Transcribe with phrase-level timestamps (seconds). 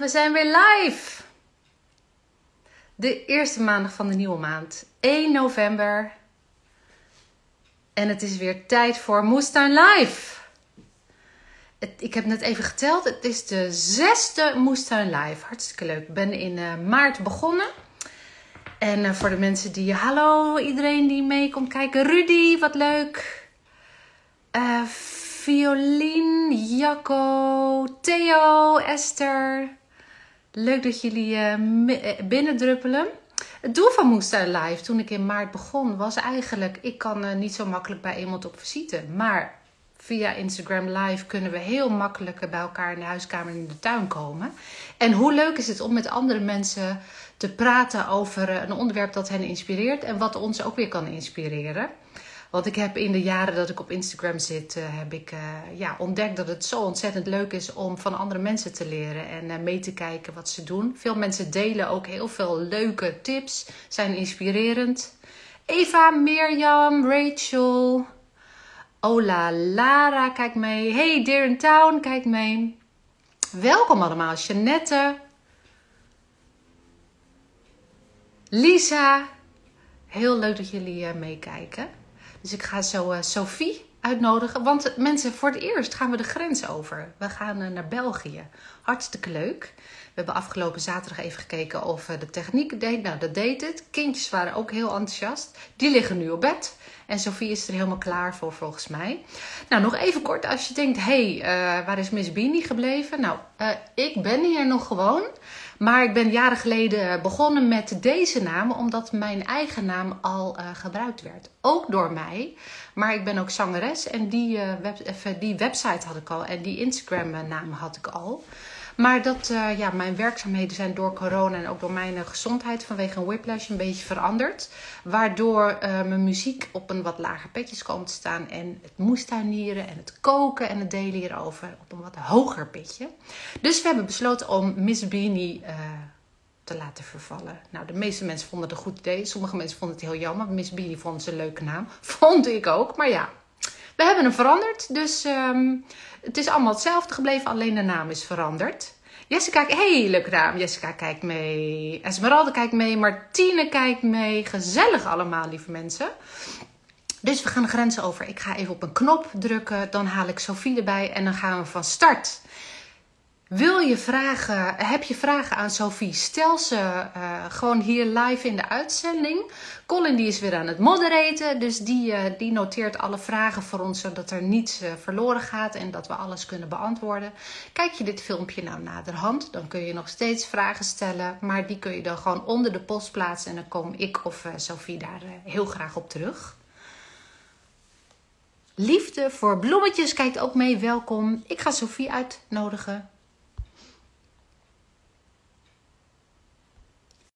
[0.00, 1.22] we zijn weer live.
[2.94, 6.12] De eerste maandag van de nieuwe maand, 1 november.
[7.94, 10.38] En het is weer tijd voor Moestuin Live.
[11.98, 15.44] Ik heb net even geteld, het is de zesde Moestuin Live.
[15.46, 16.08] Hartstikke leuk.
[16.08, 17.68] Ik ben in uh, maart begonnen.
[18.78, 22.06] En uh, voor de mensen die, hallo iedereen die mee komt kijken.
[22.06, 23.48] Rudy, wat leuk.
[24.56, 24.82] Uh,
[25.42, 29.78] Violien, Jacco, Theo, Esther.
[30.52, 31.54] Leuk dat jullie uh,
[32.24, 33.06] binnendruppelen.
[33.60, 36.78] Het doel van Moestuin Live toen ik in maart begon was eigenlijk...
[36.80, 39.02] ik kan uh, niet zo makkelijk bij iemand op visite.
[39.16, 39.58] Maar
[39.96, 44.08] via Instagram Live kunnen we heel makkelijk bij elkaar in de huiskamer in de tuin
[44.08, 44.52] komen.
[44.96, 47.00] En hoe leuk is het om met andere mensen
[47.36, 50.04] te praten over een onderwerp dat hen inspireert...
[50.04, 51.90] en wat ons ook weer kan inspireren.
[52.50, 55.78] Want ik heb in de jaren dat ik op Instagram zit, uh, heb ik uh,
[55.78, 59.44] ja, ontdekt dat het zo ontzettend leuk is om van andere mensen te leren en
[59.44, 60.94] uh, mee te kijken wat ze doen.
[60.96, 65.16] Veel mensen delen ook heel veel leuke tips, zijn inspirerend.
[65.64, 68.06] Eva, Mirjam, Rachel,
[69.00, 70.92] Ola, Lara, kijk mee.
[70.92, 72.78] Hey, Dear in Town, kijk mee.
[73.50, 75.18] Welkom allemaal, Jeannette.
[78.48, 79.28] Lisa,
[80.06, 81.99] heel leuk dat jullie meekijken.
[82.40, 84.62] Dus ik ga zo uh, Sophie uitnodigen.
[84.62, 87.12] Want mensen, voor het eerst gaan we de grens over.
[87.16, 88.46] We gaan uh, naar België.
[88.82, 89.72] Hartstikke leuk.
[89.76, 93.02] We hebben afgelopen zaterdag even gekeken of uh, de techniek deed.
[93.02, 93.84] Nou, dat deed het.
[93.90, 95.58] Kindjes waren ook heel enthousiast.
[95.76, 96.76] Die liggen nu op bed.
[97.06, 99.24] En Sophie is er helemaal klaar voor, volgens mij.
[99.68, 100.46] Nou, nog even kort.
[100.46, 103.20] Als je denkt, hé, hey, waar is Miss Beanie gebleven?
[103.20, 103.38] Nou,
[103.94, 105.22] ik ben hier nog gewoon.
[105.80, 110.66] Maar ik ben jaren geleden begonnen met deze naam, omdat mijn eigen naam al uh,
[110.72, 111.50] gebruikt werd.
[111.60, 112.56] Ook door mij.
[112.94, 116.62] Maar ik ben ook zangeres en die, uh, web, die website had ik al en
[116.62, 118.44] die Instagram-naam had ik al.
[119.00, 122.84] Maar dat, uh, ja, mijn werkzaamheden zijn door corona en ook door mijn uh, gezondheid
[122.84, 124.70] vanwege een whiplash een beetje veranderd.
[125.02, 128.48] Waardoor uh, mijn muziek op een wat lager petjes komt te staan.
[128.50, 133.08] En het moestuinieren en het koken en het delen hierover op een wat hoger pitje.
[133.60, 135.62] Dus we hebben besloten om Miss Beanie
[136.64, 137.60] te laten vervallen.
[137.70, 139.24] Nou, de meeste mensen vonden het een goed idee.
[139.24, 140.48] Sommige mensen vonden het heel jammer.
[140.48, 141.86] Miss Beanie vond ze een leuke naam.
[142.00, 143.28] Vond ik ook, maar ja.
[144.00, 145.84] We hebben hem veranderd, dus um,
[146.20, 148.94] het is allemaal hetzelfde gebleven, alleen de naam is veranderd.
[149.26, 150.58] Jessica, hey, leuke naam.
[150.58, 152.00] Jessica kijkt mee.
[152.02, 152.96] Esmeralda kijkt mee.
[152.96, 154.46] Martine kijkt mee.
[154.46, 156.08] Gezellig allemaal, lieve mensen.
[157.20, 158.28] Dus we gaan de grenzen over.
[158.28, 159.90] Ik ga even op een knop drukken.
[159.90, 162.40] Dan haal ik Sophie erbij en dan gaan we van start.
[163.50, 166.12] Wil je vragen, heb je vragen aan Sophie?
[166.12, 169.52] Stel ze uh, gewoon hier live in de uitzending.
[169.86, 173.80] Colin die is weer aan het moderaten, dus die, uh, die noteert alle vragen voor
[173.80, 177.32] ons, zodat er niets uh, verloren gaat en dat we alles kunnen beantwoorden.
[177.72, 181.78] Kijk je dit filmpje nou naderhand, dan kun je nog steeds vragen stellen, maar die
[181.78, 185.22] kun je dan gewoon onder de post plaatsen en dan kom ik of Sophie daar
[185.44, 186.56] heel graag op terug.
[188.74, 191.42] Liefde voor bloemetjes kijkt ook mee, welkom.
[191.46, 193.09] Ik ga Sophie uitnodigen.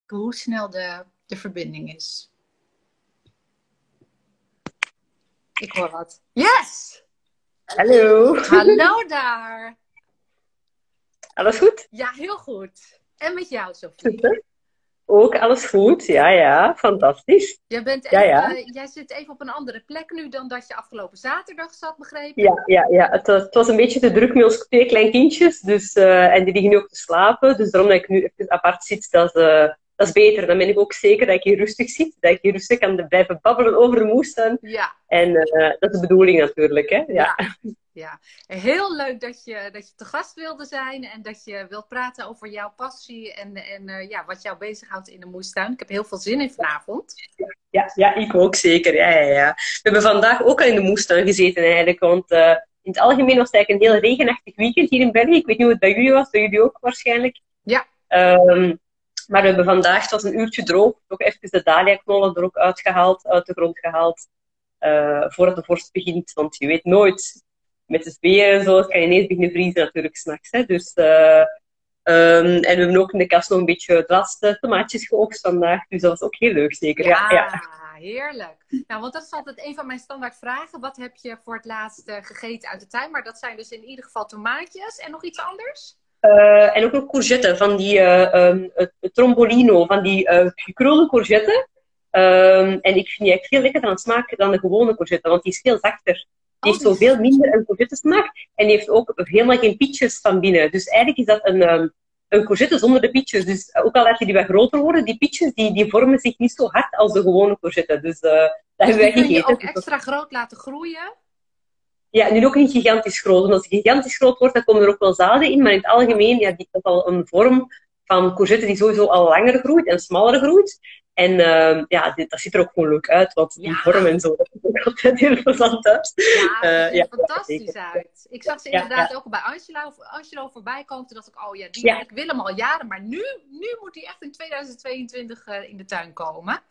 [0.07, 2.31] Hoe snel de, de verbinding is.
[5.59, 6.21] Ik hoor wat.
[6.33, 7.03] Yes!
[7.65, 8.35] Hallo.
[8.35, 9.77] Hallo daar.
[11.33, 11.87] Alles goed?
[11.89, 12.99] Ja, heel goed.
[13.17, 14.11] En met jou, Sophie?
[14.11, 14.43] Super.
[15.07, 17.59] Ook alles goed, ja, ja, fantastisch.
[17.67, 18.51] Jij, bent even, ja, ja.
[18.51, 21.97] Uh, jij zit even op een andere plek nu dan dat je afgelopen zaterdag zat,
[21.97, 22.43] begrepen?
[22.43, 23.09] Ja, ja, ja.
[23.09, 26.43] Het, was, het was een beetje te druk met ons twee kleinkindjes, dus, uh, en
[26.43, 27.57] die liggen nu ook te slapen.
[27.57, 30.47] Dus daarom dat ik nu even apart zit, dat, uh, dat is beter.
[30.47, 32.15] Dan ben ik ook zeker dat ik hier rustig zit.
[32.19, 34.57] Dat ik hier rustig kan blijven babbelen over de moestuin.
[34.61, 34.95] Ja.
[35.07, 36.89] En uh, dat is de bedoeling natuurlijk.
[36.89, 37.03] Hè?
[37.07, 37.13] Ja.
[37.13, 37.55] ja.
[37.91, 38.19] ja.
[38.47, 41.03] Heel leuk dat je, dat je te gast wilde zijn.
[41.03, 43.33] En dat je wilt praten over jouw passie.
[43.33, 45.71] En, en uh, ja, wat jou bezighoudt in de moestuin.
[45.71, 47.13] Ik heb heel veel zin in vanavond.
[47.69, 48.95] Ja, ja ik ook zeker.
[48.95, 49.53] Ja, ja, ja.
[49.53, 51.99] We hebben vandaag ook al in de moestuin gezeten eigenlijk.
[51.99, 55.35] Want uh, in het algemeen was het eigenlijk een heel regenachtig weekend hier in België.
[55.35, 56.29] Ik weet niet hoe het bij jullie was.
[56.29, 57.39] Bij jullie ook waarschijnlijk.
[57.63, 57.85] Ja.
[58.07, 58.79] Um,
[59.27, 62.57] maar we hebben vandaag, het was een uurtje droog, ook even de dahlia-knollen er ook
[62.57, 64.27] uitgehaald, uit de grond gehaald,
[64.79, 66.33] uh, voordat de vorst begint.
[66.33, 67.43] Want je weet nooit,
[67.85, 70.49] met de weer en zo, het kan ineens beginnen vriezen natuurlijk s'nachts.
[70.49, 71.39] Dus, uh,
[72.03, 75.41] um, en we hebben ook in de kast nog een beetje de laatste tomaatjes geoogst
[75.41, 75.87] vandaag.
[75.87, 77.05] Dus dat was ook heel leuk, zeker.
[77.05, 77.61] Ja, ja,
[77.93, 78.65] heerlijk.
[78.87, 80.79] Nou, want dat is altijd een van mijn standaard vragen.
[80.79, 83.11] Wat heb je voor het laatst uh, gegeten uit de tuin?
[83.11, 84.97] Maar dat zijn dus in ieder geval tomaatjes.
[84.97, 85.97] En nog iets anders?
[86.21, 88.71] Uh, en ook nog courgette, van die uh, um,
[89.13, 91.67] trombolino, van die uh, gekrulde courgette.
[92.11, 95.43] Um, en ik vind die echt veel lekkerder aan smaak dan de gewone courgette, want
[95.43, 96.25] die is veel zachter.
[96.59, 100.39] Die heeft zoveel minder een courgette smaak en die heeft ook helemaal geen pietjes van
[100.39, 100.71] binnen.
[100.71, 101.93] Dus eigenlijk is dat een, um,
[102.27, 103.45] een courgette zonder de pietjes.
[103.45, 106.37] Dus ook al laat je die wat groter worden, die pietjes die, die vormen zich
[106.37, 107.99] niet zo hard als de gewone courgette.
[107.99, 109.27] Dus uh, dat hebben wij gegeten.
[109.27, 111.13] Kun je ook extra groot laten groeien?
[112.15, 113.41] Ja, nu ook niet gigantisch groot.
[113.41, 115.61] Want als het gigantisch groot wordt, dan komen er ook wel zaden in.
[115.61, 117.67] Maar in het algemeen, ja, die heeft al een vorm
[118.05, 120.79] van courgette die sowieso al langer groeit en smaller groeit.
[121.15, 123.73] En uh, ja, dit, dat ziet er ook gewoon leuk uit, want die ja.
[123.73, 125.35] vorm en zo, dat ziet er altijd heel
[125.81, 126.13] uit.
[126.15, 128.25] Ja, dat ziet er fantastisch uit.
[128.29, 131.67] Ik zag ze inderdaad ook bij Angelo, Angelo voorbij komen, toen dacht ik, oh ja,
[131.71, 135.69] die, ik wil hem al jaren, maar nu, nu moet hij echt in 2022 uh,
[135.69, 136.61] in de tuin komen.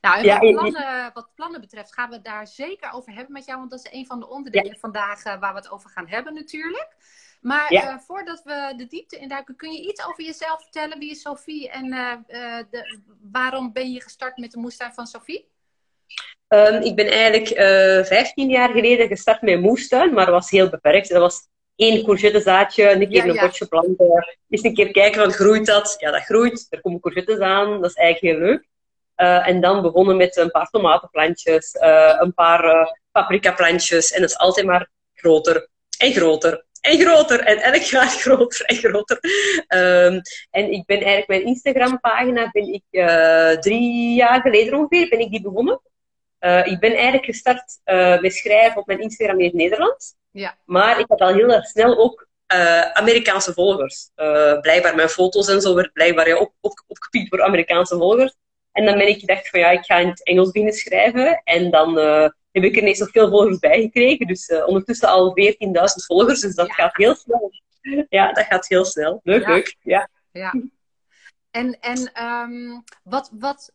[0.00, 3.44] Nou, en wat, plannen, wat plannen betreft gaan we het daar zeker over hebben met
[3.44, 6.08] jou, want dat is een van de onderdelen vandaag uh, waar we het over gaan
[6.08, 6.96] hebben natuurlijk.
[7.44, 10.98] Maar uh, voordat we de diepte induiken, kun je iets over jezelf vertellen?
[10.98, 12.98] Wie is Sophie en uh, uh, de,
[13.32, 15.48] waarom ben je gestart met de moestuin van Sophie?
[16.48, 17.48] Um, ik ben eigenlijk
[18.06, 21.08] 15 jaar geleden gestart met moestuin, maar dat was heel beperkt.
[21.08, 23.46] Dat was één courgettezaadje, een keer ja, een ja.
[23.46, 24.36] potje planten.
[24.48, 25.94] Eens een keer kijken, van groeit dat?
[25.98, 26.66] Ja, dat groeit.
[26.70, 27.80] Er komen courgettes aan.
[27.80, 28.68] Dat is eigenlijk heel leuk.
[29.44, 31.76] en dan begonnen met een paar tomatenplantjes,
[32.18, 34.12] een paar paprikaplantjes.
[34.12, 35.68] En dat is altijd maar groter
[35.98, 37.40] en groter en groter.
[37.40, 39.18] En elk jaar groter en groter.
[39.68, 40.20] Um,
[40.50, 45.30] en ik ben eigenlijk mijn Instagram-pagina, ben ik uh, drie jaar geleden ongeveer, ben ik
[45.30, 45.80] die begonnen.
[46.40, 50.14] Uh, ik ben eigenlijk gestart uh, met schrijven op mijn Instagram in het Nederlands.
[50.30, 50.58] Ja.
[50.64, 52.26] Maar ik had al heel erg snel ook
[52.92, 54.10] Amerikaanse volgers.
[54.60, 58.34] blijkbaar mijn foto's en zo werd blijkbaar ja, op, op, opgepikt voor Amerikaanse volgers.
[58.72, 61.40] En dan ben ik gedacht van ja, ik ga in het Engels beginnen schrijven.
[61.44, 61.98] En dan
[62.54, 64.26] heb ik er ineens nog veel volgers bij gekregen.
[64.26, 65.54] Dus uh, ondertussen al 14.000
[66.06, 66.40] volgers.
[66.40, 66.74] Dus dat ja.
[66.74, 67.52] gaat heel snel.
[68.08, 69.20] Ja, dat gaat heel snel.
[69.22, 69.48] Leuk, ja.
[69.48, 69.76] leuk.
[69.80, 70.08] Ja.
[70.32, 70.54] ja.
[71.50, 73.72] En, en um, wat, wat,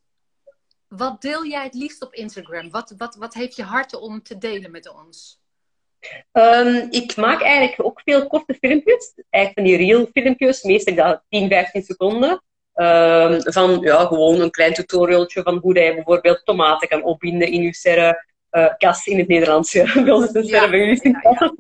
[0.87, 2.69] wat deel jij het liefst op Instagram?
[2.69, 5.41] Wat, wat, wat heeft je hart om te delen met ons?
[6.31, 9.13] Um, ik maak eigenlijk ook veel korte filmpjes.
[9.29, 10.63] Eigenlijk van die real filmpjes.
[10.63, 12.43] Meestal dat 10, 15 seconden.
[12.73, 17.61] Um, van ja, gewoon een klein tutorialtje van hoe je bijvoorbeeld tomaten kan opbinden in
[17.61, 19.71] je serre uh, kas in het Nederlands.
[19.71, 19.93] Ja.
[20.03, 21.53] Wil het een ja, bij jullie ja,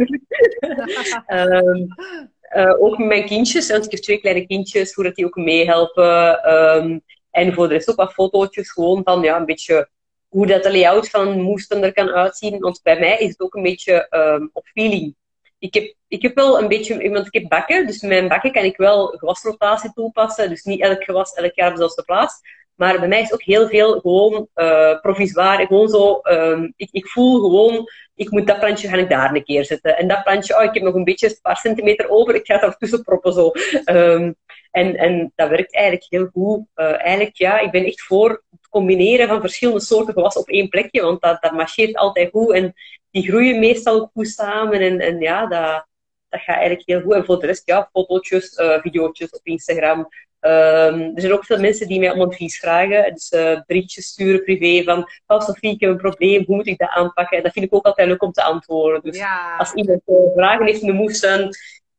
[1.27, 1.61] ja.
[1.61, 1.87] um,
[2.55, 5.35] uh, ook met mijn kindjes, want ik heb twee kleine kindjes, hoe dat die ook
[5.35, 6.53] meehelpen.
[6.53, 7.01] Um,
[7.31, 9.89] en voor de rest ook wat fotootjes gewoon van ja, een beetje
[10.27, 12.59] hoe dat de layout van moesten er kan uitzien.
[12.59, 15.15] Want bij mij is het ook een beetje um, op feeling.
[15.59, 18.63] Ik heb, ik heb wel een beetje, want ik heb bakken, dus mijn bakken kan
[18.63, 20.49] ik wel gewasrotatie toepassen.
[20.49, 22.39] Dus niet elk gewas elk jaar op dezelfde plaats.
[22.79, 25.65] Maar bij mij is ook heel veel gewoon uh, provisoire.
[25.65, 29.43] Gewoon zo, um, ik, ik voel gewoon, ik moet dat plantje gaan ik daar een
[29.43, 29.97] keer zetten.
[29.97, 32.53] En dat plantje, oh, ik heb nog een beetje een paar centimeter over, ik ga
[32.53, 33.51] het ertussen proppen zo.
[33.85, 34.35] Um,
[34.71, 36.65] en, en dat werkt eigenlijk heel goed.
[36.75, 40.69] Uh, eigenlijk, ja, ik ben echt voor het combineren van verschillende soorten gewas op één
[40.69, 42.73] plekje, want dat, dat marcheert altijd goed en
[43.11, 44.81] die groeien meestal ook goed samen.
[44.81, 45.85] En, en ja, dat,
[46.29, 47.13] dat gaat eigenlijk heel goed.
[47.13, 50.07] En voor de rest, ja, fotootjes, uh, video's op Instagram.
[50.41, 53.13] Um, er zijn ook veel mensen die mij om advies vragen.
[53.13, 56.77] Dus uh, berichtjes sturen privé van, oh Sophie, ik heb een probleem, hoe moet ik
[56.77, 57.37] dat aanpakken?
[57.37, 59.01] En dat vind ik ook altijd leuk om te antwoorden.
[59.01, 59.55] Dus ja.
[59.57, 61.49] als iemand uh, vragen heeft in de moestuin,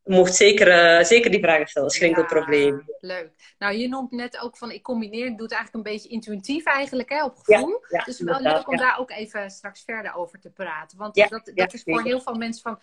[0.03, 0.67] mocht zeker,
[0.99, 1.87] uh, zeker die vragen stellen.
[1.87, 2.83] Dat is geen enkel Ja, probleem.
[2.99, 3.29] Leuk.
[3.59, 6.63] Nou, je noemt net ook van ik combineer, ik doe het eigenlijk een beetje intuïtief
[6.65, 7.69] eigenlijk, hè, op gevoel.
[7.69, 10.97] Ja, ja, dus wel leuk om daar ook even straks verder over te praten.
[10.97, 12.79] Want Ja, dat, dat is voor heel veel mensen van,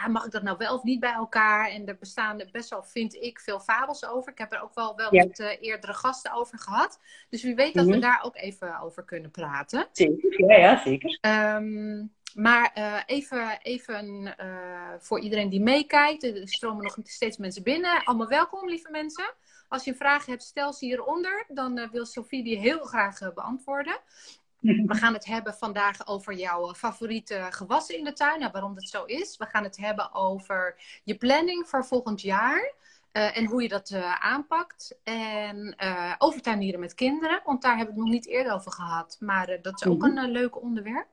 [0.00, 1.68] ja, mag ik dat nou wel of niet bij elkaar?
[1.70, 4.32] En er bestaan best wel, vind ik, veel fabels over.
[4.32, 7.00] Ik heb er ook wel, wel met eh, eerdere gasten over gehad.
[7.30, 8.00] Dus wie weet dat we Mhm.
[8.00, 9.86] daar ook even over kunnen praten.
[9.92, 11.18] Zeker, ja, ja, zeker.
[11.20, 16.22] Ehm, maar eh, even, even eh, voor iedereen die meekijkt.
[16.22, 18.04] Er stromen nog steeds mensen binnen.
[18.04, 19.34] Allemaal welkom, lieve mensen.
[19.68, 21.44] Als je een vraag hebt, stel ze hieronder.
[21.48, 23.98] Dan eh, wil Sophie die heel graag beantwoorden.
[24.86, 28.40] We gaan het hebben vandaag over jouw favoriete gewassen in de tuin.
[28.40, 29.36] Nou, waarom dat zo is.
[29.36, 32.72] We gaan het hebben over je planning voor volgend jaar.
[33.12, 34.98] en hoe je dat aanpakt.
[35.04, 37.40] En eh over tuinieren met kinderen.
[37.44, 39.16] Want daar hebben we het nog niet eerder over gehad.
[39.20, 40.16] Maar dat is ook Mhm.
[40.16, 41.06] een leuk onderwerp.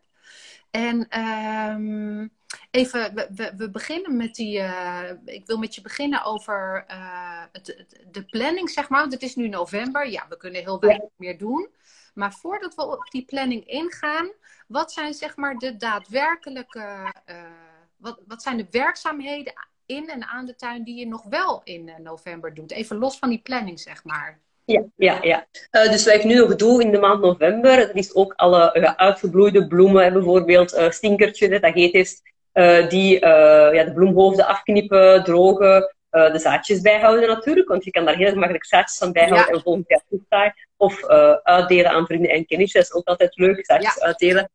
[0.72, 2.28] En ehm,
[2.72, 4.60] even, we, we, we beginnen met die.
[4.60, 9.00] eh, ik wil met je beginnen over eh, het, de planning, zeg maar.
[9.00, 10.10] Want het is nu november.
[10.10, 11.70] Ja, we kunnen heel weinig meer doen.
[12.14, 14.32] Maar voordat we op die planning ingaan,
[14.68, 17.14] wat zijn zeg maar de daadwerkelijke.
[17.26, 17.44] eh,
[17.98, 19.54] wat, wat zijn de werkzaamheden
[19.86, 22.72] in en aan de tuin die je nog wel in november doet?
[22.72, 24.40] Even los van die planning, zeg maar.
[24.72, 25.48] Ja, ja, ja.
[25.72, 28.72] Eh, dus wat ik nu nog doe in de maand november, dat is ook alle
[28.72, 32.22] eh, uitgebloeide bloemen, bijvoorbeeld eh stinkertje, dat heet is,
[32.90, 38.36] die ja, de bloemhoofden afknippen, drogen, de zaadjes bijhouden natuurlijk, want je kan daar heel
[38.36, 39.54] makkelijk zaadjes van bijhouden Ja.
[39.54, 40.54] en volgend jaar terugzaaien.
[40.78, 41.06] Of
[41.44, 44.50] uitdelen aan vrienden en kennissen, dat is ook altijd leuk, zaadjes uitdelen.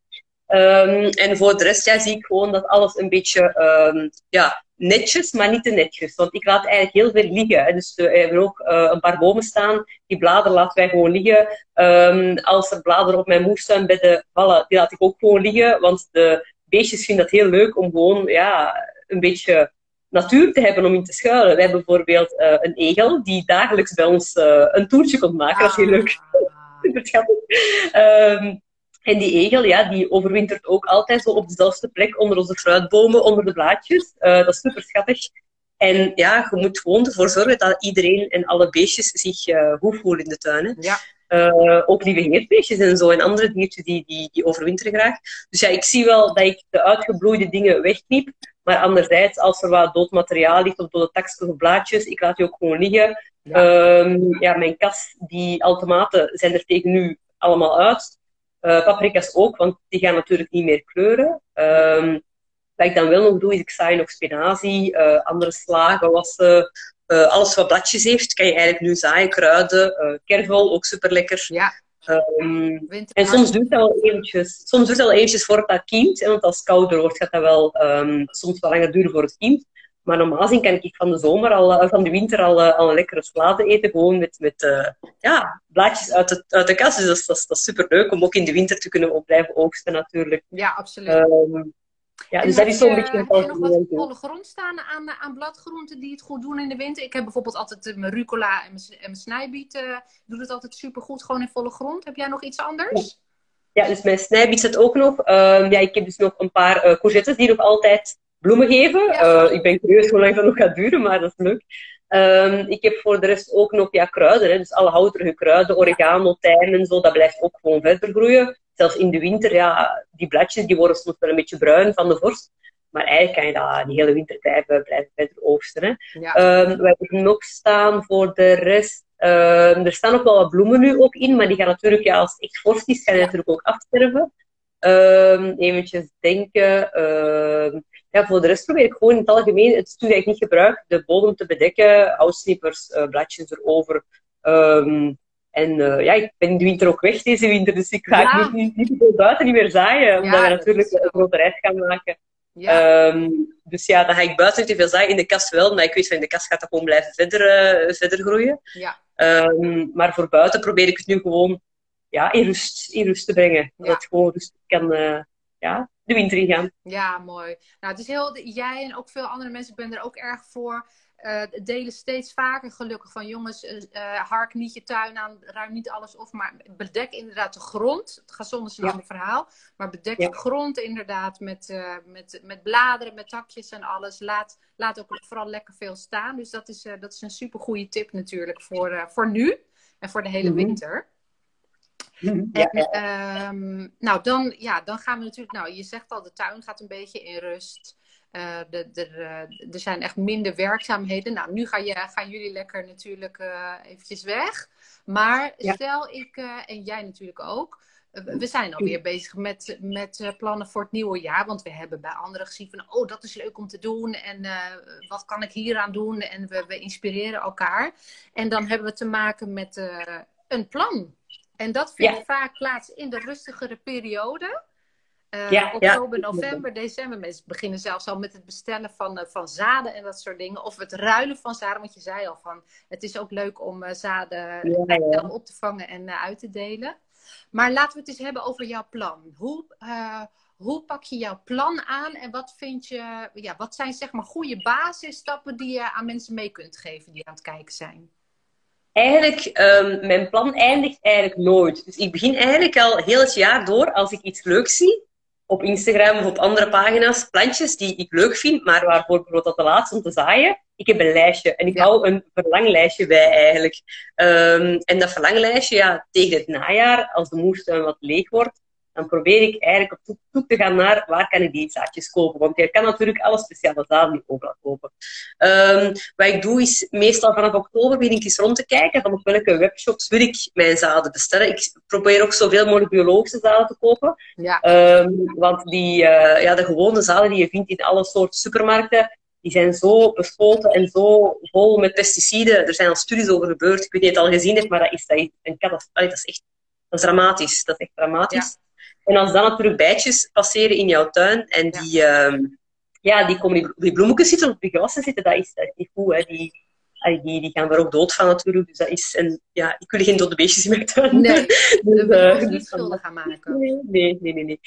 [0.46, 4.63] Ehm, en voor de rest ja, zie ik gewoon dat alles een beetje ehm, ja,
[4.76, 6.14] netjes, maar niet te netjes.
[6.14, 7.74] Want ik laat eigenlijk heel veel liggen.
[7.74, 9.84] Dus we hebben ook een paar bomen staan.
[10.06, 11.48] Die bladeren laten wij gewoon liggen.
[11.74, 15.80] Ehm, als er bladeren op mijn moestuinbedden vallen, die laat ik ook gewoon liggen.
[15.80, 18.74] Want de beestjes vinden dat heel leuk om gewoon ja,
[19.06, 19.72] een beetje
[20.14, 21.54] natuur te hebben om in te schuilen.
[21.56, 25.60] We hebben bijvoorbeeld uh, een egel die dagelijks bij ons uh, een toertje komt maken.
[25.60, 26.18] Dat is heel leuk.
[26.82, 27.36] Super schattig.
[27.92, 28.62] Um,
[29.04, 33.22] en die egel, ja, die overwintert ook altijd zo op dezelfde plek onder onze fruitbomen,
[33.22, 34.14] onder de blaadjes.
[34.20, 35.18] Uh, dat is super schattig.
[35.76, 39.98] En ja, je moet gewoon ervoor zorgen dat iedereen en alle beestjes zich uh, goed
[40.00, 40.64] voelen in de tuin.
[40.64, 40.72] Hè.
[40.78, 40.98] Ja.
[41.28, 45.18] Uh, ook lieve heerbeestjes en zo, en andere diertjes die, die, die overwinteren graag.
[45.50, 48.32] Dus ja, ik zie wel dat ik de uitgebloeide dingen wegkniep.
[48.62, 52.36] Maar anderzijds, als er wat dood materiaal ligt of dode takjes of blaadjes, ik laat
[52.36, 53.22] die ook gewoon liggen.
[53.42, 53.98] Ja.
[53.98, 58.18] Um, ja, mijn kas, die automaten zijn er tegen nu allemaal uit.
[58.64, 61.40] Uh, paprika's ook, want die gaan natuurlijk niet meer kleuren.
[61.54, 62.22] Um,
[62.74, 66.70] wat ik dan wel nog doe, is ik zaai nog spinazie, uh, andere slagen, wassen.
[67.06, 69.28] Uh, alles wat bladjes heeft, kan je eigenlijk nu zaaien.
[69.28, 71.44] Kruiden, kervel, ook super lekker.
[71.48, 71.72] Ja.
[72.36, 76.22] Um, en soms duurt dat wel eventjes, soms duurt dat wel eventjes voordat dat kiemt.
[76.22, 79.22] En want als het kouder wordt, gaat dat wel um, soms wel langer duren voor
[79.22, 79.64] het kiemt.
[80.04, 82.94] Maar normaal gezien kan ik van de zomer al, van de winter al, al een
[82.94, 83.90] lekkere salade eten.
[83.90, 86.96] Gewoon met, met uh, ja, blaadjes uit de, uit de kast.
[86.96, 88.88] Dus dat is, dat, is, dat is super leuk om ook in de winter te
[88.88, 90.44] kunnen op blijven oogsten natuurlijk.
[90.48, 91.14] Ja, absoluut.
[91.14, 91.74] Um,
[92.30, 95.10] ja, dus dat is zo'n beetje een Heb je nog wat volle grond staan aan,
[95.10, 97.04] aan bladgroenten die het goed doen in de winter?
[97.04, 99.74] Ik heb bijvoorbeeld altijd mijn rucola en mijn, en mijn snijbiet.
[99.74, 102.04] Uh, doet het altijd super goed, gewoon in volle grond.
[102.04, 103.18] Heb jij nog iets anders?
[103.72, 105.18] Ja, ja dus mijn snijbiet zit ook nog.
[105.18, 109.02] Um, ja, ik heb dus nog een paar uh, courgettes die nog altijd bloemen geven.
[109.12, 111.62] Ja, uh, ik ben curieus hoe lang dat nog gaat duren, maar dat is leuk.
[112.08, 114.50] Um, ik heb voor de rest ook nog ja, kruiden.
[114.50, 114.58] Hè.
[114.58, 118.58] Dus alle houterige kruiden, oregano, tijm en zo, dat blijft ook gewoon verder groeien.
[118.74, 122.08] Zelfs in de winter, ja, die bladjes die worden soms wel een beetje bruin van
[122.08, 122.50] de vorst.
[122.90, 124.84] Maar eigenlijk kan je dat die hele winter blijven,
[125.14, 125.82] verder oogsten.
[125.84, 126.20] Hè.
[126.20, 126.60] Ja.
[126.60, 129.04] Um, we hebben nog staan voor de rest.
[129.18, 132.18] Um, er staan ook wel wat bloemen nu ook in, maar die gaan natuurlijk, ja,
[132.18, 134.32] als het echt vorst is, gaan die natuurlijk ook afsterven.
[135.58, 136.90] Eventjes denken.
[138.14, 140.38] Ja, voor de rest probeer ik gewoon in het algemeen het stuur dat ik niet
[140.38, 144.04] gebruik, de bodem te bedekken, houtsnippers, uh, bladjes erover.
[144.42, 145.18] Um,
[145.50, 148.20] en uh, ja, ik ben in de winter ook weg deze winter, dus ik ga
[148.20, 148.50] Ja.
[148.52, 151.76] niet, niet, niet buiten niet meer zaaien, omdat we dat natuurlijk een grote reis gaan
[151.76, 152.18] maken.
[152.52, 153.06] Ja.
[153.06, 155.74] Um, dus ja, dan ga ik buiten niet te veel zaaien, in de kast wel,
[155.74, 157.40] maar ik weet van in de kast gaat dat gewoon blijven verder,
[157.88, 158.60] uh, verder groeien.
[158.62, 158.98] ja.
[159.16, 161.60] Um, maar voor buiten probeer ik het nu gewoon
[162.08, 163.72] ja, in, rust, in rust te brengen.
[163.76, 163.92] Dat Ja.
[163.92, 164.88] het gewoon rustig kan
[165.58, 166.70] ja, de winter in gaan.
[166.82, 167.56] Ja, mooi.
[167.80, 170.44] Nou, het is heel, jij en ook veel andere mensen, ik ben er ook erg
[170.46, 170.86] voor.
[171.16, 175.90] eh, delen steeds vaker gelukkig van jongens, eh, hark niet je tuin aan, ruim niet
[175.90, 178.14] alles op, maar bedek inderdaad de grond.
[178.20, 178.90] Het gaat zonder een Ja.
[178.90, 180.28] ander verhaal, maar bedek Ja.
[180.28, 184.20] de grond inderdaad met, met, met bladeren, met takjes en alles.
[184.20, 186.36] Laat, laat ook vooral lekker veel staan.
[186.36, 189.56] Dus dat is, dat is een super goede tip natuurlijk voor, voor nu
[189.98, 190.56] en voor de hele Mhm.
[190.56, 191.08] winter.
[192.20, 192.64] En, ja.
[192.70, 195.52] ehm, nou, dan, ja, dan gaan we natuurlijk.
[195.56, 197.96] Nou, je zegt al, de tuin gaat een beetje in rust.
[198.30, 201.32] Eh, de, de, de- er zijn echt minder werkzaamheden.
[201.32, 204.68] Nou, nu ga je, gaan jullie lekker natuurlijk eh, eventjes weg.
[205.04, 205.72] Maar Ja.
[205.72, 207.82] stel ik, eh, en jij natuurlijk ook.
[208.12, 211.46] eh, we zijn alweer bezig met, met eh, plannen voor het nieuwe jaar.
[211.46, 214.12] Want we hebben bij anderen gezien van, oh, dat is leuk om te doen.
[214.14, 214.60] En eh,
[215.08, 216.20] wat kan ik hieraan doen?
[216.20, 217.92] En we, we inspireren elkaar.
[218.32, 220.18] En dan hebben we te maken met eh,
[220.48, 221.14] een plan.
[221.64, 222.24] En dat vindt Ja.
[222.24, 224.62] vaak plaats in de rustigere periode.
[225.28, 226.30] Eh, Ja, oktober, ja.
[226.30, 227.18] november, december.
[227.18, 230.64] Mensen beginnen zelfs al met het bestellen van, eh, van zaden en dat soort dingen.
[230.64, 231.80] Of het ruilen van zaden.
[231.80, 234.70] Want je zei al van, het is ook leuk om eh, zaden
[235.10, 236.96] Ja, op te vangen en uit te delen.
[237.50, 239.34] Maar laten we het eens hebben over jouw plan.
[239.36, 239.64] Hoe,
[240.56, 244.24] hoe pak je jouw plan aan en wat vind je, ja, wat zijn zeg maar
[244.24, 248.10] goede basisstappen die je aan mensen mee kunt geven die aan het kijken zijn?
[248.94, 251.84] Eigenlijk, um, mijn plan eindigt eigenlijk nooit.
[251.84, 255.02] Dus ik begin eigenlijk al heel het jaar door, als ik iets leuks zie,
[255.46, 259.56] op Instagram of op andere pagina's, plantjes die ik leuk vind, maar waarvoor bijvoorbeeld dat
[259.56, 260.58] te laat is om te zaaien.
[260.76, 261.82] Ik heb een lijstje en ik Ja.
[261.82, 263.82] hou een verlanglijstje bij eigenlijk.
[264.16, 268.60] Um, en dat verlanglijstje, ja, tegen het najaar, als de moestuin wat leeg wordt,
[268.94, 272.40] dan probeer ik eigenlijk op zoek- te gaan naar waar kan ik die zaadjes kopen.
[272.40, 274.90] Want je kan natuurlijk alle speciale zaden niet overal kopen.
[275.38, 279.12] Um, wat ik doe is meestal vanaf oktober begin ik eens rond te kijken van
[279.12, 281.48] op welke webshops wil ik mijn zaden bestellen.
[281.48, 284.14] Ik probeer ook zoveel mogelijk biologische zaden te kopen.
[284.34, 284.62] Ja,
[285.00, 289.18] Um, want die, uh, ja, de gewone zaden die je vindt in alle soorten supermarkten,
[289.40, 292.66] die zijn zo bespoten en zo vol met pesticiden.
[292.66, 293.84] Er zijn al studies over gebeurd.
[293.84, 295.58] Ik weet niet of je het al gezien hebt, maar dat is, dat is een
[295.58, 296.08] catastrofe.
[296.08, 296.42] Dat is echt
[296.88, 297.64] dat is dramatisch.
[297.64, 298.56] Dat is echt dramatisch.
[299.04, 302.58] En als dan natuurlijk bijtjes passeren in jouw tuin en die, um,
[303.00, 305.72] ja, die komen die, die bloemetjes zitten op die gewassen zitten, dat is, dat is
[305.76, 306.14] niet goed.
[306.14, 306.22] Hè.
[306.22, 306.52] Die,
[307.22, 308.66] die, die gaan er ook dood van natuurlijk.
[308.66, 311.20] Dus dat is, en ja, ik wil geen dode beestjes in mijn tuin.
[311.20, 311.46] Nee,
[311.84, 313.58] dus, uh, niet dus schuldig gaan maken.
[313.58, 314.44] Nee, nee, nee.
[314.44, 314.60] nee,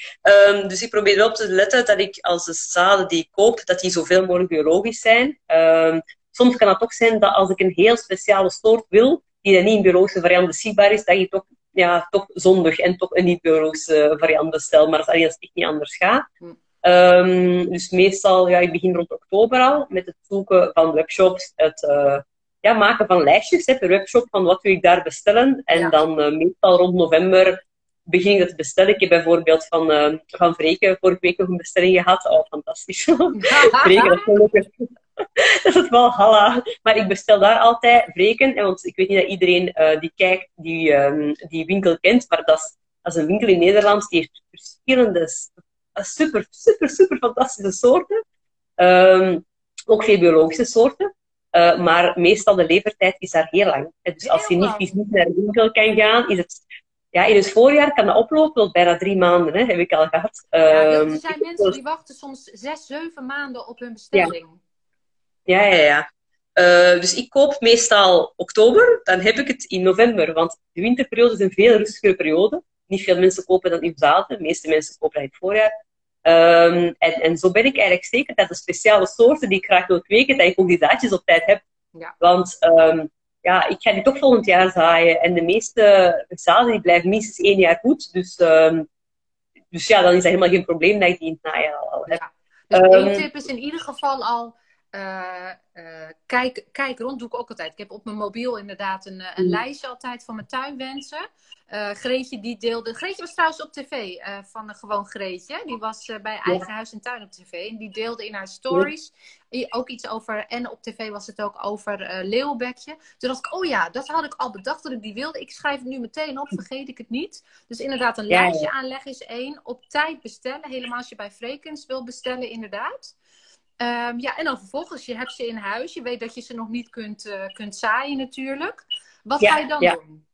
[0.48, 3.28] Um, dus ik probeer wel op te letten dat ik als de zaden die ik
[3.30, 5.38] koop, dat die zoveel mogelijk biologisch zijn.
[5.46, 9.54] Um, soms kan het ook zijn dat als ik een heel speciale soort wil, die
[9.54, 13.14] dan niet in biologische variant beschikbaar is, dat je toch, ja, toch zondig en toch
[13.14, 14.88] een niet-biologische variant bestel.
[14.88, 16.28] Maar dat is als het echt niet anders gaat.
[16.38, 16.44] Hm.
[16.80, 21.82] Um, dus meestal, ja, ik begin rond oktober al met het zoeken van webshops, het
[21.82, 22.18] uh,
[22.60, 25.62] ja, maken van lijstjes hè, per webshop van wat wil ik daar bestellen.
[25.64, 27.66] En dan uh, meestal rond november
[28.02, 28.94] begin ik het te bestellen.
[28.94, 32.28] Ik heb bijvoorbeeld van, uh, van Vreken vorige week nog een bestelling gehad.
[32.30, 33.04] Oh, fantastisch.
[33.84, 34.68] Vreken, dat is
[35.62, 36.62] dat is het wel halla.
[36.82, 38.54] Maar ik bestel daar altijd Vreken.
[38.54, 42.24] Want ik weet niet dat iedereen die kijkt, die, um, die winkel kent.
[42.28, 45.28] Maar dat is, dat is een winkel in Nederland die heeft verschillende
[45.92, 48.24] super, super, super fantastische soorten.
[48.74, 49.46] Um,
[49.84, 51.14] ook veel biologische soorten.
[51.50, 53.92] Uh, maar meestal de levertijd is daar heel lang.
[54.02, 56.66] Dus als je niet fysiek naar de winkel kan gaan, is het...
[57.10, 60.06] Ja, in het voorjaar kan dat oplopen tot bijna drie maanden, hè, heb ik al
[60.06, 60.46] gehad.
[60.50, 64.46] Ja, er ehm, zijn mensen die wachten soms zes, zeven maanden op hun bestelling.
[64.50, 64.58] Ja,
[65.48, 65.82] ja, ja.
[65.82, 66.12] ja.
[66.54, 70.32] Uh, dus ik koop meestal oktober, dan heb ik het in november.
[70.32, 72.62] Want de winterperiode is een veel rustigere periode.
[72.86, 74.36] Niet veel mensen kopen dan in zaden.
[74.36, 75.86] De meeste mensen kopen dat in het voorjaar.
[76.22, 79.86] Um, en, en zo ben ik eigenlijk zeker dat de speciale soorten die ik graag
[79.86, 81.62] wil kweken, dat ik ook die zaadjes op tijd heb.
[81.90, 82.14] Ja.
[82.18, 85.20] Want um, ja, ik ga die toch volgend jaar zaaien.
[85.20, 88.12] En de meeste zaden die blijven minstens één jaar goed.
[88.12, 88.88] Dus, um,
[89.68, 92.02] dus ja, dan is dat helemaal geen probleem dat ik die in het najaar al,
[92.04, 92.30] heb.
[92.66, 92.80] Ja.
[92.80, 94.56] Dus één tip is in ieder geval al
[94.98, 97.72] uh, uh, kijk, kijk rond, doe ik ook altijd.
[97.72, 99.50] Ik heb op mijn mobiel inderdaad een, een mm.
[99.50, 101.28] lijstje altijd van mijn tuinwensen.
[101.72, 102.94] Uh, Greetje die deelde.
[102.94, 105.62] Greetje was trouwens op tv van gewoon Greetje.
[105.66, 107.70] Die was bij Eigen Huis en Tuin op tv.
[107.70, 109.12] En die deelde in haar stories
[109.68, 110.46] ook iets over.
[110.46, 112.96] En op tv was het ook over Leeuwbekje.
[113.18, 115.40] Toen dacht ik, oh ja, dat had ik al bedacht dat ik die wilde.
[115.40, 117.44] Ik schrijf het nu meteen op, vergeet ik het niet.
[117.66, 119.60] Dus inderdaad, een lijstje aanleggen is één.
[119.62, 120.70] Op tijd bestellen.
[120.70, 123.16] Helemaal als je bij Frekens wil bestellen, inderdaad.
[123.82, 125.94] Um, ja, en dan vervolgens, je hebt ze in huis.
[125.94, 128.84] Je weet dat je ze nog niet kunt, kunt zaaien natuurlijk.
[129.22, 130.26] Wat ga je dan doen?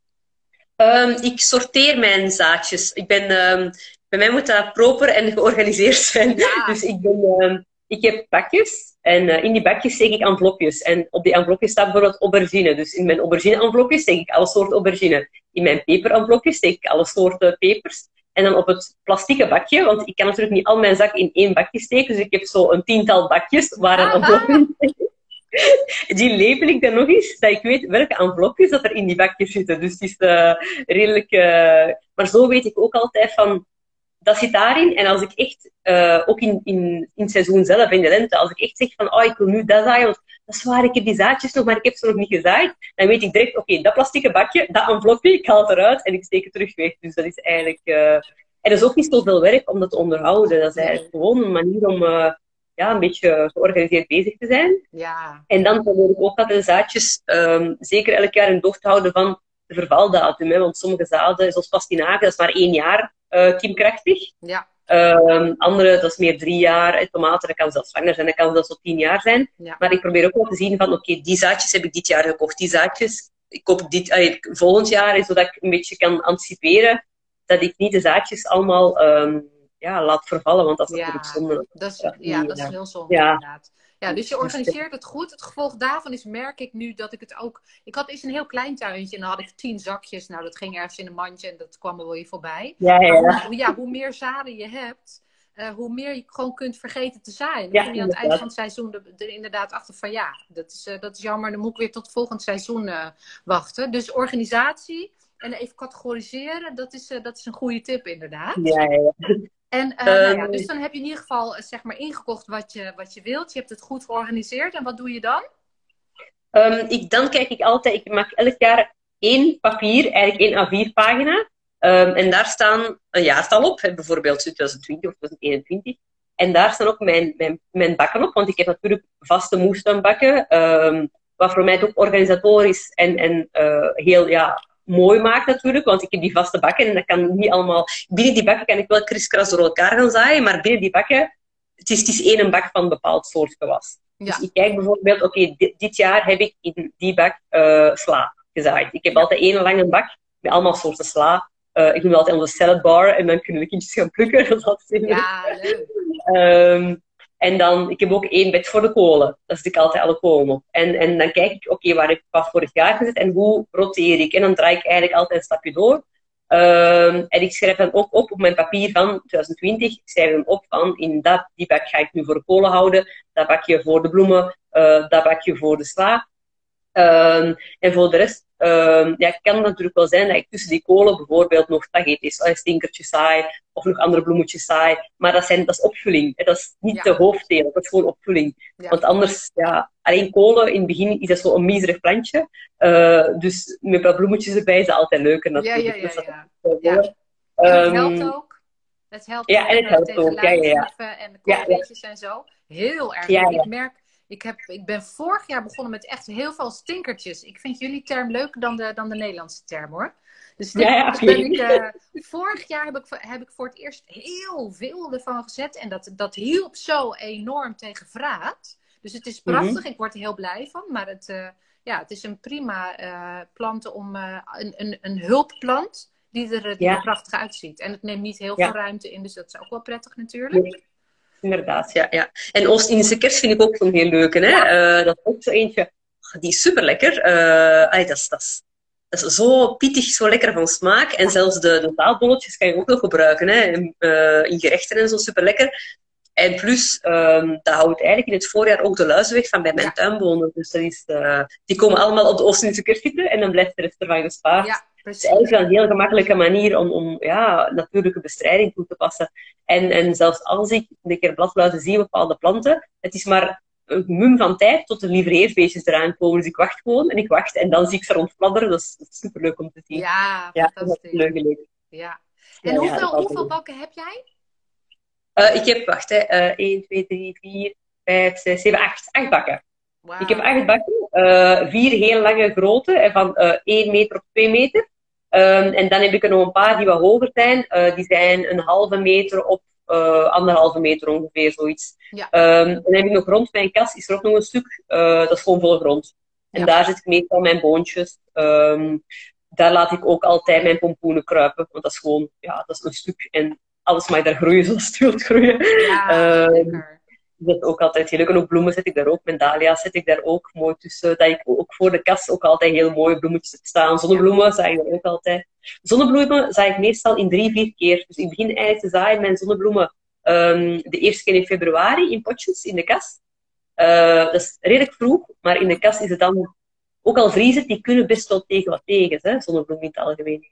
[0.76, 2.92] Um, ik sorteer mijn zaadjes.
[2.92, 3.70] Ik ben, um,
[4.09, 6.37] bij mij moet dat proper en georganiseerd zijn.
[6.66, 10.83] Dus ik, ben, ik heb bakjes en uh, in die bakjes steek ik envelopjes.
[10.83, 12.74] En op die envelopjes staat bijvoorbeeld aubergine.
[12.74, 15.28] Dus in mijn aubergine-envelopjes steek ik alle soorten aubergine.
[15.52, 18.09] In mijn peper-envelopjes steek ik alle soorten pepers.
[18.35, 21.31] En dan op het plastieke bakje, want ik kan natuurlijk niet al mijn zak in
[21.33, 22.16] één bakje steken.
[22.16, 24.77] Dus ik heb zo een tiental bakjes waar een envelop in
[26.18, 29.16] die label ik dan nog eens, dat ik weet welke envelopjes dat er in die
[29.16, 29.81] bakjes zitten.
[29.81, 30.55] Dus het is uh,
[30.87, 31.33] redelijk...
[31.33, 33.66] Uh, maar zo weet ik ook altijd van,
[34.18, 34.97] dat zit daarin.
[34.97, 38.37] En als ik echt, uh, ook in, in, in het seizoen zelf, in de lente,
[38.37, 40.85] als ik echt zeg van, oh, ik wil nu dat zaaien, want dat is waar,
[40.85, 42.74] ik heb die zaadjes nog, maar ik heb ze nog niet gezaaid.
[42.94, 46.04] Dan weet ik direct, oké, okay, dat plastieke bakje, dat envelopje, ik haal het eruit
[46.04, 46.96] en ik steek het terug weg.
[47.00, 47.80] Dus dat is eigenlijk...
[47.85, 48.20] en
[48.61, 50.61] dat is ook niet zoveel werk om dat te onderhouden.
[50.61, 52.02] Dat is eigenlijk gewoon een manier om
[52.74, 54.87] ja, een beetje georganiseerd bezig te zijn.
[54.90, 55.44] Ja.
[55.46, 58.88] En dan probeer ik ook altijd de zaadjes um, zeker elk jaar in docht te
[58.88, 60.50] houden van de vervaldatum.
[60.50, 64.33] Hè, want sommige zaden, zoals pastinaken, dat is maar één jaar uh, kiemkrachtig.
[64.38, 64.68] Ja.
[64.87, 67.09] Um, andere, dat is meer drie jaar.
[67.11, 69.51] Tomaten, dat kan zelfs langer zijn, dat kan zelfs tot tien jaar zijn.
[69.57, 69.77] Ja.
[69.79, 72.25] Maar ik probeer ook wel te zien van, oké, die zaadjes heb ik dit jaar
[72.25, 72.59] gekocht.
[72.59, 77.07] Die zaadjes, ik koop dit uh, volgend jaar, zodat ik een beetje kan anticiperen
[77.47, 81.66] dat ik niet de zaadjes allemaal um, ja, laat vervallen, want dat is natuurlijk zonde.
[81.73, 83.33] Dat is, ja, dat is heel zonde ja.
[83.33, 83.70] inderdaad.
[84.05, 85.31] Ja, dus je organiseert het goed.
[85.31, 87.62] Het gevolg daarvan is, merk ik nu dat ik het ook...
[87.85, 90.29] Ik had eens een heel klein tuintje en dan had ik tien zakjes.
[90.29, 92.75] Nou, dat ging ergens in een mandje en dat kwam er wel weer voorbij.
[92.79, 93.47] Ja, ja, ja.
[93.47, 95.23] Hoe, ja, hoe meer zaden je hebt,
[95.55, 97.73] uh, hoe meer je gewoon kunt vergeten te zaaien.
[97.73, 100.11] Dan kom je aan het eind van het seizoen er, inderdaad achter van...
[100.11, 103.07] Ja, dat is, uh, dat is jammer, dan moet ik weer tot volgend seizoen uh,
[103.45, 103.90] wachten.
[103.90, 108.57] Dus organisatie en even categoriseren, dat is, dat is een goede tip inderdaad.
[108.62, 109.37] Ja, ja, ja.
[109.74, 112.72] En uh, nou ja, dus dan heb je in ieder geval zeg maar ingekocht wat
[112.72, 113.52] je, wat je wilt.
[113.52, 114.74] Je hebt het goed georganiseerd.
[114.74, 115.42] En wat doe je dan?
[116.50, 121.48] Um, ik, dan kijk ik altijd, ik maak elk jaar één papier, eigenlijk één A4-pagina.
[121.78, 125.94] Um, en daar staan een jaartal op, bijvoorbeeld 2020 of 2021.
[126.34, 130.58] En daar staan ook mijn, mijn, mijn bakken op, want ik heb natuurlijk vaste moestuinbakken,
[130.58, 136.03] um, wat voor mij ook organisatorisch en, en uh, heel ja, mooi maakt natuurlijk, want
[136.03, 137.87] ik heb die vaste bakken en dat kan niet allemaal...
[138.09, 141.37] Binnen die bakken kan ik wel kriskras door elkaar gaan zaaien, maar binnen die bakken,
[141.75, 143.99] het is, het is één bak van een bepaald soort gewas.
[144.16, 148.35] Dus ik kijk bijvoorbeeld, oké, dit, dit, jaar heb ik in die bak uh, sla
[148.53, 148.94] gezaaid.
[148.94, 151.51] Ik heb altijd één lange bak met allemaal soorten sla.
[151.75, 154.49] Uh, ik noem altijd onze salad bar en dan kunnen de kindjes gaan plukken.
[154.61, 155.87] Dat is ja, leuk.
[156.37, 157.03] Um,
[157.37, 159.38] En dan, ik heb ook één bed voor de kolen.
[159.47, 160.64] Daar zit ik altijd alle kolen op.
[160.70, 163.66] En, en dan kijk ik, oké, waar heb ik wat vorig jaar gezet en hoe
[163.70, 164.33] roteer ik?
[164.33, 166.05] En dan draai ik eigenlijk altijd een stapje door.
[166.47, 169.92] Ehm, en ik schrijf dan ook op op mijn papier van 2020.
[169.92, 172.70] Ik schrijf dan op van in dat, die bak ga ik nu voor de kolen
[172.70, 173.07] houden.
[173.33, 174.57] Dat bakje voor de bloemen.
[174.73, 176.29] Uh, dat bakje voor de sla.
[176.96, 180.70] Um, en voor de rest um, ja, kan het natuurlijk wel zijn dat ik tussen
[180.70, 184.96] die kolen bijvoorbeeld nog tagetes, een stinkertje saai of nog andere bloemetjes saai.
[185.16, 186.37] Maar dat, zijn, dat is opvulling.
[186.44, 188.72] Dat is niet de hoofddeel, dat is gewoon opvulling.
[188.76, 192.48] Want anders, ja, alleen kolen in het begin is dat zo'n miserig plantje.
[192.78, 195.96] Uh, dus met wat bloemetjes erbij is dat altijd leuker natuurlijk.
[195.96, 196.78] Ja, ja, ja.
[196.80, 196.90] ja.
[196.90, 197.14] ja.
[197.54, 198.61] het helpt ook.
[199.09, 200.40] Het helpt ja, en het helpt ook.
[200.40, 201.18] Ja, ja, ja.
[201.18, 202.44] En de koolbeetjes en zo.
[202.66, 203.28] Heel erg.
[203.28, 207.42] Ik merk ik, heb, ik ben vorig jaar begonnen met echt heel veel stinkertjes.
[207.42, 210.14] Ik vind jullie term leuker dan de, dan de Nederlandse term hoor.
[210.56, 214.70] Dus ja, ben ik, uh, vorig jaar heb ik, heb ik voor het eerst heel
[214.70, 215.76] veel ervan gezet.
[215.76, 218.78] En dat, dat hielp zo enorm tegen vraat.
[219.00, 219.82] Dus het is prachtig.
[219.82, 219.87] Mhm.
[219.87, 220.84] Ik word er heel blij van.
[220.88, 221.48] Maar het, uh,
[221.82, 226.88] ja, het is een prima uh, plant om een, een, een hulpplant die er, die
[226.88, 227.80] er prachtig uitziet.
[227.80, 229.22] En het neemt niet heel veel ruimte in.
[229.22, 230.84] Dus dat is ook wel prettig natuurlijk
[231.44, 231.92] inderdaad.
[231.92, 232.30] Ja, ja.
[232.52, 234.38] En Oost-Indische kers vind ik ook zo'n heel leuke.
[234.38, 234.98] Hè?
[234.98, 235.90] Uh, dat is ook zo eentje.
[236.40, 237.26] Die is super lekker.
[237.26, 238.62] Uh, dat, is, dat, is,
[239.09, 241.12] dat is zo pittig, zo lekker van smaak.
[241.12, 243.48] En zelfs de, de taalbolletjes kan je ook nog gebruiken.
[243.48, 243.61] Hè?
[243.61, 245.98] In, uh, in gerechten en zo, super lekker.
[246.33, 249.72] En plus, um, dat houdt eigenlijk in het voorjaar ook de luizen weg van bij
[249.72, 249.92] mijn ja.
[249.92, 250.50] tuinbonen.
[250.54, 251.04] Dus dat is,
[251.64, 254.66] die komen allemaal op de Oost-Indische kers zitten en dan blijft de rest ervan gespaard.
[254.66, 254.87] Ja.
[255.05, 259.31] Het is eigenlijk een heel gemakkelijke manier om, om ja, natuurlijke bestrijding toe te passen.
[259.64, 263.62] En, en zelfs als ik een keer bladluizen zie op bepaalde planten, het is maar
[263.85, 266.38] een mum van tijd tot de livreerbeestjes eraan komen.
[266.38, 268.71] Dus ik wacht gewoon en ik wacht en dan zie ik ze rondfladderen.
[268.71, 269.99] Dat is, super superleuk om te zien.
[269.99, 271.12] Ja, ja fantastisch.
[271.12, 271.59] Dat is leuk.
[271.88, 272.21] Ja.
[272.62, 274.25] En hoeveel, ja, hoeveel bakken heb jij?
[275.35, 279.09] Uh, ik heb, wacht, hè, uh, 1, 2, 3, 4, 5, 6, 7, 8.
[279.11, 279.64] 8 bakken.
[280.01, 280.21] Wow.
[280.21, 281.09] Ik heb acht bakken.
[281.12, 284.88] Uh, vier heel lange grote, van 1 meter op 2 meter.
[285.35, 287.66] Um, en dan heb ik er nog een paar die wat hoger zijn.
[287.68, 291.94] Uh, die zijn een halve meter op uh, anderhalve meter ongeveer, zoiets.
[292.11, 292.29] Ja.
[292.61, 294.83] Um, en dan heb ik nog rond mijn kast, is er ook nog een stuk,
[294.88, 296.14] uh, dat is gewoon volle grond.
[296.51, 296.66] En ja.
[296.66, 298.18] daar zit ik meestal mijn boontjes.
[298.33, 299.05] Um,
[299.49, 302.85] daar laat ik ook altijd mijn pompoenen kruipen, want dat is gewoon, ja, dat is
[302.85, 303.29] een stuk.
[303.31, 305.64] En alles mag daar groeien zoals het wilt groeien.
[305.87, 306.51] Ja,
[307.37, 308.29] dat ook altijd heel leuk.
[308.29, 309.20] En ook bloemen zet ik daar ook.
[309.25, 311.18] Mijn dahlia's zet ik daar ook mooi tussen.
[311.18, 313.99] Dat ik ook voor de kast ook altijd heel mooie bloemetjes staan.
[313.99, 315.47] Zonnebloemen zaai ik ook altijd.
[315.83, 318.05] Zonnebloemen zaai ik meestal in drie, vier keer.
[318.07, 322.23] Dus ik begin eigenlijk te zaaien mijn zonnebloemen um, de eerste keer in februari in
[322.23, 323.23] potjes in de kast.
[323.77, 326.55] Uh, dat is redelijk vroeg, maar in de kast is het dan
[327.03, 330.49] ook al vriezen, die kunnen best wel tegen wat tegen, hè, zonnebloemen in het algemeen.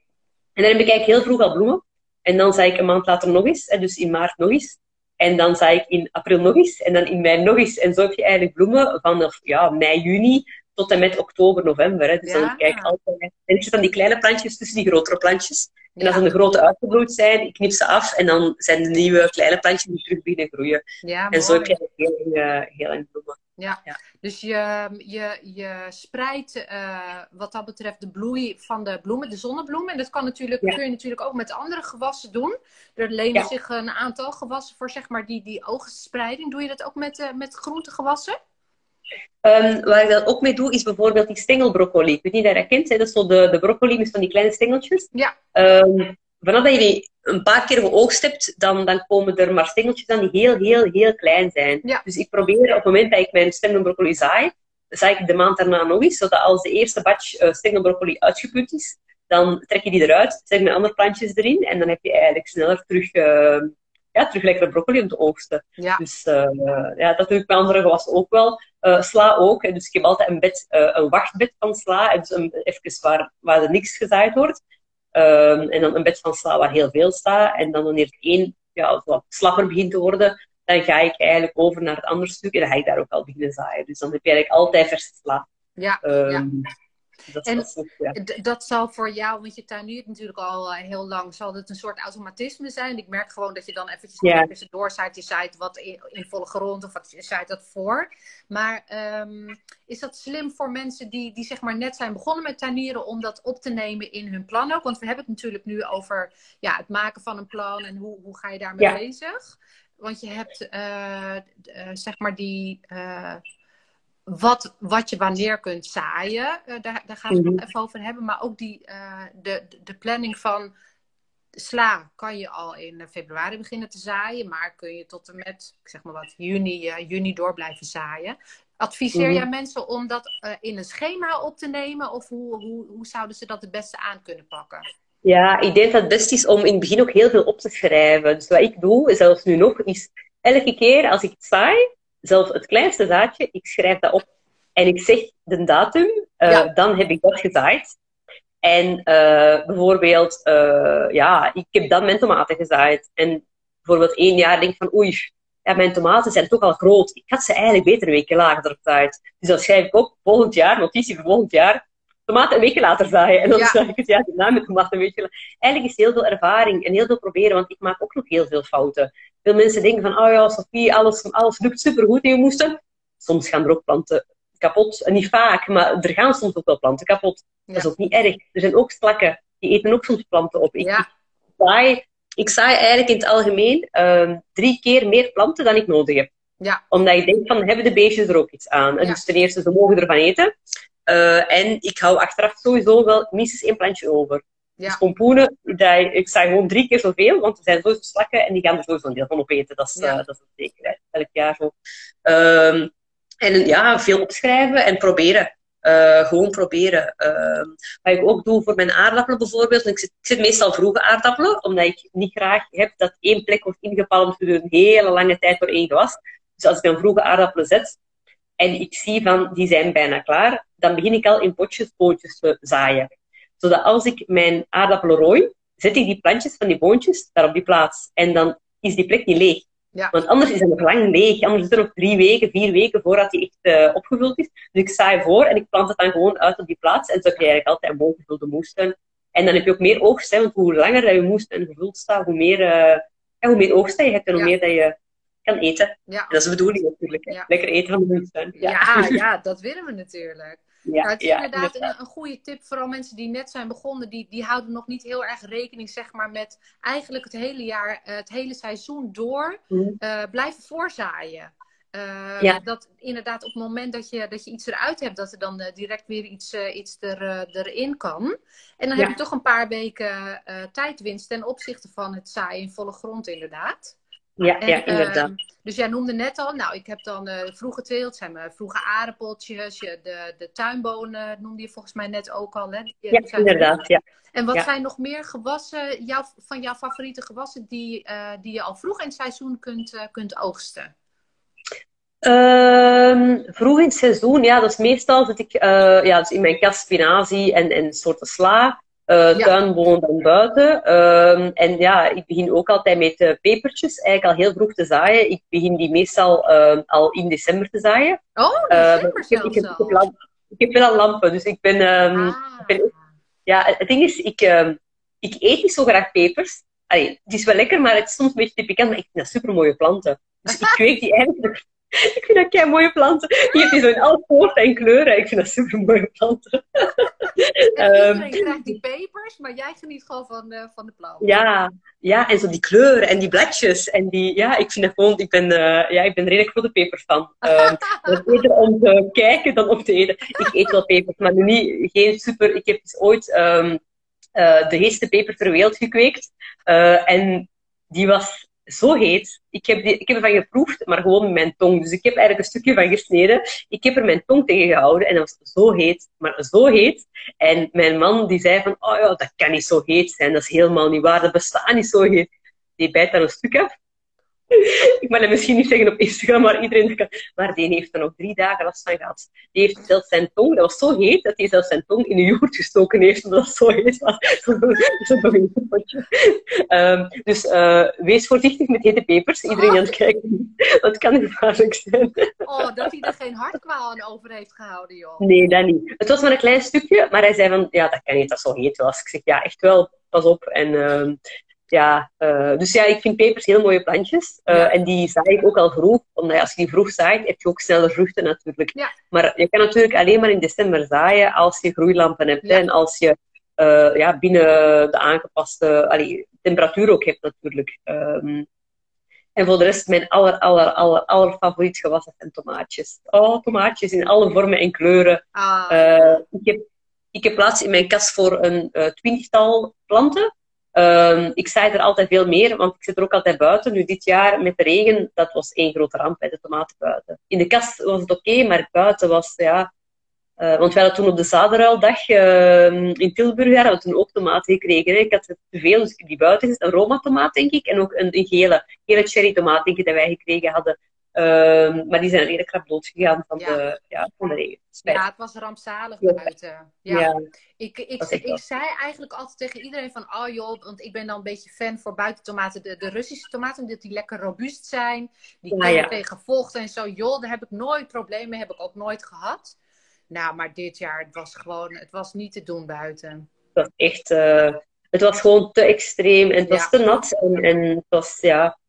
[0.53, 1.83] En dan heb ik eigenlijk heel vroeg al bloemen.
[2.21, 4.79] En dan zei ik een maand later nog eens, dus in maart nog eens.
[5.23, 6.81] En dan zei ik in april nog eens.
[6.81, 7.77] En dan in mei nog eens.
[7.77, 12.09] En zo heb je eigenlijk bloemen vanaf ja, mei, juni tot en met oktober, november.
[12.09, 12.17] Hè.
[12.17, 12.39] Dus ja.
[12.39, 13.31] dan kijk ik altijd.
[13.45, 15.69] Zet dan die kleine plantjes tussen die grotere plantjes.
[15.93, 18.13] En als dan de grote uitgebloeid zijn, ik knip ze af.
[18.13, 20.83] En dan zijn de nieuwe kleine plantjes die terug beginnen groeien.
[20.99, 23.37] Ja, en zo heb je heel, heel, heel lang bloemen.
[23.55, 23.81] Ja.
[23.83, 23.99] ja.
[24.19, 29.35] dus je, je, je spreidt uh, wat dat betreft de bloei van de bloemen, de
[29.35, 29.91] zonnebloemen.
[29.91, 30.75] En dat kan natuurlijk, ja.
[30.75, 32.57] kun je natuurlijk ook met andere gewassen doen.
[32.93, 33.47] Er lenen ja.
[33.47, 36.51] zich een aantal gewassen voor, zeg maar, die, die oogspreiding.
[36.51, 38.37] Doe je dat ook met, uh, met groentegewassen?
[39.41, 42.13] Um, waar ik dat ook mee doe, is bijvoorbeeld die stengelbroccoli.
[42.13, 42.97] Ik weet niet of je dat kent, hè?
[42.97, 45.07] dat is zo de, de broccoli met van die kleine stengeltjes.
[45.11, 45.37] Ja.
[45.51, 49.67] Um, vanaf dat je die een paar keer geoogst hebt, dan, dan komen er maar
[49.67, 51.79] stengeltjes aan die heel, heel, heel klein zijn.
[51.83, 52.01] Ja.
[52.03, 54.51] Dus ik probeer op het moment dat ik mijn stengelbroccoli zaai,
[54.89, 58.71] zaai ik de maand daarna nog eens, zodat als de eerste batch uh, stengelbroccoli uitgeput
[58.71, 62.11] is, dan trek je die eruit, zet je andere plantjes erin en dan heb je
[62.13, 63.61] eigenlijk sneller terug, uh,
[64.11, 65.65] ja, terug lekkere broccoli om te oogsten.
[65.69, 65.97] Ja.
[65.97, 68.59] Dus uh, ja, dat doe ik bij andere gewassen ook wel.
[68.99, 73.01] Sla ook, dus ik heb altijd een, bed, een wachtbed van sla, dus een, even
[73.01, 74.61] waar, waar er niks gezaaid wordt.
[75.11, 77.59] Um, en dan een bed van sla waar heel veel staat.
[77.59, 81.51] En dan wanneer het één ja, wat slapper begint te worden, dan ga ik eigenlijk
[81.55, 83.85] over naar het andere stuk en dan ga ik daar ook al beginnen zaaien.
[83.85, 85.47] Dus dan heb je eigenlijk altijd verse sla.
[85.73, 86.47] Ja, um, ja.
[87.33, 88.41] Dat, en dat, ja.
[88.41, 91.75] dat zal voor jou, want je tuiniert natuurlijk al uh, heel lang, zal het een
[91.75, 92.97] soort automatisme zijn.
[92.97, 94.45] Ik merk gewoon dat je dan eventjes ja.
[94.45, 95.15] tussendoor zaait.
[95.15, 98.13] Je zaait wat in, in, volle grond of wat, je zaait dat voor.
[98.47, 98.83] Maar
[99.21, 103.05] um, is dat slim voor mensen die, die zeg maar net zijn begonnen met tuinieren
[103.05, 104.83] om dat op te nemen in hun plan ook?
[104.83, 108.21] Want we hebben het natuurlijk nu over ja, het maken van een plan en hoe,
[108.21, 109.57] hoe ga je daarmee bezig?
[109.95, 112.79] Want je hebt uh, uh, zeg maar die
[114.23, 116.61] wat, wat je wanneer kunt zaaien.
[116.65, 118.23] Uh, daar, daar gaan we het nog even over hebben.
[118.23, 120.75] Maar ook die, uh, de, de planning van
[121.51, 125.75] sla kan je al in februari beginnen te zaaien, maar kun je tot en met,
[125.83, 128.37] ik zeg maar wat, juni, juni door blijven zaaien.
[128.77, 132.11] Adviseer mm jij mensen om dat in een schema op te nemen?
[132.11, 134.79] Of hoe, hoe, hoe zouden ze dat het beste aan kunnen pakken?
[135.19, 137.59] Ja, ik denk dat het best is om in het begin ook heel veel op
[137.59, 138.35] te schrijven.
[138.35, 140.09] Dus wat ik doe, zelfs nu nog, is
[140.41, 141.77] elke keer als ik het zaai,
[142.27, 144.25] zelfs het kleinste zaadje, ik schrijf dat op.
[144.73, 147.97] En ik zeg de datum, uh, dan heb ik dat gezaaid.
[148.59, 153.09] En uh, bijvoorbeeld, uh, ja, ik heb dan mijn tomaten gezaaid.
[153.13, 153.45] En
[153.81, 155.17] bijvoorbeeld één jaar denk ik van, oei,
[155.63, 157.15] ja, mijn tomaten zijn toch al groot.
[157.15, 159.33] Ik had ze eigenlijk beter een weekje lager gezaaid.
[159.39, 161.87] Dus dat schrijf ik op, volgend jaar, notitie voor volgend jaar
[162.25, 163.41] tomaten een weekje later zaaien.
[163.41, 163.73] En dan ja.
[163.73, 167.05] ik het jaar daarna met tomaten een weekje Eigenlijk is heel veel ervaring en heel
[167.05, 169.11] veel proberen, want ik maak ook nog heel veel fouten.
[169.43, 172.83] Veel mensen denken van, oh ja, Sophie, alles, alles lukt supergoed in je moesten.
[173.17, 174.25] Soms gaan er ook planten
[174.57, 175.05] kapot.
[175.05, 177.43] En niet vaak, maar er gaan soms ook wel planten kapot.
[177.65, 178.35] Dat is ook niet erg.
[178.51, 180.75] Er zijn ook slakken, die eten ook soms planten op.
[180.75, 181.09] Ik, ja.
[181.57, 182.03] saai,
[182.35, 186.29] ik eigenlijk in het algemeen um, drie keer meer planten dan ik nodig heb.
[186.57, 186.85] Ja.
[186.89, 188.99] Omdat ik denk van, hebben de beestjes er ook iets aan?
[188.99, 190.55] En dus ten eerste, ze mogen ervan eten.
[191.05, 194.43] Uh, en ik hou achteraf sowieso wel minstens één plantje over.
[194.75, 194.87] Ja.
[194.87, 195.57] Dus pompoenen,
[196.13, 198.83] ik sta gewoon drie keer zoveel, want er zijn sowieso slakken en die gaan er
[198.83, 199.75] sowieso een deel van opeten.
[199.75, 200.11] Dat is, ja.
[200.11, 200.99] uh, dat is een zekerheid.
[201.11, 201.71] Elk jaar zo.
[202.21, 202.93] Um,
[203.37, 205.57] en ja, veel opschrijven en proberen.
[205.81, 207.13] Uh, gewoon proberen.
[207.17, 209.85] Uh, wat ik ook doe voor mijn aardappelen bijvoorbeeld.
[209.85, 213.63] Ik zit, ik zit, meestal vroege aardappelen, omdat ik niet graag heb dat één plek
[213.63, 216.17] wordt ingepalmd voor een hele lange tijd door één gewas.
[216.55, 217.97] Dus als ik dan vroege aardappelen zet,
[218.55, 222.39] en ik zie van die zijn bijna klaar, dan begin ik al in potjes boontjes
[222.39, 223.17] te zaaien.
[223.57, 227.53] Zodat als ik mijn aardappelen rooi, zet ik die plantjes van die boontjes daar op
[227.53, 228.09] die plaats.
[228.13, 229.63] En dan is die plek niet leeg.
[229.89, 230.09] Ja.
[230.11, 231.41] Want anders is het nog lang leeg.
[231.41, 234.49] Anders is het nog drie weken, vier weken voordat die echt uh, opgevuld is.
[234.71, 237.09] Dus ik zaai voor en ik plant het dan gewoon uit op die plaats.
[237.09, 238.95] En zo heb je eigenlijk altijd een bovengevulde moestuin.
[239.31, 240.31] En dan heb je ook meer oogst.
[240.31, 242.97] Hè, want hoe langer dat je moestuin gevuld staat, hoe meer, uh,
[243.39, 244.97] hoe meer oogst je hebt en hoe meer dat je
[245.43, 245.97] kan eten.
[246.03, 246.25] Ja.
[246.27, 247.43] dat is de bedoeling natuurlijk.
[247.47, 248.55] Lekker eten van de moestuin.
[248.59, 248.69] Ja.
[248.69, 250.59] ja, ja, dat willen we natuurlijk.
[250.83, 252.63] Ja, het is inderdaad een, een, goede tip.
[252.63, 256.13] Vooral mensen die net zijn begonnen, die, die houden nog niet heel erg rekening zeg
[256.13, 259.95] maar, met eigenlijk het hele jaar, uh, het hele seizoen door mm.
[259.99, 261.53] uh, blijven voorzaaien.
[261.91, 262.59] Uh, ja.
[262.59, 265.71] Dat inderdaad op het moment dat je, dat je iets eruit hebt, dat er dan
[265.73, 268.37] direct weer iets, iets er, erin kan.
[268.77, 272.71] En dan heb je toch een paar weken tijdwinst ten opzichte van het zaaien in
[272.71, 273.97] volle grond, inderdaad.
[274.35, 275.29] Ja, ja inderdaad.
[275.29, 278.51] Uh, dus jij noemde net al, nou, ik heb dan uh, vroege teelt, zijn mijn
[278.51, 282.93] vroege aardappeltjes, de, de tuinbonen noemde je volgens mij net ook al, hè?
[282.99, 284.01] ja, inderdaad, ja.
[284.31, 288.61] En wat zijn nog meer gewassen jouw, van jouw favoriete gewassen die, uh, die je
[288.61, 290.95] al vroeg in het seizoen kunt, uh, kunt oogsten?
[292.19, 296.59] Um, vroeg in het seizoen, ja, dat is meestal dat ik ja, dus in mijn
[296.59, 298.82] kast spinazie en, en soorten sla.
[299.05, 299.45] Uh, ja.
[299.45, 300.81] tuinbonen dan buiten.
[300.85, 304.85] Uh, en ja, ik begin ook altijd met uh, pepertjes, eigenlijk al heel vroeg te
[304.85, 305.29] zaaien.
[305.29, 308.21] Ik begin die meestal uh, al in december te zaaien.
[308.33, 310.13] Oh, december ik, heb, ik, heb, ik, heb
[310.49, 311.75] ik heb wel al lampen, dus ik ben...
[311.75, 312.35] Um, ah.
[312.59, 312.93] ik ben
[313.43, 314.41] ja, het ding is, ik,
[315.19, 316.63] ik eet niet zo graag pepers.
[316.87, 318.89] Allee, het is wel lekker, maar het is soms een beetje te pikant.
[318.89, 320.19] Maar ik vind dat super mooie planten.
[320.41, 321.65] Dus ik kweek die eigenlijk
[322.17, 323.27] ik vind dat kei mooie planten.
[323.29, 325.17] Je hebt die zo in alle soorten en kleuren.
[325.17, 326.65] Ik vind dat super mooie planten.
[327.73, 331.27] En iedereen krijgt die pepers, maar jij geniet gewoon van, uh, van de planten.
[331.27, 333.89] Ja, ja, en zo die kleuren en die bladjes.
[333.89, 336.71] En die, ja, ik vind dat gewoon, ik ben, uh, ja, ik ben redelijk grote
[336.71, 337.33] pepers van.
[337.39, 337.77] Um,
[338.25, 340.15] beter om te kijken dan om te eten.
[340.27, 342.55] Ik eet wel pepers, maar nu niet, geen super.
[342.55, 343.79] Ik heb dus ooit um,
[344.33, 346.31] uh, de heetste peper ter wereld gekweekt.
[347.05, 347.49] en
[347.87, 349.41] die was zo heet.
[349.49, 351.81] Ik heb, ik heb ervan geproefd, maar gewoon met mijn tong.
[351.81, 353.41] Dus ik heb eigenlijk een stukje van gesneden.
[353.67, 356.09] Ik heb er mijn tong tegen gehouden en dat was zo heet.
[356.17, 357.07] Maar zo heet.
[357.37, 360.33] En mijn man die zei van, oh ja, dat kan niet zo heet zijn.
[360.33, 361.21] Dat is helemaal niet waar.
[361.21, 362.29] Dat bestaat niet zo heet.
[362.75, 363.77] Die bijt daar een stuk af
[364.99, 367.07] ik mag het misschien niet zeggen op Instagram, maar iedereen kan.
[367.35, 369.29] Maar die heeft er nog drie dagen last van gehad.
[369.51, 372.15] Die heeft zelfs zijn tong, dat was zo heet, dat hij zelfs zijn tong in
[372.15, 374.17] de yoghurt gestoken heeft, omdat het zo heet was.
[376.67, 380.55] um, dus uh, wees voorzichtig met hete pepers, iedereen aan het kijken.
[380.81, 382.11] Dat kan gevaarlijk zijn.
[382.37, 385.19] oh, dat hij er geen hartkwaal aan over heeft gehouden, joh.
[385.19, 385.93] Nee, dat niet.
[385.97, 388.39] Het was maar een klein stukje, maar hij zei van, ja, dat kan niet, dat
[388.39, 388.99] zo heet was.
[388.99, 390.43] Ik zeg, ja, echt wel, pas op.
[390.43, 391.13] En uh,
[391.65, 394.41] ja, uh, dus ja, ik vind pepers heel mooie plantjes.
[394.45, 396.01] Uh, En die zaai ik ook al vroeg.
[396.13, 398.71] Omdat als je die vroeg zaait, heb je ook sneller vruchten natuurlijk.
[398.73, 398.91] Ja.
[399.09, 402.49] Maar je kan natuurlijk alleen maar in december zaaien als je groeilampen hebt.
[402.49, 403.17] En als je
[403.55, 404.43] uh, ja, binnen
[404.91, 407.79] de aangepaste allee, temperatuur ook hebt natuurlijk.
[407.83, 408.47] Um,
[409.33, 412.99] en voor de rest, mijn aller, aller, aller, aller favoriet gewassen zijn tomaatjes.
[413.03, 415.25] Oh, tomaatjes in alle vormen en kleuren.
[415.31, 416.19] Ah.
[416.29, 416.61] ik, heb,
[417.11, 420.33] ik heb plaats in mijn kast voor een twintigtal planten.
[420.73, 423.73] Ehm, ik zei er altijd veel meer, want ik zit er ook altijd buiten.
[423.73, 427.19] Nu dit jaar met de regen, dat was één grote ramp bij de tomaten buiten.
[427.27, 429.73] In de kast was het oké, maar buiten was, ja...
[430.37, 434.11] Uh, want we hadden toen op de zadenruildag uh, in Tilburg hadden we toen ook
[434.11, 434.99] tomaten gekregen.
[434.99, 436.63] Ik had te veel, dus die buiten gezet.
[436.63, 437.65] Een Roma tomaat, denk ik.
[437.65, 440.79] En ook een, een gele, gele cherry tomaat, denk ik, dat wij gekregen hadden.
[441.13, 443.55] Uh, maar die zijn redelijk krap dood gegaan van, ja.
[443.55, 444.59] de, ja, van de regen.
[444.71, 444.97] Spijt.
[444.97, 446.73] Ja, het was rampzalig buiten.
[446.81, 446.99] Ja.
[446.99, 447.21] ja.
[447.57, 451.07] Ik, ik, ik, ik, zei eigenlijk altijd tegen iedereen van, oh joh, want ik ben
[451.07, 455.11] dan een beetje fan voor buitentomaten, de, de Russische tomaten, omdat die lekker robuust zijn.
[455.41, 456.87] Die kunnen tegen vocht en zo.
[456.87, 459.57] Joh, daar heb ik nooit problemen mee, heb ik ook nooit gehad.
[460.07, 463.29] Nou, maar dit jaar, het was gewoon, het was niet te doen buiten.
[463.53, 464.55] Het was echt, uh,
[464.89, 467.21] het was gewoon te extreem en het was te nat.
[467.21, 468.59] En, en het was, ja,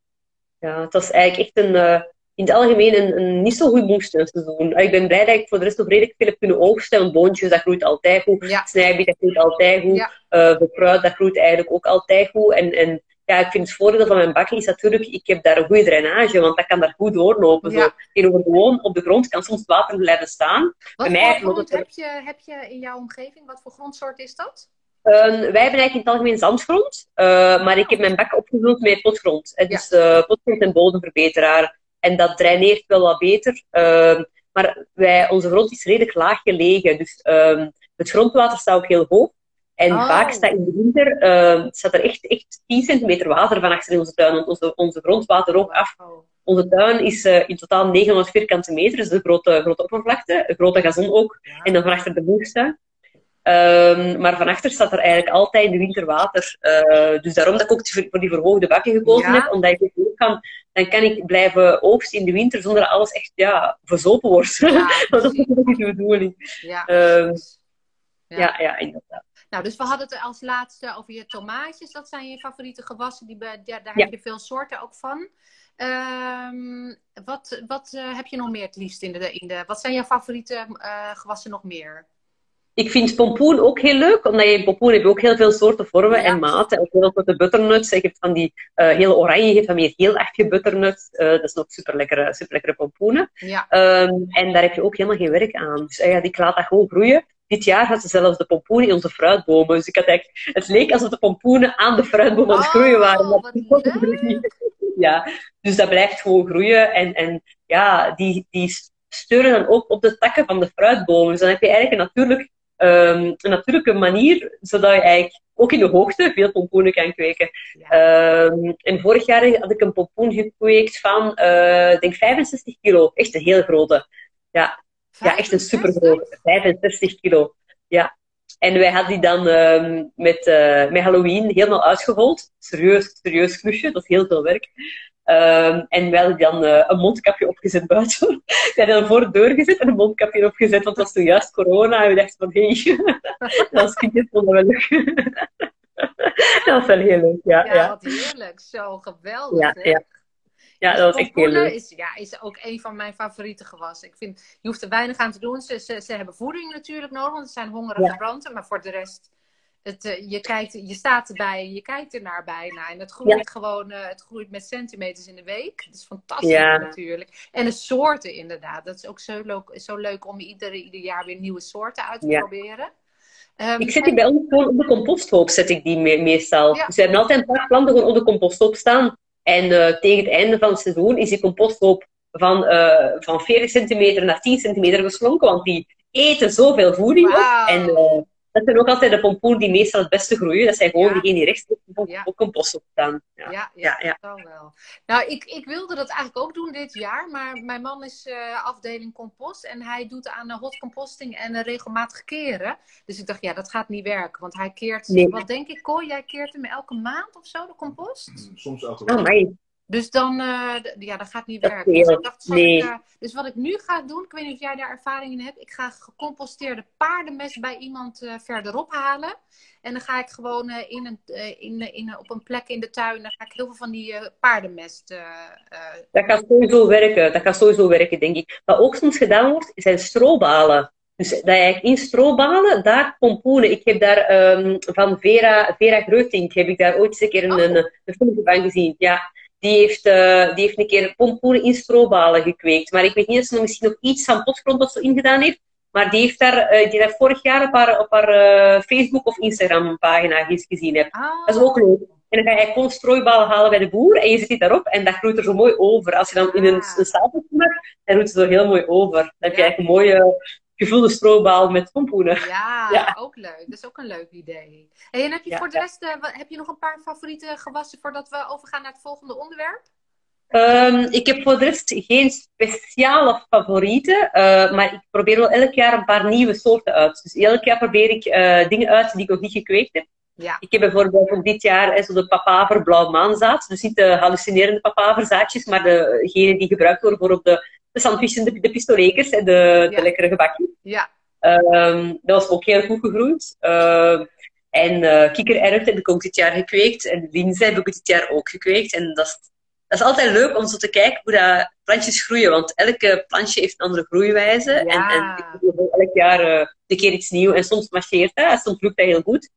[0.58, 2.02] ja, het was eigenlijk echt een, uh,
[2.34, 4.76] in het algemeen een, een niet zo goed moestuinseizoen.
[4.76, 6.98] Ik ben blij dat ik voor de rest nog redelijk veel heb kunnen oogsten.
[6.98, 8.48] Want boontjes, dat groeit altijd goed.
[8.48, 8.64] Ja.
[8.64, 9.96] Snijbiet, dat groeit altijd goed.
[9.96, 10.10] Ja.
[10.30, 12.54] Uh, fruit, dat groeit eigenlijk ook altijd goed.
[12.54, 15.56] En, en ja, ik vind het voordeel van mijn bakken is natuurlijk, ik heb daar
[15.56, 17.70] een goede drainage, want dat kan daar goed doorlopen.
[17.70, 17.94] Ja.
[18.14, 18.30] Zo.
[18.42, 20.62] Gewoon op de grond kan soms water blijven staan.
[20.62, 23.46] Wat Bij mij, grond heb, je, heb je in jouw omgeving?
[23.46, 24.68] Wat voor grondsoort is dat?
[25.04, 27.26] Uh, wij hebben eigenlijk in het algemeen zandgrond, uh,
[27.64, 29.52] maar ik heb mijn bak opgevuld met potgrond.
[29.54, 29.66] Ja.
[29.66, 31.78] Dus uh, potgrond en bodemverbeteraar.
[32.04, 33.62] En dat draineert wel wat beter.
[33.70, 36.98] Ehm, maar wij, onze grond is redelijk laag gelegen.
[36.98, 39.30] Dus ehm, het grondwater staat ook heel hoog.
[39.74, 40.06] En oh.
[40.06, 43.92] vaak staat in de winter uh, staat er echt, echt 10 centimeter water van achter
[43.92, 44.34] in onze tuin.
[44.34, 45.94] Want onze, onze grondwater ook af.
[46.44, 50.44] Onze tuin is uh, in totaal 900 vierkante meter, dus een grote, grote oppervlakte.
[50.46, 51.38] Een grote gazon ook.
[51.62, 52.78] En dan van achter de moestuin.
[53.48, 56.56] Um, maar van achter staat er eigenlijk altijd in de winter water.
[56.60, 59.40] Uh, dus daarom dat ik ook voor die verhoogde bakken gekozen ja.
[59.40, 59.52] heb.
[59.52, 60.40] Omdat ik ook kan,
[60.72, 64.56] dan kan ik blijven oogsten in de winter zonder dat alles echt ja, verzopen wordt.
[64.56, 66.58] Ja, dat is ook de bedoeling.
[66.60, 66.88] Ja.
[66.88, 67.32] Um,
[68.26, 68.38] ja.
[68.38, 69.24] ja, ja, inderdaad.
[69.50, 71.92] Nou, dus we hadden het als laatste over je tomaatjes.
[71.92, 73.26] Dat zijn je favoriete gewassen.
[73.26, 75.28] Die, daar, daar heb je veel soorten ook van.
[75.76, 79.64] Um, wat wat uh, heb je nog meer het liefst in de, in de...
[79.66, 82.06] Wat zijn jouw favoriete uh, gewassen nog meer?
[82.74, 85.52] Ik vind pompoen ook heel leuk, omdat je in pompoen heb je ook heel veel
[85.52, 86.24] soorten, vormen ja.
[86.24, 86.80] en maten.
[86.80, 87.90] Ook heel veel butternuts.
[87.90, 90.16] Je hebt van die uh, heel oranje, je hebt van meer heel
[90.48, 91.08] butternut.
[91.12, 93.30] Uh, dat is nog super lekkere, super lekkere pompoenen.
[93.34, 93.66] Ja.
[94.02, 95.86] Um, en daar heb je ook helemaal geen werk aan.
[95.86, 97.24] Dus uh, ja, ik laat dat gewoon groeien.
[97.46, 99.76] Dit jaar had ze zelfs de pompoenen in onze fruitbomen.
[99.76, 102.98] Dus ik had eigenlijk, het leek alsof de pompoenen aan de fruitbomen aan het groeien
[102.98, 103.32] waren.
[103.32, 104.40] Oh,
[104.96, 105.28] ja,
[105.60, 106.92] dus dat blijft gewoon groeien.
[106.92, 108.76] En, en ja, die, die
[109.08, 111.30] steunen dan ook op de takken van de fruitbomen.
[111.30, 115.72] Dus dan heb je eigenlijk een natuurlijk um, een natuurlijke manier, zodat je eigenlijk ook
[115.72, 117.50] in de hoogte veel pompoenen kan kweken.
[117.78, 118.44] Ja.
[118.44, 123.10] Um, en vorig jaar had ik een pompoen gekweekt van, uh, denk 65 kilo.
[123.14, 124.06] Echt een heel grote.
[124.50, 124.84] Ja,
[125.18, 126.38] ja echt een supergrote.
[126.42, 127.54] 65 kilo.
[127.86, 128.16] Ja.
[128.58, 132.50] En wij hadden die dan um, met, uh, met Halloween helemaal uitgehold.
[132.58, 133.90] Serieus, serieus klusje.
[133.90, 134.68] Dat is heel veel werk.
[135.26, 138.42] Um, en hadden dan uh, een mondkapje opgezet buiten.
[138.46, 141.24] we hadden dan voor de deur gezet en een mondkapje opgezet, want het was toen
[141.24, 142.02] juist corona.
[142.02, 143.20] En we dachten van, hé, hey,
[143.70, 144.88] dat kindjes vonden wel leuk.
[146.64, 147.64] dat was wel heel leuk, ja.
[147.64, 147.88] Ja, ja.
[147.88, 148.60] wat heerlijk.
[148.60, 150.02] Zo geweldig, ja, ja.
[150.78, 151.72] Ja, dat was echt heel leuk.
[151.72, 154.08] Is, ja, is ook een van mijn favoriete gewassen.
[154.08, 155.60] Ik vind, je hoeft er weinig aan te doen.
[155.60, 158.16] Ze, ze, ze hebben voeding natuurlijk nodig, want het zijn hongerige ja.
[158.16, 158.52] planten.
[158.52, 159.30] Maar voor de rest
[159.84, 162.90] het, uh, je, kijkt, je staat erbij, je kijkt er naar bijna.
[162.90, 163.50] En het groeit ja.
[163.52, 165.84] gewoon, uh, het groeit met centimeters in de week.
[165.86, 166.78] Dat is fantastisch ja.
[166.78, 167.48] natuurlijk.
[167.52, 168.84] En de soorten inderdaad.
[168.84, 172.20] Dat is ook zo leuk, zo leuk om ieder, ieder jaar weer nieuwe soorten uit
[172.20, 172.38] te ja.
[172.38, 172.90] proberen.
[173.56, 176.74] Um, ik zet die bij ons gewoon op de composthoop, zet ik die me meestal.
[176.74, 179.16] Dus we hebben altijd een paar planten gewoon op de composthoop staan.
[179.42, 182.64] En uh, tegen het einde van het seizoen is die composthoop van,
[183.18, 185.48] van 40 centimeter naar 10 centimeter geslonken.
[185.48, 187.38] Want die eten zoveel voeding wow.
[187.38, 187.68] op.
[187.68, 190.66] En dat zijn ook altijd de pompoenen die meestal het beste groeien.
[190.66, 191.12] Dat zijn gewoon ja.
[191.12, 192.22] diegenen die rechtstreeks op, ja.
[192.24, 193.20] op compost staan.
[193.34, 194.72] Ja, ja, ja, ja, dat wel.
[195.06, 197.28] Nou, ik, ik wilde dat eigenlijk ook doen dit jaar.
[197.28, 199.64] Maar mijn man is uh, afdeling compost.
[199.64, 202.78] En hij doet aan uh, hot composting en uh, regelmatig keren.
[203.04, 204.40] Dus ik dacht, ja, dat gaat niet werken.
[204.40, 205.28] Want hij keert, nee.
[205.28, 208.50] wat denk ik, Kooi, jij keert hem elke maand of zo, de compost?
[208.54, 209.16] Soms elke week.
[209.16, 209.58] Oh, nee.
[209.86, 211.92] Dus dan, uh, ja, dat gaat niet werken.
[211.92, 212.76] Dus, ik dacht, nee.
[212.76, 215.32] ik, uh, dus wat ik nu ga doen, ik weet niet of jij daar ervaring
[215.32, 215.60] in hebt.
[215.60, 219.34] Ik ga gecomposteerde paardenmest bij iemand uh, verderop halen.
[219.80, 221.20] En dan ga ik gewoon in een,
[221.58, 224.14] in, in, op een plek in de tuin, dan ga ik heel veel van die
[224.40, 225.14] paardenmest...
[226.10, 228.62] dat gaat sowieso werken, dat gaat sowieso werken, denk ik.
[228.64, 230.92] Wat ook soms gedaan wordt, zijn strobalen.
[231.16, 233.70] Dus dat je eigenlijk in strobalen, daar pompoenen.
[233.70, 237.44] Ik heb daar um, van Vera, Vera Greutink, heb ik daar ooit eens een keer
[237.44, 237.62] een, oh.
[237.62, 238.94] een, een filmpje van gezien.
[238.98, 239.32] Ja,
[239.64, 242.92] die heeft, uh, die heeft een keer pompoenen in strobalen gekweekt.
[242.92, 245.40] Maar ik weet niet of ze nog misschien nog iets aan potgrond wat zo ingedaan
[245.40, 245.60] heeft.
[245.90, 249.26] Maar die heeft daar, uh, die heeft vorig jaar op haar, op haar uh, Facebook
[249.26, 251.08] of Instagram pagina gezien heb.
[251.10, 251.46] Ah.
[251.46, 252.00] Dat is ook leuk.
[252.28, 254.86] En dan ga je gewoon strooiballen halen bij de boer en je zet die daarop
[254.86, 256.14] en dat groeit er zo mooi over.
[256.14, 256.98] Als je dan in een, Ah.
[256.98, 259.18] een stapel maakt, dan groeit het er zo heel mooi over.
[259.18, 260.36] Dan heb je eigenlijk een mooie
[260.76, 262.38] gevulde stroobaal met pompoenen.
[262.46, 263.16] Ja, Ja.
[263.18, 263.64] ook leuk.
[263.66, 264.88] Dat is ook een leuk idee.
[265.10, 267.52] Hey, en heb je Ja, voor de rest eh, heb je nog een paar favoriete
[267.56, 269.82] gewassen voordat we overgaan naar het volgende onderwerp?
[270.48, 275.72] Ehm, ik heb voor de rest geen speciale favorieten, eh, maar ik probeer wel elk
[275.72, 277.20] jaar een paar nieuwe soorten uit.
[277.22, 280.06] Dus elk jaar probeer ik eh, dingen uit die ik nog niet gekweekt heb.
[280.34, 280.56] Ja.
[280.60, 283.68] Ik heb bijvoorbeeld voor dit jaar zo de papaver blauw maanzaad.
[283.68, 288.44] Dus niet de hallucinerende papaverzaadjes, maar degene die gebruikt worden voor op de, de sandwiches,
[288.44, 289.52] de, de pistolekers en de,
[289.90, 289.96] Ja.
[289.96, 290.68] de lekkere gebakjes.
[290.82, 291.10] Ja.
[291.40, 293.56] Ehm, dat was ook heel goed gegroeid.
[293.60, 294.24] Ehm,
[294.70, 297.04] en eh kikkererwten heb ik ook dit jaar gekweekt.
[297.06, 298.94] En linzen heb ik dit jaar ook gekweekt.
[298.94, 299.38] En dat is,
[299.88, 302.50] dat is altijd leuk om zo te kijken hoe dat plantjes groeien.
[302.50, 304.72] Want elke plantje heeft een andere groeiwijze.
[304.72, 304.80] Ja.
[304.80, 307.54] En, en ik probeer elk jaar eh, een keer iets nieuws.
[307.56, 309.50] En soms marcheert dat, soms lukt dat heel goed.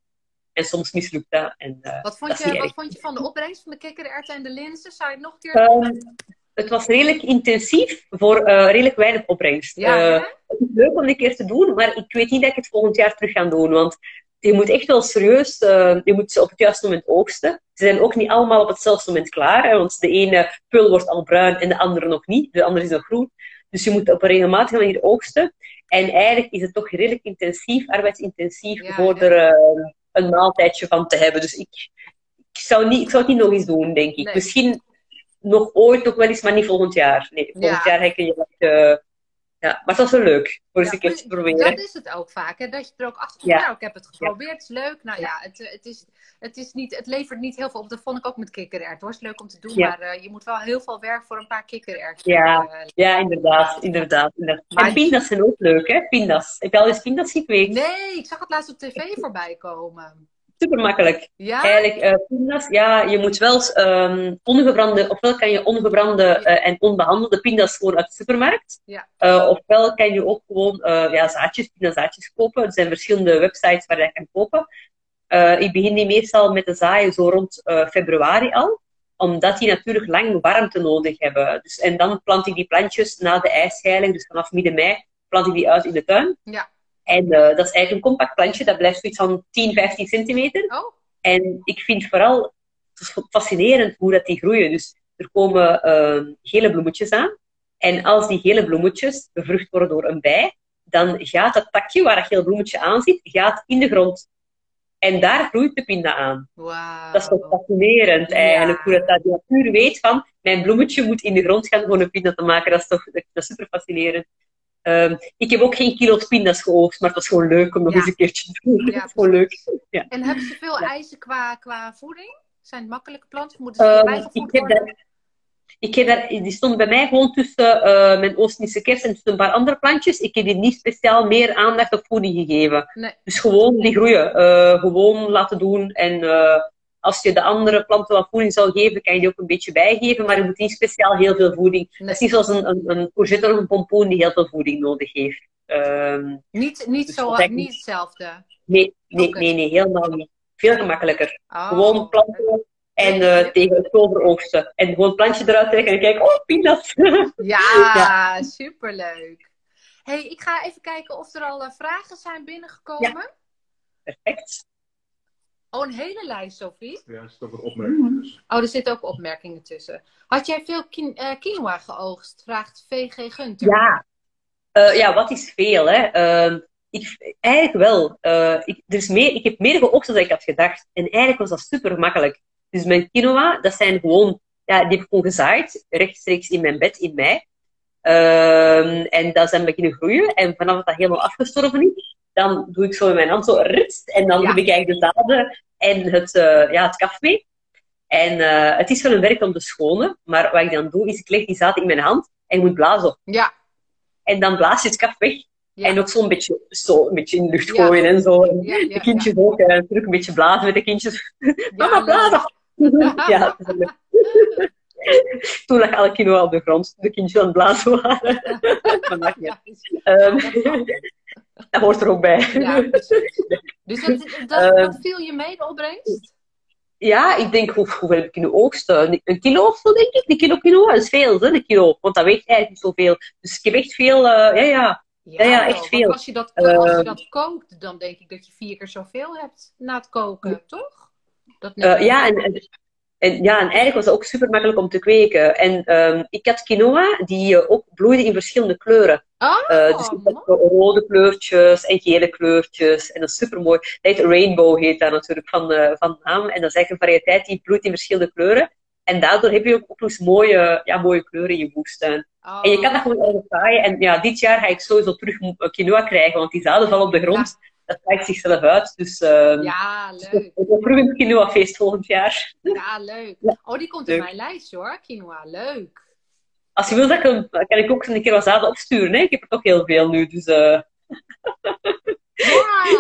[0.54, 1.54] En soms mislukt dat.
[1.58, 2.74] En, eh, Wat vond, je, wat erg.
[2.74, 4.92] vond je van de opbrengst van de kikkererwten en de linzen?
[4.92, 5.92] Zou je het nog een keer Ehm,
[6.58, 9.76] het was redelijk intensief voor eh, redelijk weinig opbrengst.
[9.76, 12.50] Ja, Eh, het is leuk om een keer te doen, maar ik weet niet dat
[12.50, 13.70] ik het volgend jaar terug ga doen.
[13.72, 13.98] Want
[14.40, 17.62] je moet echt wel serieus, eh, je moet ze op het juiste moment oogsten.
[17.74, 19.70] Ze zijn ook niet allemaal op hetzelfde moment klaar.
[19.70, 22.54] Hè, want de ene pul wordt al bruin en de andere nog niet.
[22.54, 23.32] De andere is nog groen.
[23.70, 25.54] Dus je moet op een regelmatige manier oogsten.
[25.88, 29.56] En eigenlijk is het toch redelijk intensief, arbeidsintensief, Ja, voor er
[30.12, 31.42] een maaltijdje van te hebben.
[31.42, 31.90] Dus ik,
[32.52, 34.26] ik, zou niet, ik zou het niet nog eens doen, denk ik.
[34.26, 34.36] Nee.
[34.36, 34.82] Misschien
[35.40, 37.28] nog ooit, nog wel eens, maar niet volgend jaar.
[37.32, 37.92] Nee, volgend Ja.
[37.92, 38.96] jaar heb je eh,
[39.60, 41.60] ja, maar het was wel leuk, voor eens Ja, een keer te proberen.
[41.76, 42.68] Dat is het ook vaak, hè?
[42.70, 43.52] dat je er ook achter komt.
[43.52, 43.60] Ja.
[43.60, 44.98] Nou, ik heb het geprobeerd, het is leuk.
[45.04, 46.06] Nou ja, het, eh, het, is,
[46.40, 47.90] het, is niet, het levert niet heel veel op.
[47.90, 48.98] Dat vond ik ook met kikkererwten.
[49.00, 49.10] hoor.
[49.10, 51.38] Het is leuk om te doen, maar eh, je moet wel heel veel werk voor
[51.38, 52.32] een paar kikkererwten.
[52.32, 52.68] Ja.
[52.68, 54.32] eh, Ja, inderdaad, inderdaad.
[54.36, 54.64] inderdaad.
[54.70, 56.02] Maar- En pindas zijn ook leuk, hè?
[56.10, 56.56] Pindas.
[56.60, 57.74] Heb je al eens pindas gekweekt?
[57.74, 60.30] Nee, ik zag het laatst op tv voorbij komen.
[60.58, 61.30] Super makkelijk.
[61.36, 61.64] Ja?
[61.64, 66.76] Eigenlijk, eh pindas, ja, je moet wel ehm, ongebrande, ofwel kan je ongebrande eh, en
[66.80, 68.82] onbehandelde pindas gewoon uit de supermarkt.
[68.86, 69.08] Ja.
[69.18, 70.80] Eh, ofwel kan je ook gewoon
[71.12, 72.64] ja, zaadjes, pindazaadjes kopen.
[72.64, 74.68] Er zijn verschillende websites waar je dat kan kopen.
[75.60, 78.82] Ik begin die meestal met de zaaien zo rond februari al
[79.18, 81.60] omdat die natuurlijk lang warmte nodig hebben.
[81.64, 85.48] Dus, en dan plant ik die plantjes na de ijsheiling, dus vanaf midden mei, plant
[85.48, 86.38] ik die uit in de tuin.
[86.44, 86.70] Ja.
[87.08, 90.64] En eh, dat is eigenlijk een compact plantje, dat blijft zoiets van 10, 15 centimeter.
[90.64, 92.54] Oh, En ik vind vooral
[93.30, 94.72] fascinerend hoe dat die groeien.
[94.72, 97.38] Dus er komen eh, gele bloemetjes aan.
[97.78, 102.16] En als die gele bloemetjes bevrucht worden door een bij, dan gaat dat takje waar
[102.16, 104.28] dat gele bloemetje aan zit, gaat in de grond.
[105.00, 106.50] En daar groeit de pinda aan.
[106.54, 107.12] wauw.
[107.12, 108.36] Dat is toch fascinerend Ja.
[108.36, 111.92] eigenlijk, hoe dat, dat de natuur weet van, mijn bloemetje moet in de grond gaan
[111.92, 112.72] om een pinda te maken.
[112.72, 114.26] Dat is toch dat is super fascinerend.
[114.88, 117.92] Ehm, ik heb ook geen kilo's pinda's geoogst, maar het was gewoon leuk om nog
[117.94, 117.98] Ja.
[118.00, 118.86] eens een keertje te doen.
[118.86, 119.64] Ja, gewoon leuk.
[119.90, 120.06] Ja.
[120.10, 122.36] En hebben ze veel eisen qua, qua voeding?
[122.62, 123.58] Zijn het makkelijke planten?
[123.62, 124.86] Moeten ze Ehm, ik heb worden?
[124.86, 125.06] daar,
[125.80, 129.32] ik heb daar, die stond bij mij gewoon tussen eh, mijn Oost-Indische kers en tussen
[129.32, 130.20] een paar andere plantjes.
[130.20, 132.92] Ik heb die niet speciaal meer aandacht op voeding gegeven.
[132.94, 133.14] Nee.
[133.24, 134.34] Dus gewoon die groeien.
[134.34, 135.90] eh, gewoon laten doen.
[135.92, 136.62] En eh,
[137.08, 139.72] als je de andere planten wat voeding zou geven, kan je die ook een beetje
[139.72, 140.26] bijgeven.
[140.26, 141.98] Maar je moet niet speciaal heel veel voeding.
[141.98, 144.80] Dat is niet zoals een, een, een courgette of een pompoen die heel veel voeding
[144.80, 145.48] nodig heeft.
[145.66, 148.46] Ehm, Niet, niet, Dus zo, niet hetzelfde.
[148.66, 150.30] nee, nee, nee, nee, helemaal niet.
[150.56, 151.40] Veel gemakkelijker.
[151.50, 151.68] Oh.
[151.68, 154.72] Gewoon planten en eh, tegen het overoogsten.
[154.76, 156.94] En gewoon het plantje eruit trekken en kijken, oh, pindas.
[157.36, 159.50] Ja, superleuk.
[160.04, 163.32] hey, ik ga even kijken of er al eh, vragen zijn binnengekomen.
[164.04, 164.66] Perfect.
[165.70, 167.02] Oh, een hele lijst, Sophie.
[167.06, 168.44] Ja, er zit ook opmerkingen tussen.
[168.48, 170.04] Oh, er zitten ook opmerkingen tussen.
[170.28, 172.42] Had jij veel kin- eh, quinoa geoogst?
[172.46, 173.68] Vraagt VG Gunter.
[173.68, 174.06] Ja.
[174.72, 176.04] Eh, ja, wat is veel, hè?
[176.04, 176.60] Ehm,
[176.90, 178.18] ik, eigenlijk wel.
[178.22, 180.88] Eh, ik, er is meer, ik heb meer geoogst dan ik had gedacht.
[180.94, 182.42] En eigenlijk was dat super makkelijk.
[182.70, 184.40] Dus mijn quinoa, dat zijn gewoon...
[184.66, 187.42] Ja, die heb ik gewoon gezaaid, rechtstreeks in mijn bed in mei.
[188.02, 190.34] Ehm, en dat zijn beginnen groeien.
[190.34, 193.56] En vanaf dat dat helemaal afgestorven is, dan doe ik zo met mijn hand zo
[193.62, 194.10] ritst.
[194.10, 194.48] En dan Ja.
[194.48, 197.46] heb ik eigenlijk de zaden en het, eh ja, het kaf mee.
[198.08, 200.18] En eh, het is wel een werk om te schonen.
[200.24, 202.64] Maar wat ik dan doe, is ik leg die zaden in mijn hand en ik
[202.64, 203.18] moet blazen.
[203.24, 203.54] Ja,
[204.24, 205.34] En dan blaas je het kaf weg.
[205.74, 205.88] ja.
[205.88, 207.86] En ook zo'n beetje, zo, een beetje in de lucht Ja.
[207.86, 208.44] gooien en zo.
[208.44, 209.60] En ja, ja, de kindjes ook.
[209.60, 211.34] En natuurlijk een beetje blazen met de kindjes.
[211.78, 212.54] Mama, blazen!
[213.34, 213.96] ja, dat is wel leuk.
[215.66, 216.94] Toen lag alle quinoa op de grond.
[216.98, 218.42] De kindjes aan het blazen waren.
[221.70, 222.40] Dat hoort er ook bij.
[222.54, 222.82] ja.
[223.84, 226.34] Dus dat, dat, Eh, wat viel je mee, de opbrengst?
[226.98, 229.22] Ja, ik denk, hoe, hoeveel heb ik kunnen oogsten?
[229.24, 230.24] Een kilo of zo, denk ik.
[230.26, 231.98] Een kilo quinoa is veel, hè, een kilo.
[232.02, 233.16] Want dat weegt eigenlijk niet zoveel.
[233.40, 235.06] Dus ik heb echt veel, eh, ja, ja.
[235.24, 236.12] Ja, ja, echt veel.
[236.12, 239.38] Als je, dat, als je dat kookt, dan denk ik dat je vier keer zoveel
[239.38, 241.12] hebt na het koken, toch?
[241.60, 242.70] Dat Eh, ja, en,
[243.18, 245.56] en- ja, en eigenlijk was het ook super makkelijk om te kweken.
[245.56, 249.24] En ehm, ik had quinoa die eh, ook bloeide in verschillende kleuren.
[249.38, 253.12] Oh, Eh, dus ik had zo rode kleurtjes en gele kleurtjes.
[253.12, 253.80] En dat is super mooi.
[253.80, 256.42] Dat heet Rainbow, heet dat natuurlijk van, eh, van naam.
[256.50, 258.72] En dat is eigenlijk een variëteit die bloeit in verschillende kleuren.
[259.04, 262.28] En daardoor heb je ook, ook eens mooie, ja, mooie kleuren in je moestuin.
[262.62, 263.84] En je kan dat Oh, gewoon ergens zaaien.
[263.84, 267.06] En ja, dit jaar ga ik sowieso terug eh, quinoa krijgen, want die zaden vallen
[267.06, 267.56] op de grond.
[267.88, 268.94] Dat zaait zichzelf uit.
[268.96, 270.44] Dus ehm ja, dus leuk.
[270.44, 272.54] ik heb terug een quinoa-feest volgend jaar.
[272.62, 273.36] Ja, leuk.
[273.40, 275.42] Ja, Oh, die komt in mijn lijst hoor, quinoa.
[275.44, 276.06] Leuk.
[276.74, 279.14] Als je wil, dan kan, kan ik ook een keer wat zaden opsturen.
[279.14, 279.20] Hè?
[279.20, 280.26] Ik heb er toch heel veel nu.
[280.28, 280.82] Dus eh,
[282.34, 282.44] ik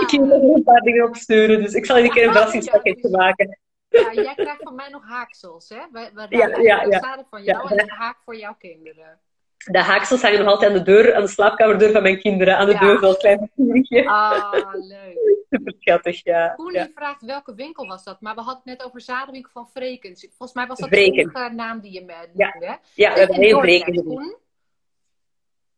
[0.07, 1.61] ga Ja, er een paar dingen opsturen.
[1.63, 3.59] Dus ik zal een keer een ja, verrassingspakketje maken.
[3.89, 5.79] ja, jij krijgt van mij nog haaksels, hè?
[5.91, 6.99] We, we Ja, ja, ja.
[6.99, 7.51] zaden van ja.
[7.53, 9.19] jou en ik haak voor jouw kinderen.
[9.57, 12.57] De haaksels hangen nog altijd aan de deur, aan de slaapkamerdeur van mijn kinderen.
[12.57, 12.79] Aan de Ja.
[12.79, 14.05] deur, zoals klein papiertje.
[14.07, 15.35] Ah, leuk.
[15.49, 16.53] Super schattig, ja.
[16.55, 16.87] Koen ja.
[16.95, 20.21] vraagt welke winkel was dat, maar we hadden het net over zadenwinkel van Vrekens.
[20.27, 21.13] Volgens mij was dat Vreken.
[21.13, 22.49] de enige naam die je me Ja.
[22.51, 22.65] noemde.
[22.65, 22.75] hè?
[22.93, 24.03] Ja, we hebben heel.
[24.03, 24.35] Koen.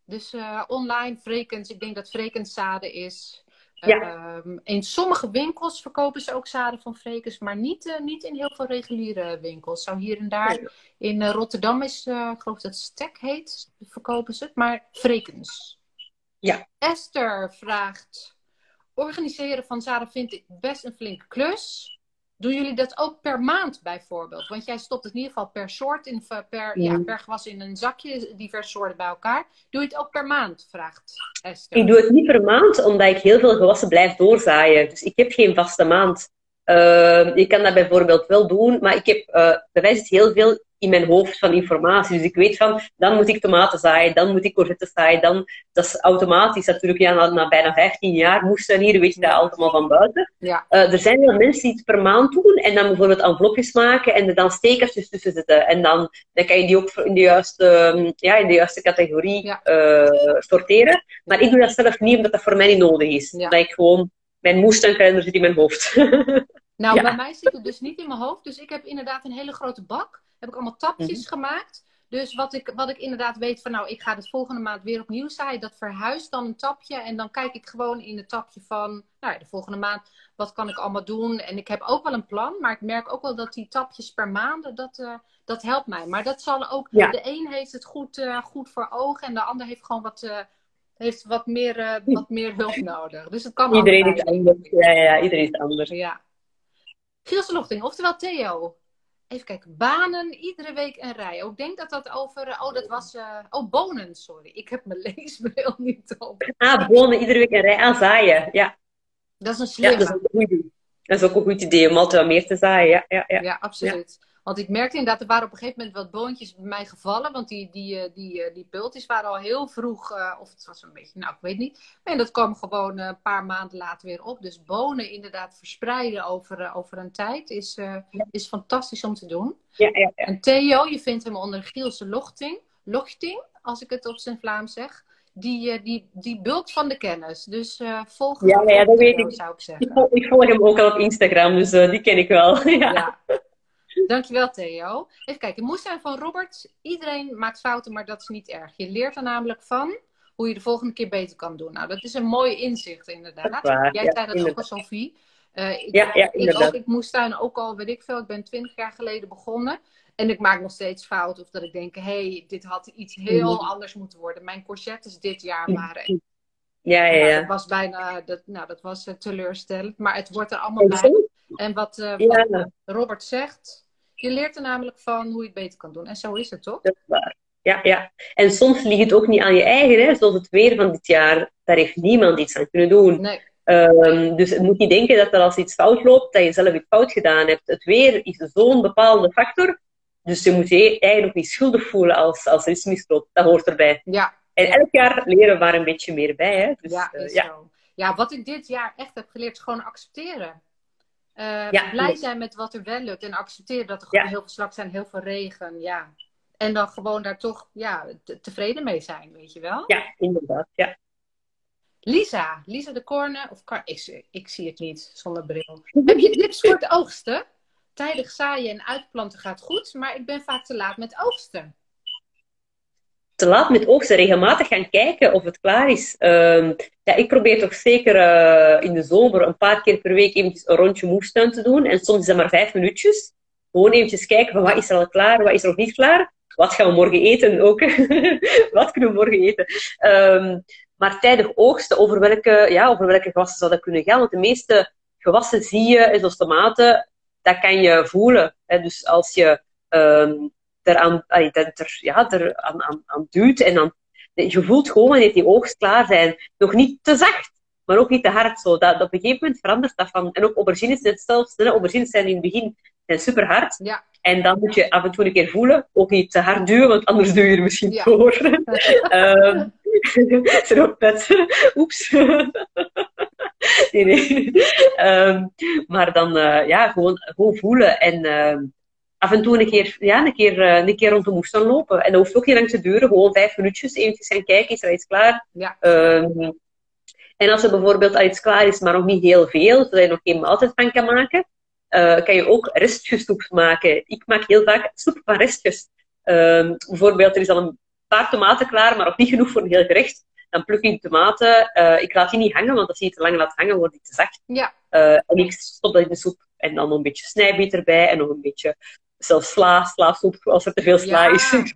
[0.06, 3.44] Dus eh, online Vrekens, ik denk dat Vrekens zaden is.
[3.80, 4.02] Ja.
[4.02, 8.36] Ehm, in sommige winkels verkopen ze ook zaden van Vrekens, maar niet, eh, niet in
[8.36, 9.84] heel veel reguliere winkels.
[9.84, 10.72] Zo hier en daar.
[10.98, 15.80] In eh, Rotterdam is, eh, ik geloof dat Stek heet, verkopen ze het, maar Vrekens.
[16.40, 16.68] Ja.
[16.78, 18.38] Esther vraagt,
[18.94, 21.99] organiseren van zaden vind ik best een flinke klus.
[22.42, 24.48] Doen jullie dat ook per maand bijvoorbeeld?
[24.48, 27.62] Want jij stopt het in ieder geval per soort, in, per, ja, per gewas in
[27.62, 29.48] een zakje, diverse soorten bij elkaar.
[29.70, 31.78] Doe je het ook per maand, vraagt Esther.
[31.78, 34.90] Ik doe het niet per maand, omdat ik heel veel gewassen blijf doorzaaien.
[34.90, 36.30] Dus ik heb geen vaste maand.
[36.66, 40.32] Uh, je kan dat bijvoorbeeld wel doen, maar ik heb uh, bij wijze van heel
[40.32, 42.18] veel in mijn hoofd van informatie.
[42.18, 45.46] Dus ik weet van, dan moet ik tomaten zaaien, dan moet ik courgettes zaaien, dan,
[45.72, 49.70] dat is automatisch natuurlijk, ja, na, na bijna 15 jaar moestuinieren weet je dat allemaal
[49.70, 50.34] van buiten.
[50.38, 50.66] Ja.
[50.70, 54.14] Uh, er zijn wel mensen die het per maand doen en dan bijvoorbeeld envelopjes maken
[54.14, 55.68] en er dan stekertjes tussen zetten.
[55.68, 57.66] En dan, dan kan je die ook in de juiste,
[57.96, 59.62] um, ja, in de juiste categorie Ja.
[59.64, 61.04] uh, sorteren.
[61.26, 63.32] Maar ik doe dat zelf niet, omdat dat voor mij niet nodig is.
[63.38, 63.50] Ja.
[63.50, 65.96] Dat ik gewoon, mijn moestuinkalender zit in mijn hoofd.
[66.76, 67.02] Nou, Ja.
[67.02, 68.44] bij mij zit het dus niet in mijn hoofd.
[68.44, 70.22] Dus ik heb inderdaad een hele grote bak.
[70.40, 71.28] Heb ik allemaal tapjes Mhm.
[71.28, 71.88] gemaakt.
[72.08, 75.02] Dus wat ik, wat ik inderdaad weet van, nou, ik ga het volgende maand weer
[75.02, 75.60] opnieuw zaaien.
[75.60, 76.96] Dat verhuist dan een tapje.
[76.96, 80.54] En dan kijk ik gewoon in het tapje van, nou, ja, de volgende maand, wat
[80.54, 81.40] kan ik allemaal doen?
[81.40, 82.56] En ik heb ook wel een plan.
[82.60, 85.14] Maar ik merk ook wel dat die tapjes per maand, dat, eh,
[85.46, 86.06] dat helpt mij.
[86.08, 87.12] Maar dat zal ook, Ja.
[87.12, 89.28] de een heeft het goed, eh, goed voor ogen.
[89.28, 90.40] En de ander heeft gewoon wat, eh,
[90.94, 93.30] heeft wat, meer, wat meer hulp nodig.
[93.30, 94.58] Dus het kan iedereen is anders.
[94.70, 95.90] Ja, ja, ja, iedereen is anders.
[95.90, 96.22] Ja.
[97.24, 98.76] Gielse Lochting, oftewel Theo.
[99.30, 99.78] Even kijken.
[99.78, 101.44] Banen, iedere week een rij.
[101.44, 102.48] Oh, ik denk dat dat over...
[102.48, 103.16] eh, Oh, dat was...
[103.16, 104.50] eh, Oh, bonen, sorry.
[104.54, 106.54] Ik heb mijn leesbril niet op.
[106.58, 108.50] Ah, bonen iedere week een rij aan zaaien.
[108.52, 108.78] Ja,
[109.38, 109.98] Dat is een slimme.
[109.98, 110.72] dat is ook een goed idee.
[111.04, 112.90] Dat is ook een goed idee om altijd wat meer te zaaien.
[112.90, 113.42] Ja, ja, ja.
[113.42, 114.20] Ja, absoluut.
[114.44, 117.32] Want ik merkte inderdaad, er waren op een gegeven moment wat boontjes bij mij gevallen.
[117.32, 120.66] Want die, die, eh, die, eh, die pultjes waren al heel vroeg, eh, of het
[120.66, 121.80] was een beetje, nou ik weet niet.
[122.04, 124.42] En dat kwam gewoon een paar maanden later weer op.
[124.42, 127.78] Dus bonen inderdaad verspreiden over, over een tijd is,
[128.32, 129.56] is fantastisch om te doen.
[129.70, 130.26] ja, ja, ja.
[130.26, 132.60] En Theo, je vindt hem onder Gielse Lochting.
[132.84, 135.04] Lochting, als ik het op zijn Vlaams zeg.
[135.34, 137.44] Die, die, die bulkt van de kennis.
[137.44, 139.34] Dus volg Ja, ja, dat weet ik.
[139.34, 139.92] zou ik Ik, zeggen.
[139.94, 142.68] volg, ik volg hem ook al op Instagram, dus die ken ik wel.
[142.80, 143.20] ja.
[144.10, 145.08] Dankjewel, Theo.
[145.26, 145.64] Even kijken.
[145.64, 146.74] Moestuin van Robert.
[146.82, 148.74] Iedereen maakt fouten, maar dat is niet erg.
[148.78, 149.98] Je leert er namelijk van
[150.36, 151.74] hoe je de volgende keer beter kan doen.
[151.74, 153.64] Nou, dat is een mooi inzicht, inderdaad.
[153.64, 154.66] Waar, Jij ja, zei dat inderdaad.
[154.66, 155.18] ook al, Sophie.
[155.52, 158.18] Eh, ik, Ja, ja, ik, ook, ik moestuin ook al, weet ik veel.
[158.18, 159.80] Ik ben twintig jaar geleden begonnen.
[160.16, 161.44] En ik maak nog steeds fouten.
[161.44, 163.66] Of dat ik denk, hé, hey, dit had iets heel Mhm.
[163.66, 164.44] anders moeten worden.
[164.44, 166.22] Mijn courgettes dit jaar waren...
[166.82, 167.40] Ja, ja, Nou, ja.
[167.40, 169.98] dat was bijna, dat, nou, dat was eh, teleurstellend.
[169.98, 171.28] Maar het wordt er allemaal bij.
[171.56, 173.88] En wat, eh, wat Ja, Robert zegt,
[174.22, 176.08] je leert er namelijk van hoe je het beter kan doen.
[176.08, 176.82] En zo is het toch?
[176.82, 177.36] dat is waar.
[177.62, 178.12] Ja, ja.
[178.34, 181.08] En soms ligt het ook niet aan je eigen, hè, zoals het weer van dit
[181.08, 181.52] jaar.
[181.64, 183.22] Daar heeft niemand iets aan kunnen doen.
[183.22, 183.42] Nee.
[183.64, 186.74] Ehm, dus je moet niet denken dat er als iets fout loopt, dat je zelf
[186.74, 187.62] iets fout gedaan hebt.
[187.66, 189.80] Het weer is zo'n bepalende factor.
[190.24, 193.30] Dus je moet je eigenlijk niet schuldig voelen als, als er iets misloopt.
[193.34, 194.02] Dat hoort erbij.
[194.04, 196.58] Ja, En elk jaar leren we daar een beetje meer bij.
[196.58, 196.74] Hè?
[196.82, 197.46] Dus, ja, eh, ja.
[197.46, 197.70] zo.
[197.96, 200.62] Ja, wat ik dit jaar echt heb geleerd is gewoon accepteren.
[201.40, 203.24] Eh, Ja, blij zijn met wat er wel lukt.
[203.24, 204.30] En accepteren dat er gewoon Ja.
[204.32, 205.80] heel veel slak zijn, heel veel regen.
[205.80, 206.14] Ja.
[206.58, 209.84] En dan gewoon daar toch ja, te- tevreden mee zijn, weet je wel?
[209.88, 210.68] ja, inderdaad.
[210.76, 210.98] Ja.
[212.00, 215.84] Lisa, Lisa de Corne, of ik, ik zie het niet zonder bril.
[216.06, 217.46] Heb je tips voor het oogsten?
[217.94, 221.76] Tijdig zaaien en uitplanten gaat goed, maar ik ben vaak te laat met oogsten.
[223.40, 224.16] Te laat met oogsten.
[224.16, 226.16] Regelmatig gaan kijken of het klaar is.
[226.18, 226.74] Ehm,
[227.04, 230.68] ja, ik probeer toch zeker uh, in de zomer een paar keer per week eventjes
[230.68, 231.86] een rondje moestuin te doen.
[231.86, 233.34] En soms is dat maar vijf minuutjes.
[233.72, 236.34] Gewoon eventjes kijken van wat is er al klaar, wat is er nog niet klaar.
[236.56, 237.80] Wat gaan we morgen eten ook?
[238.80, 239.66] wat kunnen we morgen eten?
[240.06, 240.64] Um,
[240.96, 244.20] maar tijdig oogsten, over welke, ja, over welke gewassen zou dat kunnen gaan?
[244.20, 247.10] Want de meeste gewassen zie je, zoals tomaten,
[247.42, 248.56] dat kan je voelen.
[248.66, 248.82] Hè?
[248.82, 250.52] Dus als je um,
[250.90, 253.94] eraan, er, ja, er aan, aan, aan duwt en dan,
[254.34, 256.36] je voelt gewoon wanneer die oogst klaar zijn.
[256.58, 257.52] Nog niet te zacht,
[257.86, 258.60] maar ook niet te hard.
[258.60, 258.78] Zo.
[258.78, 260.32] Dat, op een gegeven moment verandert dat van.
[260.32, 261.66] En ook aubergines zijn hetzelfde.
[261.66, 263.76] Aubergines zijn in het begin zijn super hard.
[263.84, 264.04] Ja.
[264.22, 265.88] En dan moet je af en toe een keer voelen.
[265.94, 268.04] Ook niet te hard duwen, want anders duw je er misschien ja.
[268.04, 268.38] door.
[269.12, 269.74] um,
[270.64, 271.28] zijn ook net.
[271.76, 272.12] Oeps.
[273.92, 274.52] nee, nee.
[274.98, 275.54] Um,
[275.88, 278.00] maar dan uh, ja, gewoon, gewoon voelen.
[278.00, 278.58] En uh,
[279.20, 282.04] af en toe een keer, ja, een keer, uh, een keer rond de moestuin lopen.
[282.04, 283.08] En dat hoeft ook niet lang te duren.
[283.08, 283.94] Gewoon vijf minuutjes.
[283.94, 284.76] Eventjes gaan kijken.
[284.76, 285.46] Is er iets klaar?
[285.52, 285.78] Ja.
[285.80, 286.60] Um,
[287.38, 290.08] en als er bijvoorbeeld al iets klaar is, maar nog niet heel veel, zodat je
[290.08, 291.46] nog geen maaltijd van kan maken,
[291.90, 294.04] uh, kan je ook restjessoep maken.
[294.06, 295.88] Ik maak heel vaak soep van restjes.
[296.24, 299.72] Uh, bijvoorbeeld, er is al een paar tomaten klaar, maar nog niet genoeg voor een
[299.72, 300.26] heel gerecht.
[300.50, 301.72] Dan pluk ik de tomaten.
[301.74, 303.94] Uh, ik laat die niet hangen, want als je die te lang laat hangen, wordt
[303.94, 304.42] die te zacht.
[304.46, 304.74] Ja.
[304.92, 306.48] Uh, en ik stop dat in de soep.
[306.58, 308.76] En dan nog een beetje snijbiet erbij en nog een beetje
[309.20, 311.34] zelfs sla, sla-soep, als er te veel sla ja.
[311.34, 311.52] is.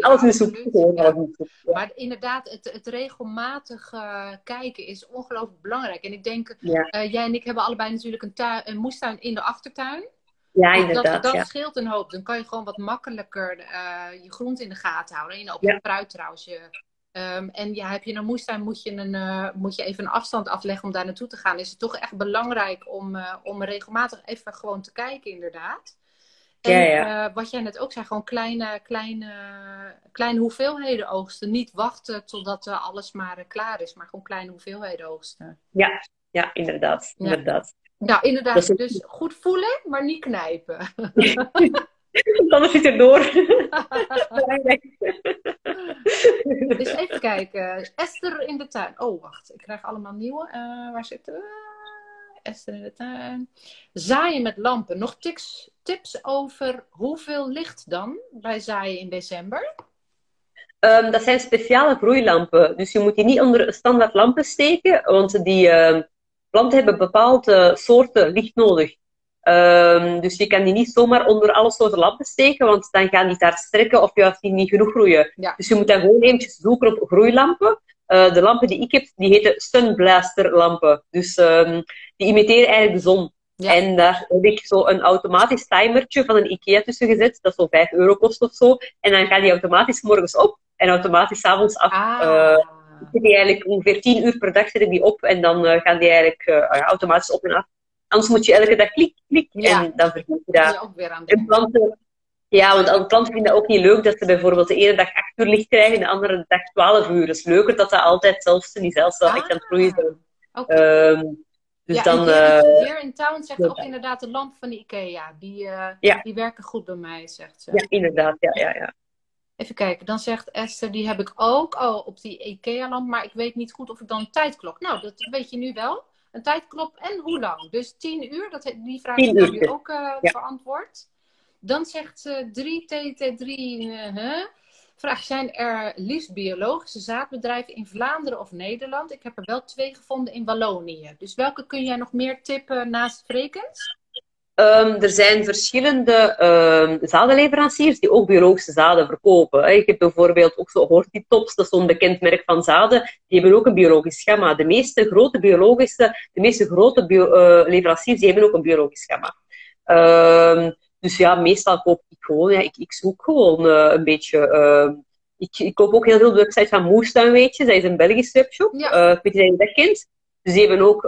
[0.00, 0.54] alles in de soep.
[0.54, 1.48] Gewoon alles in de soep.
[1.64, 1.72] Ja.
[1.72, 6.04] Maar inderdaad, het, het regelmatig uh, kijken is ongelooflijk belangrijk.
[6.04, 6.88] En ik denk, ja.
[6.90, 10.08] uh, jij en ik hebben allebei natuurlijk een, tuin, een moestuin in de achtertuin.
[10.52, 11.22] Ja, inderdaad.
[11.22, 12.10] Dat, dat scheelt een hoop.
[12.10, 15.38] Dan kan je gewoon wat makkelijker uh, je grond in de gaten houden.
[15.38, 15.78] En je ook ja.
[15.82, 16.44] fruit trouwens.
[16.44, 16.60] Je,
[17.12, 20.48] um, en ja, heb je een moestuin, moet je, een, moet je even een afstand
[20.48, 21.58] afleggen om daar naartoe te gaan.
[21.58, 25.96] Is het toch echt belangrijk om, om regelmatig even gewoon te kijken, inderdaad.
[26.66, 27.28] En ja.
[27.28, 29.32] Uh, wat jij net ook zei, gewoon kleine, kleine,
[30.12, 31.50] kleine hoeveelheden oogsten.
[31.50, 35.58] Niet wachten totdat uh, alles maar uh, klaar is, maar gewoon kleine hoeveelheden oogsten.
[35.70, 37.14] Ja, ja inderdaad.
[37.16, 37.74] Inderdaad.
[37.98, 38.56] Nou, inderdaad.
[38.56, 38.66] Is...
[38.66, 40.78] Dus goed voelen, maar niet knijpen.
[42.48, 43.18] Anders zit er door.
[46.78, 47.92] dus even kijken.
[47.94, 49.00] Esther in de tuin.
[49.00, 49.52] Oh, wacht.
[49.52, 50.48] Ik krijg allemaal nieuwe.
[50.92, 51.74] waar zitten we?
[52.46, 53.48] Esther in de tuin.
[53.92, 54.98] Zaaien met lampen.
[54.98, 59.74] Nog tips, tips over hoeveel licht dan bij zaaien in december?
[60.80, 62.76] Um, dat zijn speciale groeilampen.
[62.76, 66.00] Dus je moet die niet onder standaard lampen steken, want die uh,
[66.50, 68.94] planten hebben bepaalde soorten licht nodig.
[69.42, 73.28] Um, dus je kan die niet zomaar onder alle soorten lampen steken, want dan gaan
[73.28, 75.32] die daar strekken of juist die niet genoeg groeien.
[75.36, 75.54] Ja.
[75.56, 77.80] Dus je moet dan gewoon eventjes zoeken op groeilampen.
[78.08, 81.04] Uh, de lampen die ik heb, die heten Sunblaster lampen.
[81.10, 81.84] Dus um,
[82.16, 83.32] die imiteren eigenlijk de zon.
[83.56, 83.74] Ja.
[83.74, 87.66] En daar heb ik zo een automatisch timertje van een IKEA tussen gezet, dat zo
[87.70, 88.76] 5 euro kost of zo.
[89.00, 91.92] En dan gaat die automatisch morgens op en automatisch avonds af.
[91.92, 92.20] Ah.
[92.22, 92.74] Uh,
[93.12, 95.98] die eigenlijk ongeveer 10 uur per dag zet ik die op en dan uh, gaan
[95.98, 97.64] die eigenlijk uh, automatisch op en af.
[98.08, 99.84] Anders moet je elke dag klik, klik ja.
[99.84, 100.80] en dan vergeet je dat.
[100.82, 101.98] ook weer aan en planten,
[102.56, 105.32] ja, want de planten vinden ook niet leuk dat ze bijvoorbeeld de ene dag 8
[105.36, 107.26] uur licht krijgen en de andere dag 12 uur.
[107.26, 109.36] Het is leuker dat dat altijd zelfs niet zelfs wel ah.
[109.36, 110.24] echt aan het groeien.
[110.52, 111.08] Okay.
[111.10, 111.44] Um,
[111.86, 115.36] dus ja, dan, uh, in Town zegt ook inderdaad de lamp van de IKEA.
[115.38, 116.22] Die, uh, ja.
[116.22, 117.70] die werken goed bij mij, zegt ze.
[117.74, 118.36] Ja, inderdaad.
[118.40, 118.94] Ja, ja, ja.
[119.56, 123.32] Even kijken, dan zegt Esther, die heb ik ook al op die IKEA-lamp, maar ik
[123.32, 124.80] weet niet goed of ik dan een tijdklok.
[124.80, 126.04] Nou, dat weet je nu wel.
[126.32, 127.70] Een tijdklok en hoe lang?
[127.70, 130.30] Dus 10 uur, dat, die vraag heb je ook uh, ja.
[130.30, 131.08] verantwoord.
[131.60, 133.46] Dan zegt ze 3TT3,
[134.16, 134.44] uh,
[134.98, 139.12] Vraag, zijn er liefst biologische zaadbedrijven in Vlaanderen of Nederland?
[139.12, 141.14] Ik heb er wel twee gevonden in Wallonië.
[141.18, 143.96] Dus welke kun jij nog meer tippen naast Frekens?
[144.54, 146.36] Um, er zijn verschillende
[147.80, 149.76] um, die ook biologische zaden verkopen.
[149.76, 153.02] Ik heb bijvoorbeeld ook zo Hortitops, dat is zo'n bekend merk van zaden.
[153.26, 154.54] Die hebben ook een biologisch schema.
[154.54, 159.34] De meeste grote biologische, de meeste grote uh, leveranciers, die hebben ook een biologisch schema.
[159.84, 160.76] Um,
[161.06, 164.48] dus ja, meestal koop ik gewoon, ja, ik, ik zoek gewoon uh, een beetje.
[164.48, 164.98] Uh,
[165.36, 167.64] ik, ik koop ook heel veel op de website van Moestuin, weet je.
[167.64, 168.74] Dat is een Belgische webshop.
[168.74, 169.10] Ja.
[169.10, 170.06] Uh, ik weet niet of je dat kent.
[170.42, 171.02] Dus die hebben ook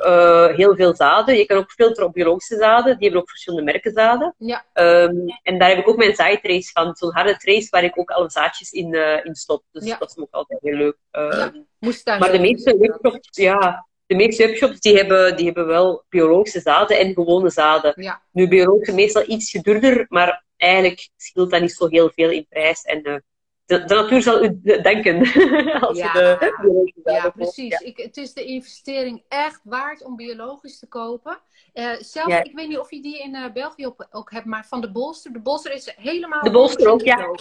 [0.57, 1.37] heel veel zaden.
[1.37, 2.93] Je kan ook filteren op biologische zaden.
[2.99, 4.35] Die hebben ook verschillende merken zaden.
[4.39, 4.65] Ja.
[4.75, 6.95] Um, en daar heb ik ook mijn zaaitrace van.
[6.95, 8.95] Zo'n harde trace waar ik ook alle zaadjes in,
[9.25, 9.63] in stop.
[9.73, 9.97] Dus ja.
[9.99, 10.97] dat is ook altijd heel leuk.
[11.11, 11.53] ja.
[11.79, 16.61] Moestuin maar de meeste webshops, ja, de meeste webshops die hebben, die hebben wel biologische
[16.61, 17.93] zaden en gewone zaden.
[17.97, 18.23] Ja.
[18.33, 22.83] Nu, biologische meestal iets duurder, maar eigenlijk scheelt dat niet zo heel veel in prijs.
[22.83, 23.17] En uh,
[23.65, 25.19] de, de, natuur zal u denken
[25.87, 26.13] als ja.
[26.13, 27.79] je de biologische zaden Ja, precies.
[27.79, 27.87] Ja.
[27.87, 31.39] Ik, het is de investering echt waard om biologisch te kopen.
[31.75, 34.67] Uh, zelf, ik weet niet of je die in uh, België ook, ook hebt, maar
[34.67, 35.33] van de bolster.
[35.33, 36.43] De bolster is helemaal...
[36.43, 37.35] De bolster ook, ja.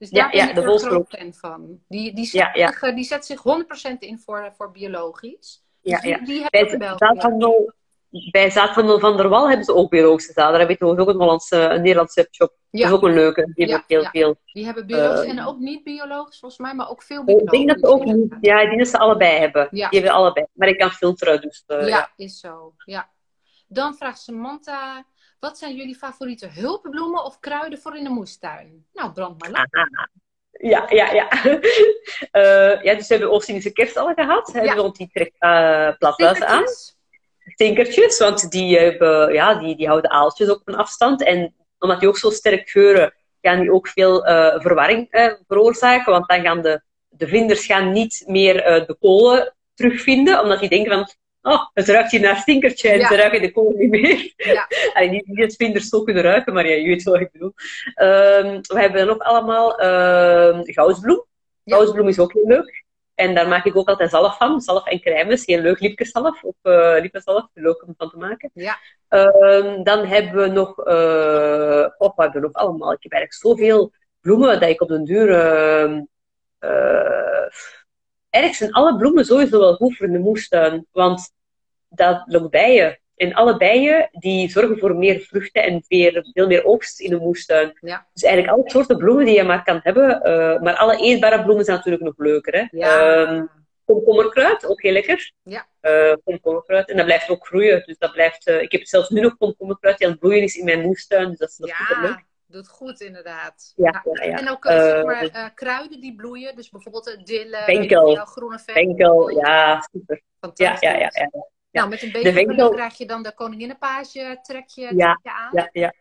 [0.00, 1.80] Dus daar Ja, ben ja, ik de er groot fan van.
[1.88, 2.66] Die, die, Ja, zet, ja.
[2.68, 5.64] zich, eh, die zet zich 100% in voor, voor biologisch.
[5.82, 6.18] Dus Ja, die, ja.
[6.18, 10.58] die heb ik in Bij bij zaadhandel van der Wal hebben ze ook biologische zaden.
[10.58, 12.48] Daar weet je ook een Hollandse, een Nederlandse webshop.
[12.48, 13.50] Dat is Ja, ook een leuke.
[13.54, 14.10] Die Ja, hebben heel ja.
[14.10, 14.36] veel.
[14.52, 17.50] die hebben biologisch Eh, en ook niet biologisch volgens mij, maar ook veel Ik biologisch.
[17.50, 18.36] denk dat ze ook niet.
[18.40, 19.68] Ja, ik denk dat ze allebei hebben.
[19.70, 19.88] Ja.
[19.88, 20.46] Die hebben allebei.
[20.52, 22.10] Maar ik kan filteren, dus eh, Ja, ja.
[22.16, 22.74] is zo.
[22.84, 23.10] Ja.
[23.68, 25.04] Dan vraagt Samantha,
[25.40, 28.86] wat zijn jullie favoriete hulpbloemen of kruiden voor in de moestuin?
[28.92, 29.86] Nou, brand maar los.
[30.50, 31.28] Ja, ja, ja.
[32.30, 34.46] Eh, ja, dus we hebben Oost-Indische kerst al gehad.
[34.52, 34.74] Hebben Ja.
[34.74, 36.64] we rond die trek uh, aan.
[37.38, 41.22] Stinkertjes, want die, hebben, ja, die, die houden aaltjes op een afstand.
[41.24, 46.12] En omdat die ook zo sterk geuren, gaan die ook veel eh, verwarring eh, veroorzaken.
[46.12, 50.68] Want dan gaan de, de vlinders gaan niet meer eh, de kolen terugvinden, omdat die
[50.68, 51.08] denken van,
[51.42, 53.08] oh, het ruikt hier naar stinkertje en Ja.
[53.08, 54.32] ze ruiken de kolen niet meer.
[54.36, 54.68] Ja.
[54.94, 57.52] Allee, niet, dat vlinders zo kunnen ruiken, maar ja, je weet wat ik bedoel.
[57.94, 61.24] Ehm, we hebben dan ook allemaal ehm goudsbloem.
[61.62, 62.06] Ja.
[62.06, 62.84] Is ook heel leuk.
[63.14, 64.60] En daar maak ik ook altijd zalf van.
[64.60, 65.80] Zalf en crème is heel leuk.
[65.80, 67.46] Lipkesalf of uh, lippenzalf.
[67.54, 68.50] Leuk om van te maken.
[68.54, 68.78] Ja.
[69.08, 70.78] Ehm, dan hebben we nog...
[70.84, 72.92] eh oh, wat hebben we nog allemaal?
[72.92, 75.30] Ik heb eigenlijk zoveel bloemen dat ik op den duur...
[75.30, 76.00] ehm
[78.30, 80.86] eigenlijk zijn alle bloemen sowieso wel goed voor in de moestuin.
[80.92, 81.32] Want
[81.88, 83.00] dat lokt bijen.
[83.16, 87.78] En alle bijen die zorgen voor meer vruchten en veel meer oogst in de moestuin.
[87.80, 88.06] Ja.
[88.12, 90.22] Dus eigenlijk alle soorten bloemen die je maar kan hebben.
[90.22, 92.52] eh, maar alle eetbare bloemen zijn natuurlijk nog leuker.
[92.54, 92.78] Hè?
[92.78, 93.24] Ja.
[93.24, 93.44] Ehm,
[93.84, 95.32] komkommerkruid, ook heel lekker.
[95.42, 95.66] Ja.
[95.80, 96.90] Eh, komkommerkruid.
[96.90, 97.82] En dat blijft ook groeien.
[97.86, 100.56] Dus dat blijft, eh, ik heb zelfs nu nog komkommerkruid die aan het bloeien is
[100.56, 101.28] in mijn moestuin.
[101.28, 102.24] Dus dat is, dat is superleuk.
[102.50, 103.72] Ja, doet goed inderdaad.
[103.76, 104.38] Ja, ja, ja.
[104.38, 106.56] En ook eh, zeg Eh, maar, eh, kruiden die bloeien.
[106.56, 107.56] Dus bijvoorbeeld uh, dille,
[108.26, 108.72] groene venkel.
[108.74, 110.16] Venkel, ja, super.
[110.16, 110.88] Ja, Fantastisch.
[110.88, 111.10] ja, ja.
[111.12, 111.30] ja.
[111.70, 115.32] Nou, met een beetje venkel- krijg je dan de koninginnenpage trek je, trek Ja, je
[115.32, 115.50] aan.
[115.52, 115.94] ja, ja.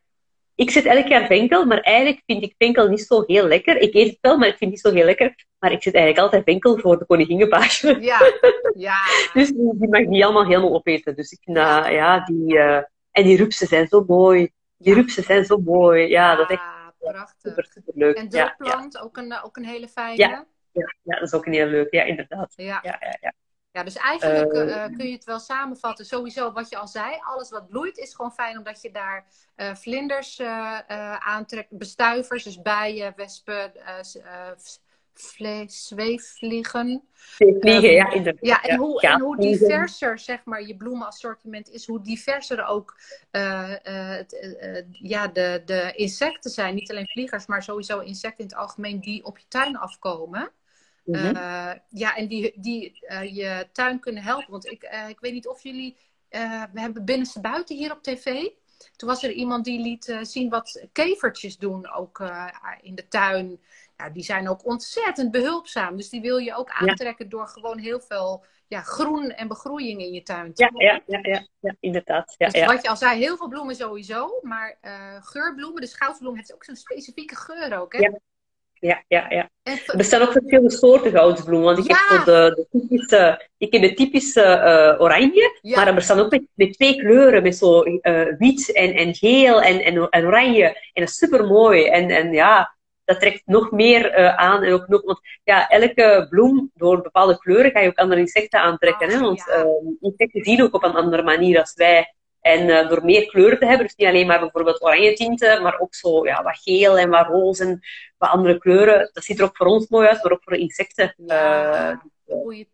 [0.55, 3.77] Ik zet elk jaar venkel, maar eigenlijk vind ik venkel niet zo heel lekker.
[3.77, 5.45] Ik eet het wel, maar ik vind het niet zo heel lekker.
[5.59, 7.97] Maar ik zet eigenlijk altijd venkel voor de koninginnenpage.
[8.01, 8.19] Ja,
[8.87, 8.97] ja.
[9.33, 11.15] Dus die, mag die allemaal helemaal opeten.
[11.15, 12.59] Dus ik vind dat, ja, die...
[12.59, 14.51] eh, En die rupsen zijn zo mooi.
[14.79, 16.07] Die rupsen zijn zo mooi.
[16.07, 16.63] Ja, dat is echt
[16.99, 17.35] prachtig.
[17.41, 18.15] super, super leuk.
[18.15, 20.15] En drukplant, ook, een, ook een hele fijne.
[20.15, 20.45] Ja.
[21.03, 21.93] ja, dat is ook een heel leuk.
[21.93, 22.53] Ja, inderdaad.
[22.55, 22.79] Ja.
[22.83, 23.33] Ja, ja,
[23.71, 23.83] ja.
[23.83, 26.05] Dus eigenlijk Eh, eh, kun je het wel samenvatten.
[26.05, 29.25] Sowieso wat je al zei, alles wat bloeit is gewoon fijn omdat je daar
[29.55, 30.41] eh, vlinders
[31.19, 33.71] aantrekt, bestuivers, dus bijen, wespen,
[35.21, 37.03] vlees, zweefvliegen.
[37.13, 38.45] Vliegen, ja, inderdaad.
[38.45, 42.97] Ja, en hoe, en hoe diverser zeg maar, je bloemenassortiment is, hoe diverser ook
[43.31, 46.75] eh, eh, eh, ja, de, de insecten zijn.
[46.75, 50.51] Niet alleen vliegers, maar sowieso insecten in het algemeen die op je tuin afkomen.
[51.03, 51.35] Mhm.
[51.89, 54.51] Ja, en die, die je tuin kunnen helpen.
[54.51, 55.97] Want ik, ik weet niet of jullie.
[56.73, 58.47] we hebben binnenste buiten hier op tv.
[58.95, 62.23] Toen was er iemand die liet zien wat kevertjes doen ook
[62.81, 63.59] in de tuin.
[63.99, 65.95] Ja, die zijn ook ontzettend behulpzaam.
[65.95, 70.13] Dus die wil je ook aantrekken door gewoon heel veel ja, groen en begroeiing in
[70.13, 72.35] je tuin te ja, ja, ja, ja, ja, inderdaad.
[72.37, 74.39] Ja, Dus wat je al zei, heel veel bloemen sowieso.
[74.41, 77.93] Maar eh, geurbloemen, dus goudbloem heeft ook zo'n specifieke geur ook.
[77.93, 77.99] Hè?
[77.99, 78.19] Ja.
[78.81, 79.49] Ja, ja, ja.
[79.63, 81.75] En, Er bestaan ook verschillende soorten goudsbloemen.
[81.75, 85.93] Want ik heb zo de, de typische, ik heb de typische eh, oranje, maar er
[85.93, 90.09] bestaan ook met, met twee kleuren, met zo eh, wit en, en geel en, en,
[90.09, 90.65] en oranje.
[90.65, 91.85] En dat is super mooi.
[91.85, 92.77] En, en ja,
[93.09, 94.63] dat trekt nog meer eh, aan.
[94.63, 98.59] En ook nog, want ja, elke bloem, door bepaalde kleuren, ga je ook andere insecten
[98.59, 99.07] aantrekken.
[99.07, 99.19] Ah, hè?
[99.19, 99.53] Want ja.
[99.53, 99.65] eh,
[99.99, 102.13] insecten zien ook op een andere manier als wij.
[102.41, 105.79] En eh, door meer kleuren te hebben, dus niet alleen maar bijvoorbeeld oranje tinten, maar
[105.79, 107.79] ook zo ja, wat geel en wat roze en
[108.17, 109.09] wat andere kleuren.
[109.13, 111.13] Dat ziet er ook voor ons mooi uit, maar ook voor insecten.
[111.17, 111.97] Ja, eh,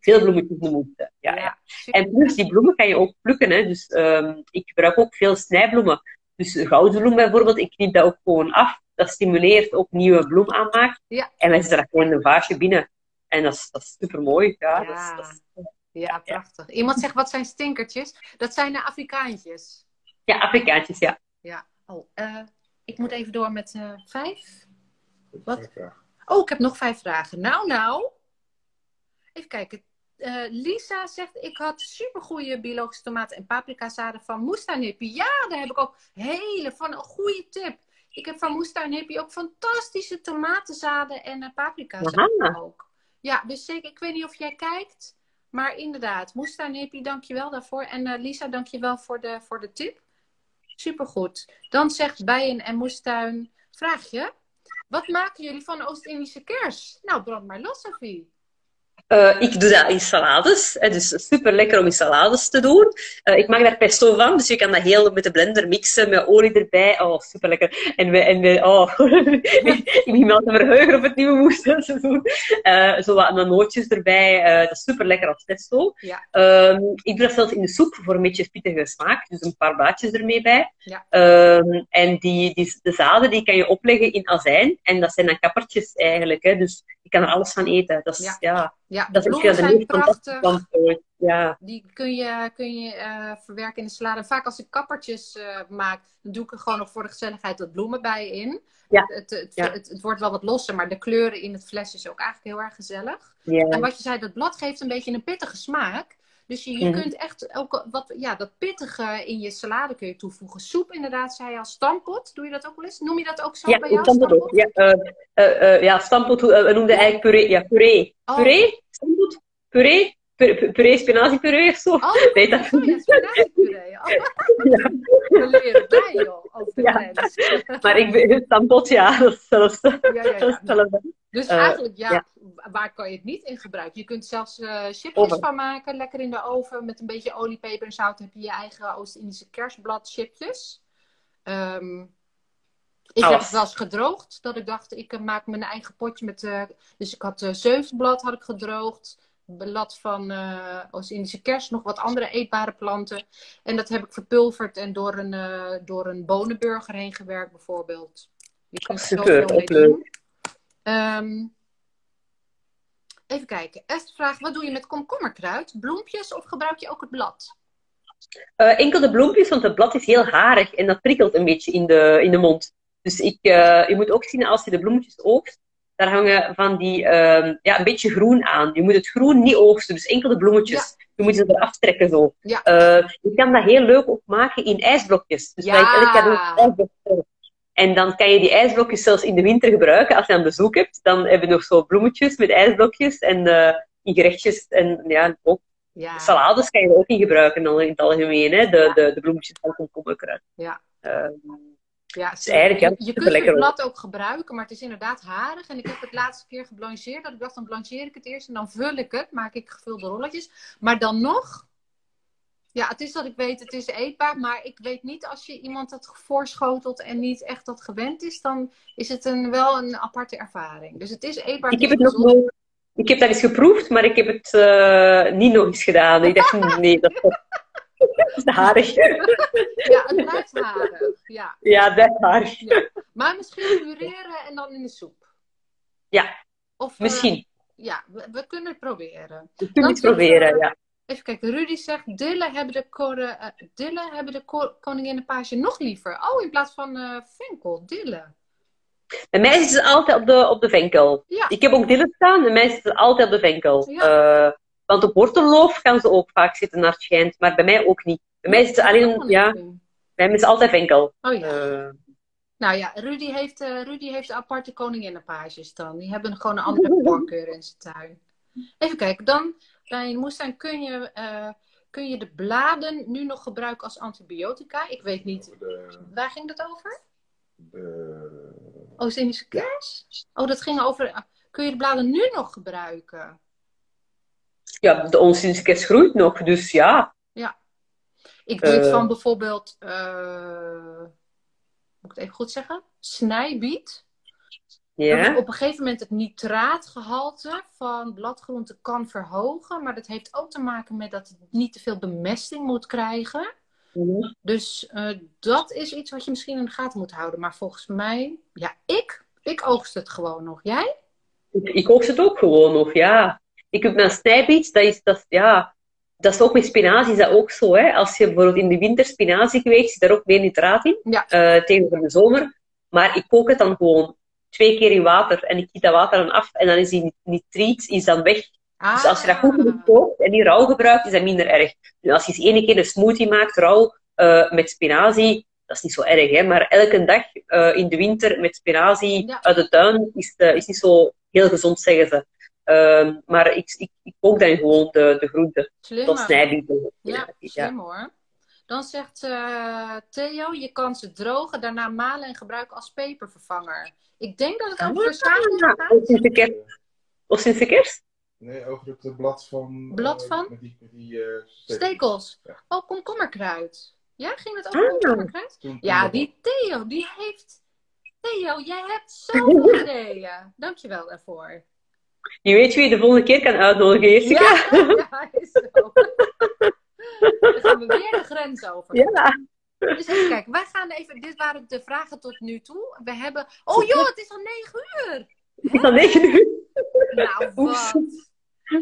[0.00, 1.10] veel bloemetjes de moeite.
[1.20, 1.58] Ja, ja.
[1.90, 3.50] En plus, die bloemen kan je ook plukken.
[3.50, 3.66] Hè.
[3.66, 6.00] Dus ehm, ik gebruik ook veel snijbloemen.
[6.36, 8.80] Dus de goudbloem bijvoorbeeld, ik knip dat ook gewoon af.
[8.94, 11.00] Dat stimuleert ook nieuwe bloem aanmaakt.
[11.06, 11.30] Ja.
[11.36, 12.90] En wij zetten dat gewoon in een vaasje binnen.
[13.28, 14.56] En dat is, dat is super mooi.
[14.58, 14.86] Ja, Ja.
[15.16, 15.70] Dat is, dat is-
[16.02, 16.68] Ja, prachtig.
[16.68, 18.34] Iemand zegt, wat zijn stinkertjes?
[18.36, 19.86] Dat zijn de Afrikaantjes.
[20.24, 21.18] ja, Afrikaantjes, ja.
[21.40, 21.66] Ja.
[21.86, 22.42] Oh, eh,
[22.84, 24.66] ik moet even door met eh, vijf.
[25.44, 25.68] Wat?
[26.24, 27.40] Oh, ik heb nog vijf vragen.
[27.40, 28.10] Nou, nou.
[29.32, 29.82] Even kijken.
[30.16, 35.14] Eh, Lisa zegt, ik had supergoeie biologische tomaten en paprikazaden van Moestuin Hippie.
[35.14, 37.78] Ja, daar heb ik ook hele van een goede tip.
[38.10, 42.58] Ik heb van Moestuin Hippie ook fantastische tomatenzaden en uh, paprikazaden Aha.
[42.58, 42.90] ook.
[43.20, 43.90] Ja, dus zeker.
[43.90, 45.16] Ik weet niet of jij kijkt.
[45.50, 47.82] Maar inderdaad, Moestuin Hippie, dankjewel daarvoor.
[47.82, 50.02] En uh, Lisa, dankjewel voor de, voor de tip.
[50.60, 51.52] Supergoed.
[51.68, 54.32] Dan zegt Bijen en Moestuin, vraag je.
[54.88, 56.98] Wat maken jullie van Oost-Indische kers?
[57.02, 58.34] Nou, brand maar los, Sophie.
[59.08, 60.76] Uh, ik doe dat in salades.
[60.80, 62.92] Hè, dus super lekker om in salades te doen.
[63.24, 66.08] Uh, ik maak daar pesto van, dus je kan dat heel met de blender mixen,
[66.08, 67.00] met olie erbij.
[67.00, 67.92] Oh, super lekker.
[67.96, 72.22] En, we, en we, oh, ik begin me verheugen op het nieuwe moestuinseizoen.
[72.62, 74.60] Uh, zo wat nootjes erbij.
[74.60, 75.92] dat is super lekker als pesto.
[75.96, 76.26] Ja.
[76.30, 79.28] Ehm, ik doe dat zelfs in de soep voor een beetje pittige smaak.
[79.28, 80.72] Dus een paar blaadjes ermee bij.
[80.78, 81.06] Ja.
[81.08, 84.78] Ehm, en die, die, de zaden die kan je opleggen in azijn.
[84.82, 86.42] En dat zijn dan kappertjes eigenlijk.
[86.42, 86.56] Hè.
[86.56, 88.00] Dus je kan er alles van eten.
[88.02, 88.36] Dat is, ja.
[88.40, 90.40] ja ja, dat bloemen zijn prachtig.
[91.18, 91.56] Ja.
[91.60, 94.24] Die kun je, kun je uh, verwerken in de salade.
[94.24, 97.58] Vaak als ik kappertjes uh, maak, dan doe ik er gewoon nog voor de gezelligheid
[97.58, 98.60] wat bloemen bij in.
[98.88, 99.04] Ja.
[99.06, 99.70] Het, het, ja.
[99.70, 102.56] het, het, wordt wel wat losser, maar de kleuren in het flesje is ook eigenlijk
[102.56, 103.34] heel erg gezellig.
[103.42, 103.68] Ja.
[103.68, 106.16] En wat je zei, dat blad geeft een beetje een pittige smaak.
[106.46, 110.16] Dus je, je kunt echt ook wat, ja, dat pittige in je salade kun je
[110.16, 110.60] toevoegen.
[110.60, 112.34] Soep inderdaad, zei je als stampot.
[112.34, 112.98] Doe je dat ook wel eens?
[112.98, 114.02] Noem je dat ook zo ja, bij jou?
[114.02, 114.50] Stampot ook.
[114.54, 117.48] Ja, uh, uh, ja, stampot, we noemden eigenlijk puree.
[117.48, 118.16] Ja, puree.
[118.24, 118.36] Oh.
[118.36, 118.82] Puree?
[118.90, 119.40] Stampot?
[119.68, 120.16] Puree?
[120.36, 121.94] Puree, spinaziepuree of zo?
[121.94, 122.72] Oh, nee, dat...
[122.72, 123.84] oh ja, spinaziepuree.
[124.06, 124.12] Oh.
[124.64, 124.90] ja.
[125.28, 127.78] We leren bij, joh, de ja.
[127.82, 129.78] Maar ik ben stampot, ja, dat is zelfs.
[129.80, 131.00] Ja, ja, ja.
[131.30, 132.24] Dus uh, eigenlijk, ja, ja,
[132.70, 134.00] waar kan je het niet in gebruiken?
[134.00, 136.84] Je kunt zelfs uh, chipjes van maken, lekker in de oven.
[136.84, 140.82] Met een beetje olie, peper en zout heb je je eigen Oost-Indische kerstblad chipjes.
[141.44, 142.14] Um,
[143.12, 144.38] ik heb het wel eens gedroogd.
[144.42, 146.42] Dat ik dacht, ik maak mijn eigen potje met...
[146.42, 146.62] Uh,
[146.96, 149.18] dus ik had zevenblad had ik gedroogd.
[149.46, 151.70] Blad van uh, Oost-Indische kerst.
[151.70, 153.24] Nog wat andere eetbare planten.
[153.62, 158.28] En dat heb ik verpulverd en door een, door een bonenburger heen gewerkt bijvoorbeeld.
[158.68, 160.06] Je kunt zoveel mee doen.
[160.82, 161.54] Um,
[163.26, 163.82] even kijken.
[163.86, 165.74] Esther vraagt, wat doe je met komkommerkruid?
[165.80, 167.56] Bloempjes of gebruik je ook het blad?
[168.56, 171.72] Uh, enkel de bloempjes, want het blad is heel harig en dat prikkelt een beetje
[171.72, 172.74] in de, in de mond.
[173.02, 175.60] Dus ik, uh, je moet ook zien, als je de bloemetjes oogst,
[175.96, 178.70] daar hangen van die, uh, ja, een beetje groen aan.
[178.72, 180.96] Je moet het groen niet oogsten, dus enkel de bloemetjes.
[181.14, 182.34] Je moet ze eraf trekken zo.
[182.40, 182.60] Ja.
[182.64, 185.52] Uh, je kan dat heel leuk ook maken in ijsblokjes.
[185.54, 185.74] Dus ja.
[185.74, 186.14] elk
[186.56, 187.24] ijsblokjes
[187.76, 190.16] en dan kan je die ijsblokjes zelfs in de winter gebruiken.
[190.16, 193.72] Als je aan bezoek hebt, dan hebben we nog zo bloemetjes met ijsblokjes en uh,
[194.02, 194.66] in gerechtjes.
[194.68, 195.60] En ja, ook
[195.92, 196.18] ja.
[196.18, 198.52] salades kan je er ook in gebruiken dan in het algemeen.
[198.52, 198.66] Hè?
[198.66, 200.40] De, de, de bloemetjes van komkommerkruid.
[200.54, 200.80] Ja.
[201.02, 201.28] Uh,
[202.16, 205.66] ja, dus eigenlijk, ja, je kunt het blad ook gebruiken, maar het is inderdaad harig.
[205.66, 207.24] En ik heb het laatste keer geblancheerd.
[207.24, 209.30] Dat ik dacht, dan blancheer ik het eerst en dan vul ik het.
[209.30, 210.76] Maak ik gevulde rolletjes.
[210.80, 211.66] Maar dan nog
[212.76, 214.38] ja, het is dat ik weet, het is eetbaar.
[214.38, 218.40] Maar ik weet niet, als je iemand dat voorschotelt en niet echt dat gewend is,
[218.40, 220.98] dan is het een, wel een aparte ervaring.
[220.98, 221.72] Dus het is eetbaar.
[221.72, 222.52] Ik heb het nog nooit.
[222.94, 226.24] Ik heb dat eens geproefd, maar ik heb het uh, niet nog eens gedaan.
[226.24, 227.20] Ik dacht, nee, dat is
[228.44, 228.94] harig.
[229.74, 231.00] Ja, het blijft harig.
[231.22, 232.58] Ja, ja harig.
[232.58, 232.90] Ja.
[233.12, 235.26] Maar misschien pureren en dan in de soep.
[236.08, 236.44] Ja,
[236.76, 237.46] of, uh, misschien.
[237.74, 239.50] Ja, we, we, kunnen het proberen.
[239.56, 240.76] We kunnen het proberen, ja.
[241.06, 245.24] Even kijken, Rudy zegt, dillen hebben de, kore, uh, dillen hebben de ko koningin en
[245.24, 246.18] page nog liever.
[246.32, 248.36] Oh, in plaats van uh, venkel, dillen.
[249.30, 251.24] Bij mij zitten ze altijd op de, op de venkel.
[251.26, 251.48] Ja.
[251.48, 253.90] Ik heb ook dillen staan, bij mij zitten ze altijd op de venkel.
[253.90, 254.58] Ja.
[254.86, 258.04] Want op wortelloof gaan ze ook vaak zitten naar het schijnt, maar bij mij ook
[258.04, 258.20] niet.
[258.40, 259.52] Bij mij zitten ze alleen, ja,
[260.14, 261.14] bij mij is altijd venkel.
[261.20, 261.92] Oh ja.
[262.56, 265.98] Nou ja, Rudy heeft, Rudy heeft aparte koninginnenpages dan.
[265.98, 268.20] Die hebben gewoon een andere voorkeur in zijn tuin.
[268.78, 269.54] Even kijken, dan
[269.88, 271.50] bij een moestuin kun je, uh,
[271.90, 274.88] kun je de bladen nu nog gebruiken als antibiotica.
[274.88, 275.56] Ik weet niet,
[276.14, 277.00] waar ging dat over?
[277.54, 278.54] De...
[278.96, 280.06] Oost-Indische kers?
[280.34, 281.18] Oh, dat ging over, uh,
[281.50, 283.40] kun je de bladen nu nog gebruiken?
[284.80, 287.14] Ja, de kers groeit nog, dus ja.
[287.32, 287.56] Ja.
[288.44, 288.90] Ik weet uh...
[288.90, 289.76] van bijvoorbeeld,
[292.00, 292.82] moet ik het even goed zeggen?
[293.00, 294.04] Snijbiet.
[294.94, 295.36] Ja.
[295.36, 299.82] Op een gegeven moment het nitraatgehalte van bladgroenten kan verhogen.
[299.82, 303.54] Maar dat heeft ook te maken met dat het niet te veel bemesting moet krijgen.
[303.92, 304.34] Ja.
[304.40, 307.40] Dus uh, dat is iets wat je misschien in de gaten moet houden.
[307.40, 310.60] Maar volgens mij, ja, ik, ik oogst het gewoon nog.
[310.62, 310.96] Jij?
[311.50, 313.40] Ik, ik oogst het ook gewoon nog, ja.
[313.76, 315.74] Ik heb mijn snijbiet, dat is, dat, ja,
[316.16, 317.74] dat is ook met spinazie is dat ook zo.
[317.74, 317.92] Hè?
[317.92, 320.98] Als je bijvoorbeeld in de winter spinazie kweekt, zit daar ook meer nitraat in.
[321.02, 321.26] Ja.
[321.30, 322.60] Uh, tegenover de zomer.
[322.88, 324.16] Maar ik kook het dan gewoon
[324.50, 327.14] twee keer in water en ik giet dat water dan af en dan is die
[327.22, 328.36] nitriet is dan weg.
[328.78, 331.74] Dus als je dat goed kookt en die rauw gebruikt, is dat minder erg.
[332.00, 335.82] Dus als je eens één keer een smoothie maakt, rauw, uh, met spinazie, dat is
[335.82, 336.42] niet zo erg, hè.
[336.42, 340.66] Maar elke dag uh, in de winter met spinazie uit de tuin is, uh, is
[340.66, 342.24] niet zo heel gezond, zeggen ze.
[342.66, 345.72] Uh, maar ik, ik, ik kook dan gewoon de, de groenten.
[345.80, 346.92] Tot snijbieten.
[347.00, 348.10] Ja, slim hoor.
[348.66, 349.20] Dan zegt
[350.10, 353.90] Theo, je kan ze drogen, daarna malen en gebruiken als pepervervanger.
[354.18, 355.90] Ik denk dat het over verzamelen gaat.
[355.90, 356.52] Of sinds de kerst.
[357.26, 358.04] Of sinds de kerst?
[358.38, 359.92] Nee, over het eh, blad van...
[359.94, 360.46] Blad eh, van?
[360.50, 362.40] met die, met die eh, Stekels.
[362.44, 362.62] Ja.
[362.68, 363.94] Oh, komkommerkruid.
[364.14, 364.90] Ja, ging het over Ah.
[364.90, 365.56] komkommerkruid?
[365.60, 367.64] Toen- toen Ja, dat- die Theo, die heeft...
[368.20, 370.52] Theo, jij hebt zoveel ideeën.
[370.56, 371.64] Dankjewel daarvoor.
[372.42, 374.42] Je weet wie je de volgende keer kan uitnodigen, Jessica.
[374.42, 375.60] Ja, ja, is zo.
[377.40, 378.96] Dan gaan we weer de grens over.
[378.96, 379.38] Ja.
[379.78, 381.20] Dus even kijken, wij gaan even...
[381.20, 383.00] Dit waren de vragen tot nu toe.
[383.04, 383.46] We hebben...
[383.64, 385.26] Oh joh, het is al negen uur!
[385.62, 386.46] Het is al negen uur.
[387.14, 387.94] Nou, wat?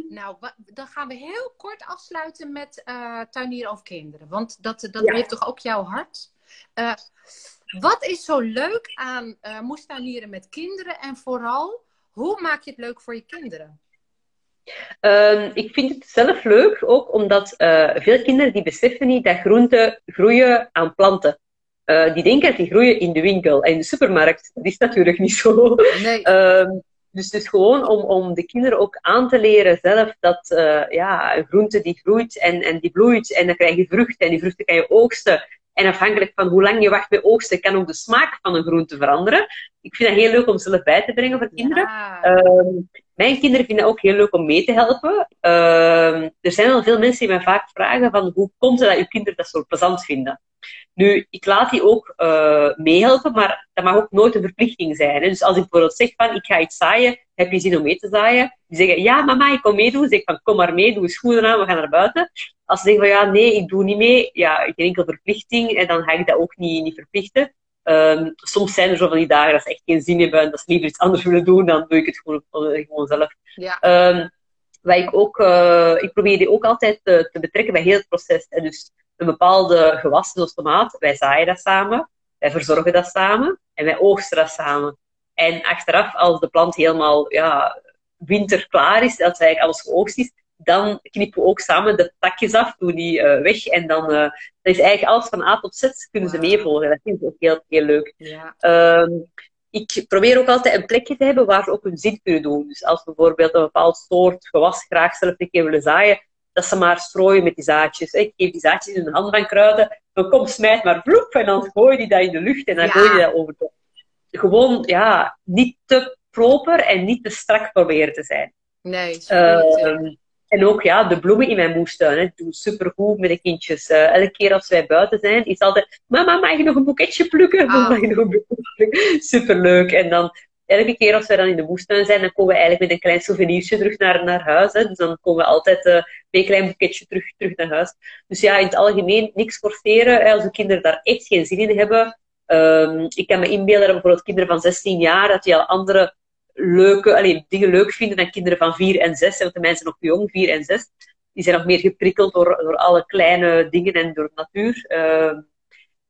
[0.09, 4.29] Nou, dan gaan we heel kort afsluiten met eh tuinieren over kinderen.
[4.29, 5.15] Want dat, dat Ja.
[5.15, 6.33] heeft toch ook jouw hart?
[6.75, 6.93] Eh,
[7.81, 11.01] wat is zo leuk aan eh moestuinieren met kinderen?
[11.01, 11.84] En vooral,
[12.15, 13.81] hoe maak je het leuk voor je kinderen?
[15.01, 19.39] Ehm, ik vind het zelf leuk, ook omdat eh, veel kinderen die beseffen niet dat
[19.39, 21.39] groenten groeien aan planten.
[21.85, 24.51] Eh, die denken dat die groeien in de winkel en in de supermarkt.
[24.55, 25.75] Dat is natuurlijk niet zo.
[26.03, 26.23] Nee.
[26.33, 26.71] Ehm,
[27.11, 31.37] dus, dus gewoon om, om de kinderen ook aan te leren zelf dat eh, ja,
[31.37, 34.39] een groente die groeit en, en die bloeit en dan krijg je vruchten en die
[34.39, 35.45] vruchten kan je oogsten.
[35.75, 38.63] En afhankelijk van hoe lang je wacht bij oogsten, kan ook de smaak van een
[38.63, 39.47] groente veranderen.
[39.81, 41.83] Ik vind dat heel leuk om zelf bij te brengen voor kinderen.
[41.83, 42.23] Ja.
[42.23, 42.67] Ehm,
[43.15, 45.29] mijn kinderen vinden het ook heel leuk om mee te helpen.
[45.41, 48.99] Ehm, er zijn wel veel mensen die mij vaak vragen van hoe komt het dat
[48.99, 50.41] uw kinderen dat zo plezant vinden?
[50.95, 55.23] Nu, ik laat die ook eh, meehelpen, maar dat mag ook nooit een verplichting zijn.
[55.23, 55.29] Hè?
[55.29, 57.97] Dus als ik bijvoorbeeld zeg van ik ga iets zaaien, heb je zin om mee
[57.97, 58.59] te zaaien?
[58.67, 60.01] Die zeggen ja mama, ik kom meedoen.
[60.01, 62.31] Dan zeg ik van kom maar mee, doe je schoenen aan, we gaan naar buiten.
[62.65, 65.87] Als ze zeggen van ja nee, ik doe niet mee, ja, geen enkele verplichting en
[65.87, 67.55] dan ga ik dat ook niet, niet verplichten.
[67.83, 70.51] Ehm, soms zijn er zo van die dagen dat ze echt geen zin hebben en
[70.51, 73.35] dat ze liever iets anders willen doen, dan doe ik het gewoon, eh, gewoon zelf.
[73.55, 73.79] ja.
[73.81, 74.29] Ehm,
[74.83, 78.09] wat ik ook, eh, ik probeer die ook altijd te, te betrekken bij heel het
[78.09, 78.47] proces.
[78.49, 83.61] En dus een bepaalde gewas, zoals tomaat, wij zaaien dat samen, wij verzorgen dat samen
[83.75, 84.99] en wij oogsten dat samen.
[85.35, 87.81] En achteraf, als de plant helemaal ja,
[88.17, 92.77] winterklaar is, als eigenlijk alles geoogst is, dan knippen we ook samen de takjes af,
[92.79, 93.67] doen die eh, weg.
[93.67, 94.31] En dan, eh,
[94.63, 96.89] is eigenlijk alles van A tot Z kunnen ze meevolgen.
[96.89, 98.15] Dat vind ik ook heel, heel leuk.
[98.17, 98.55] ja.
[98.59, 99.11] Ehm,
[99.71, 102.69] ik probeer ook altijd een plekje te hebben waar ze ook hun zin kunnen doen.
[102.69, 106.21] Dus als we bijvoorbeeld een bepaald soort gewas graag zelf een keer willen zaaien,
[106.55, 108.13] dat ze maar strooien met die zaadjes.
[108.13, 111.47] Ik geef die zaadjes in hun hand van kruiden, dan kom, smijt maar vloep, en
[111.47, 112.91] dan gooi je die dat in de lucht en dan Ja.
[112.91, 113.71] gooi je dat over de...
[114.31, 118.53] Gewoon, ja, niet te proper en niet te strak proberen te zijn.
[118.83, 119.19] Nee.
[119.27, 120.15] Ehm,
[120.49, 122.19] en ook ja, de bloemen in mijn moestuin.
[122.19, 122.25] Hè.
[122.25, 123.89] Ik doe supergoed met de kindjes.
[123.89, 126.01] Eh, elke keer als wij buiten zijn, is altijd...
[126.07, 127.69] Mama, mag je nog een boeketje plukken?
[127.69, 127.89] Ah.
[127.91, 129.21] Mag je nog een boeketje plukken?
[129.23, 129.93] Superleuk.
[129.93, 130.31] En dan,
[130.79, 133.09] elke keer als wij dan in de moestuin zijn, dan komen we eigenlijk met een
[133.09, 134.73] klein souvenirtje terug naar, naar huis.
[134.73, 134.85] Hè.
[134.85, 137.95] Dus dan komen we altijd eh, met een klein boeketje terug, terug naar huis.
[138.27, 140.21] Dus ja, in het algemeen niks forceren.
[140.21, 140.33] Hè.
[140.33, 142.19] Als de kinderen daar echt geen zin in hebben...
[142.47, 146.15] Ehm, ik kan me inbeelden dat bijvoorbeeld kinderen van 16 jaar, dat die al andere
[146.53, 149.39] leuke, allee, dingen leuk vinden dan kinderen van 4 en 6.
[149.39, 150.91] Want de mensen nog jong, 4 en 6.
[151.33, 154.85] Die zijn nog meer geprikkeld door, door alle kleine dingen en door de natuur.
[154.87, 155.41] Ehm,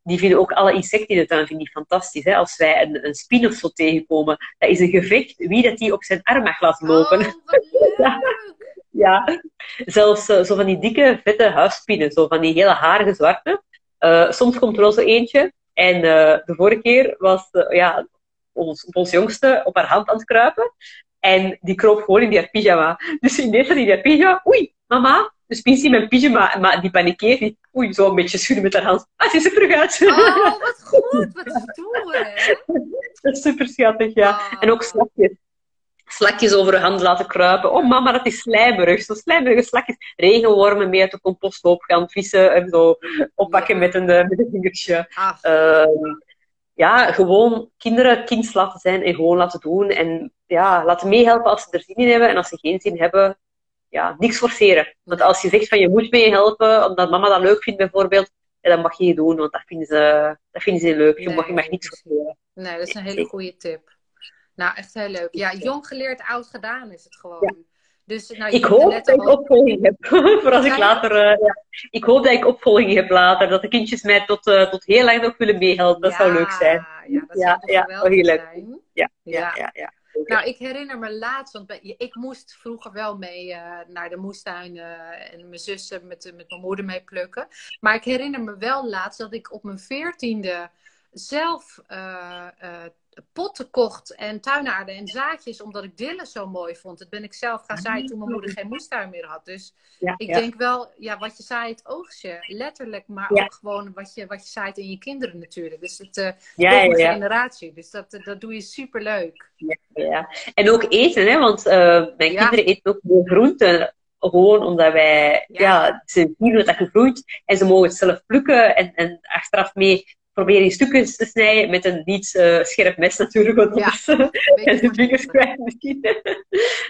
[0.05, 2.25] die vinden ook alle insecten in de tuin vinden die fantastisch.
[2.25, 2.37] Hè?
[2.37, 5.93] Als wij een, een spin of zo tegenkomen, dat is een gevecht wie dat die
[5.93, 7.27] op zijn arm mag laten lopen.
[7.97, 8.17] Oh!
[8.97, 9.41] Ja,
[9.85, 13.63] zelfs eh, zo van die dikke, vette huisspinnen, zo van die hele harige zwarte.
[13.99, 15.53] Eh, soms komt er wel zo eentje.
[15.73, 18.07] En eh, de vorige keer was ja,
[18.53, 20.73] ons, ons jongste op haar hand aan het kruipen.
[21.21, 23.01] En die kroop gewoon in die haar pyjama.
[23.21, 24.43] Dus had hij die pyjama.
[24.47, 25.34] Oei, mama.
[25.47, 26.57] Dus spin in mijn pyjama.
[26.61, 27.55] Maar die panikeert.
[27.77, 29.07] Oei, zo een beetje schudden met haar hand.
[29.17, 30.01] Ah, ze is er terug uit.
[30.03, 31.33] Oh, wat goed!
[31.33, 32.55] Wat stoer, hè?
[33.23, 34.41] dat is super schattig, ja.
[34.61, 35.33] En ook slakjes.
[36.07, 37.73] Slakjes over de hand laten kruipen.
[37.73, 39.03] Oh mama, dat is slijmerig.
[39.03, 39.97] Zo slijmerige slakjes.
[40.17, 42.99] Regenwormen mee uit de composthoop gaan vissen en zo
[43.35, 43.81] oppakken Ja.
[43.81, 45.09] met, een, eh, met een vingertje.
[45.41, 46.15] Ehm,
[46.75, 49.89] ja, gewoon kinderen kind laten zijn en gewoon laten doen.
[49.91, 52.29] En ja, laten meehelpen als ze er zin in hebben.
[52.29, 53.39] En als ze geen zin hebben,
[53.95, 54.95] ja, niks forceren.
[55.03, 58.31] Want als je zegt van je moet meehelpen, omdat mama dat leuk vindt bijvoorbeeld,
[58.61, 61.19] ja, dan mag je niet doen, want dat vinden ze, dat vinden ze leuk.
[61.19, 62.05] Je, Nee, mag, je mag niks precies.
[62.07, 62.37] forceren.
[62.55, 63.97] nee, dat is een hele goede tip.
[64.55, 65.29] Nou, echt heel leuk.
[65.31, 67.39] Ja, jong geleerd, oud gedaan is het gewoon.
[67.41, 67.55] Ja.
[68.05, 69.95] Dus, nou, Ik hoop dat ik opvolging heb.
[70.43, 71.11] voor als ik later.
[71.13, 71.57] eh, ja.
[71.91, 73.49] Ik hoop dat ik opvolging heb later.
[73.49, 76.01] Dat de kindjes mij tot, eh, tot heel lang nog willen meehelpen.
[76.01, 76.87] Dat zou leuk zijn.
[77.09, 78.41] Ja, dat zou ja, geweldig heel leuk.
[78.53, 78.81] zijn.
[78.93, 79.39] Ja, Ja.
[79.39, 79.71] ja, ja.
[79.73, 79.93] ja.
[80.25, 84.77] Nou, ik herinner me laatst, want ik moest vroeger wel mee eh, naar de moestuin
[84.77, 87.49] eh, en mijn zussen met, met mijn moeder mee plukken.
[87.81, 90.71] Maar ik herinner me wel laatst dat ik op mijn veertiende
[91.15, 92.85] zelf eh, eh,
[93.33, 96.99] potten kocht en tuinaarden en zaadjes, omdat ik dillen zo mooi vond.
[96.99, 99.45] Dat ben ik zelf gaan zaaien toen mijn moeder geen moestuin meer had.
[99.45, 100.35] Dus Ja, ik ja.
[100.35, 102.45] denk wel, ja, wat je zaait, oogstje.
[102.47, 103.45] Letterlijk, maar Ja.
[103.45, 105.81] ook gewoon wat je, wat je zaait in je kinderen natuurlijk.
[105.81, 106.17] Dus het
[106.57, 107.13] Ja, ja, ja.
[107.13, 107.73] generatie.
[107.73, 109.51] Dus dat, eh, dat doe je super leuk.
[109.95, 110.29] Ja.
[110.55, 112.39] En ook eten, hè, want eh, mijn Ja.
[112.49, 113.95] kinderen eten ook meer groenten.
[114.19, 115.61] Gewoon omdat wij, Ja.
[115.87, 119.75] ja, ze zien hoe dat gegroeid en ze mogen het zelf plukken en, en achteraf
[119.75, 120.05] mee
[120.35, 123.85] proberen in stukjes te snijden met een niet eh, scherp mes natuurlijk, want Ja.
[123.85, 126.01] anders Beetje en de vingers kwijt misschien.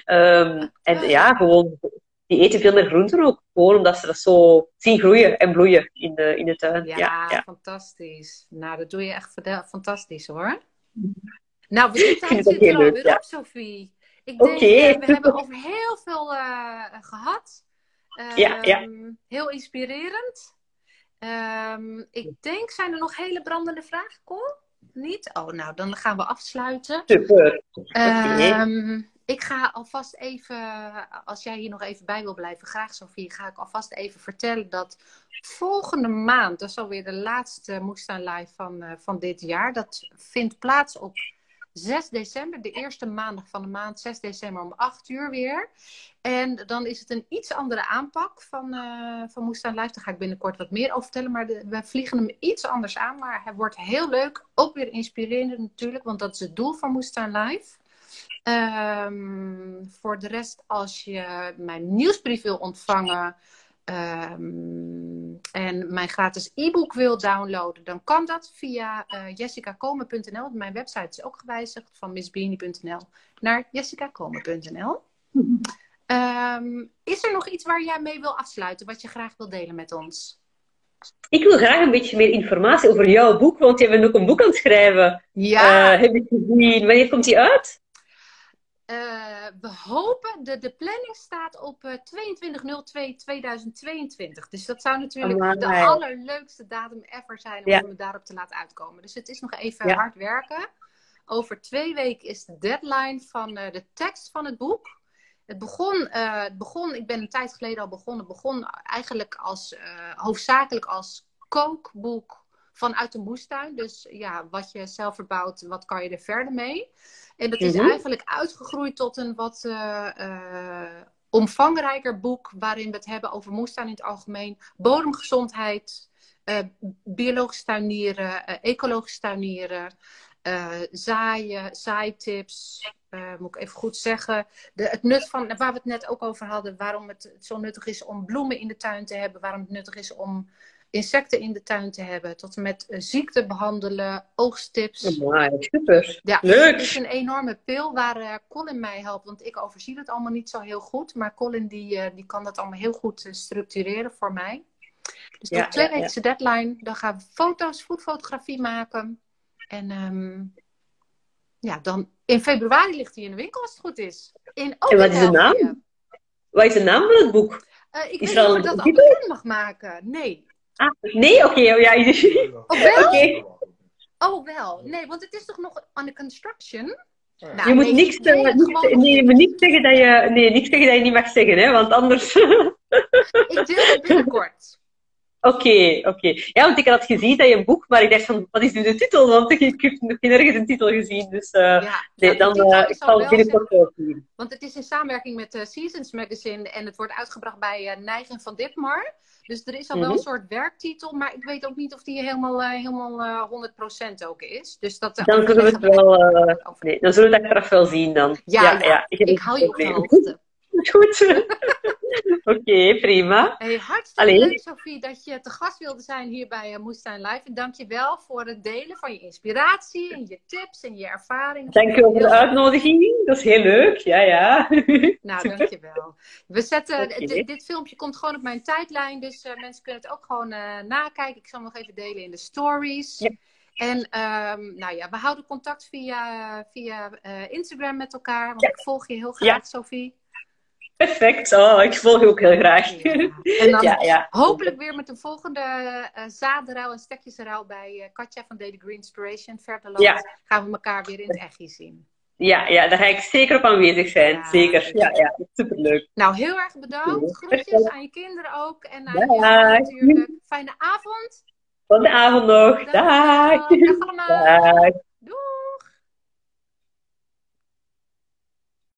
[0.05, 1.79] Ehm, en ja, gewoon,
[2.27, 3.43] die eten veel meer groenten ook.
[3.53, 6.85] Gewoon omdat ze dat zo zien groeien en bloeien in de, in de tuin.
[6.85, 7.43] Ja, Ja, ja.
[7.43, 8.47] fantastisch.
[8.49, 9.35] Nou, dat doe je echt
[9.69, 10.63] fantastisch hoor.
[11.69, 13.15] Nou, we zitten vind het er heel leuk, ja.
[13.15, 13.95] op, Sophie.
[14.25, 17.65] Ik Oké, denk, eh, we hebben over heel veel eh, gehad.
[18.37, 18.83] Ja, ja.
[18.83, 20.54] Ehm, Heel inspirerend.
[21.25, 24.57] Ehm, ik denk, zijn er nog hele brandende vragen, Cor?
[24.93, 25.31] Niet?
[25.33, 27.03] Oh, nou, dan gaan we afsluiten.
[27.07, 27.63] Super.
[27.73, 30.57] Ehm, ik ga alvast even,
[31.25, 34.71] als jij hier nog even bij wil blijven, graag Sofie, ga ik alvast even vertellen
[34.71, 34.99] dat
[35.41, 40.09] volgende maand, dat is alweer de laatste Moestaan Live van, eh, van dit jaar, dat
[40.17, 41.17] vindt plaats op
[41.75, 45.71] 6 december, de eerste maandag van de maand, 6 december om 8 uur weer.
[46.21, 49.93] En dan is het een iets andere aanpak van, eh van Moestaan Live.
[49.93, 51.31] Daar ga ik binnenkort wat meer over vertellen.
[51.31, 53.19] Maar we vliegen hem iets anders aan.
[53.19, 54.45] Maar hij wordt heel leuk.
[54.55, 56.05] Ook weer inspirerend natuurlijk.
[56.05, 57.77] Want dat is het doel van Moestaan Live.
[58.43, 63.37] Ehm, voor de rest, als je mijn nieuwsbrief wil ontvangen.
[63.85, 70.51] Ehm, en mijn gratis e-book wil downloaden, dan kan dat via eh jessicakomen.nl.
[70.53, 73.01] Mijn website is ook gewijzigd van missbeanie.nl
[73.41, 75.01] naar jessicakomen.nl.
[76.07, 79.75] Ehm, is er nog iets waar jij mee wil afsluiten, wat je graag wil delen
[79.75, 80.43] met ons?
[81.29, 84.27] Ik wil graag een beetje meer informatie over jouw boek, want je bent ook een
[84.27, 85.25] boek aan het schrijven.
[85.33, 86.87] Ja, Eh, heb ik gezien.
[86.87, 87.81] Wanneer komt die uit?
[89.47, 91.97] Eh, we hopen, de, de planning staat op eh 22.02.2022.
[94.51, 97.81] Dus dat zou natuurlijk de allerleukste datum ever zijn om Ja.
[97.83, 99.03] me daarop te laten uitkomen.
[99.03, 99.95] Dus het is nog even Ja.
[99.95, 100.69] hard werken.
[101.27, 105.03] Over twee weken is de deadline van eh, de tekst van het boek.
[105.45, 108.25] Het begon, het begon, ik ben een tijd geleden al begonnen.
[108.27, 109.77] Het begon eigenlijk als,
[110.15, 112.44] hoofdzakelijk als kookboek
[112.75, 113.77] vanuit de moestuin.
[113.77, 116.91] Dus ja, wat je zelf verbouwt, wat kan je er verder mee?
[117.37, 117.89] En dat is Mhm.
[117.89, 122.53] eigenlijk uitgegroeid tot een wat eh, eh, omvangrijker boek.
[122.59, 124.59] Waarin we het hebben over moestuin in het algemeen.
[124.77, 126.11] Bodemgezondheid,
[126.45, 126.59] eh,
[127.05, 129.97] biologisch tuinieren, ecologisch tuinieren.
[130.91, 132.93] zaaien, zaaitips.
[133.39, 134.47] moet ik even goed zeggen.
[134.75, 137.87] De, het nut van, waar we het net ook over hadden, waarom het zo nuttig
[137.87, 140.49] is om bloemen in de tuin te hebben, waarom het nuttig is om
[140.95, 145.21] insecten in de tuin te hebben, tot en met eh, ziekte behandelen, oogsttips.
[145.21, 146.21] Amai, super.
[146.23, 146.73] Ja, Leuk.
[146.73, 150.33] het is een enorme pil waar eh, Colin mij helpt, want ik overzie het allemaal
[150.33, 154.13] niet zo heel goed, maar Colin die, eh, die kan dat allemaal heel goed structureren
[154.13, 154.65] voor mij.
[155.39, 159.21] Dus Ja, tot twee ja, weken de deadline, dan gaan we foto's, voetfotografie maken.
[159.69, 160.43] En ehm,
[161.59, 164.33] ja, dan in februari ligt hij in de winkel als het goed is.
[164.53, 165.83] In, En wat is de naam?
[166.51, 167.67] Wat is de naam van het boek?
[167.91, 170.11] Eh, ik Is weet niet of ik dat al bekend mag maken.
[170.11, 170.47] Nee.
[170.77, 171.61] Ah, nee, oké.
[171.75, 171.95] oh, ja,
[172.67, 173.53] Oh, wel?
[174.19, 174.81] Oh, wel.
[174.85, 176.97] Nee, want het is toch nog on the construction?
[177.39, 180.69] Nou, je moet nee, niks, gewoon nee, je moet niks zeggen dat je, nee, niks
[180.69, 182.35] zeggen dat je niet mag zeggen, hè, want anders.
[182.35, 184.79] Ik deel het binnenkort.
[185.45, 186.29] Oké, oké.
[186.53, 188.73] Ja, want ik had gezien dat je een boek, maar ik dacht van, wat is
[188.73, 189.29] nu de titel?
[189.29, 192.55] Want ik, ik heb nog geen ergens een titel gezien, dus eh, Ja, nee, dan
[192.57, 194.29] eh, ik al zal het binnenkort wel zien.
[194.37, 197.97] Want het is in samenwerking met de Seasons Magazine en het wordt uitgebracht bij eh
[197.99, 199.15] Nijgen van Ditmar.
[199.47, 200.17] Dus er is al wel Mhm.
[200.17, 204.27] een soort werktitel, maar ik weet ook niet of die helemaal, eh, helemaal eh 100%
[204.27, 204.77] ook is.
[204.81, 207.69] Dus dat, eh, Dan zullen we het wel, eh, nee, dan zullen we het achteraf
[207.69, 208.37] wel zien dan.
[208.45, 210.39] Ja, ja, Ik hou je op de hoogte.
[210.83, 211.45] Goed.
[212.45, 213.55] Oké, prima.
[213.59, 214.39] Hey, hartstikke Allee.
[214.49, 217.41] leuk, Sophie, dat je te gast wilde zijn hier bij uh, Moestuin Live.
[217.45, 221.07] En dank je wel voor het delen van je inspiratie en je tips en je
[221.07, 221.73] ervaringen.
[221.73, 223.27] Dank je wel voor de uitnodiging.
[223.27, 223.99] Dat is heel leuk.
[223.99, 224.69] Ja, ja.
[225.23, 226.15] Nou, dank je wel.
[226.47, 227.09] We zetten,
[227.47, 230.81] dit, filmpje komt gewoon op mijn tijdlijn, dus eh, mensen kunnen het ook gewoon eh,
[230.81, 231.37] nakijken.
[231.37, 233.19] Ik zal hem nog even delen in de stories.
[233.19, 233.31] Ja.
[233.75, 238.69] En ehm, nou ja, we houden contact via, via eh, Instagram met elkaar, want Ja.
[238.69, 240.15] ik volg je heel graag, Sophie.
[240.97, 241.53] Perfect.
[241.53, 243.03] Oh, ik volg je ook heel graag.
[243.03, 243.13] Ja.
[243.13, 244.27] En dan Ja, ja.
[244.31, 245.61] hopelijk weer met de volgende
[246.17, 246.31] uh,
[246.91, 249.59] en stekjesruil bij uh, Katja van Daily Green Inspiration.
[249.59, 250.25] Verderland Ja.
[250.45, 252.07] gaan we elkaar weer in het echt zien.
[252.37, 254.45] Ja, ja, daar ga ik zeker op aanwezig zijn.
[254.45, 254.97] Zeker.
[254.97, 255.37] Ja, ja.
[255.53, 256.09] Superleuk.
[256.15, 257.37] Nou, heel erg bedankt.
[257.37, 258.85] Groetjes aan je kinderen ook.
[258.85, 260.31] En aan jou natuurlijk.
[260.47, 261.45] Fijne avond.
[261.87, 262.85] De avond nog.
[262.85, 263.69] Dag.
[263.69, 264.73] Dag allemaal.
[264.73, 264.93] Dag.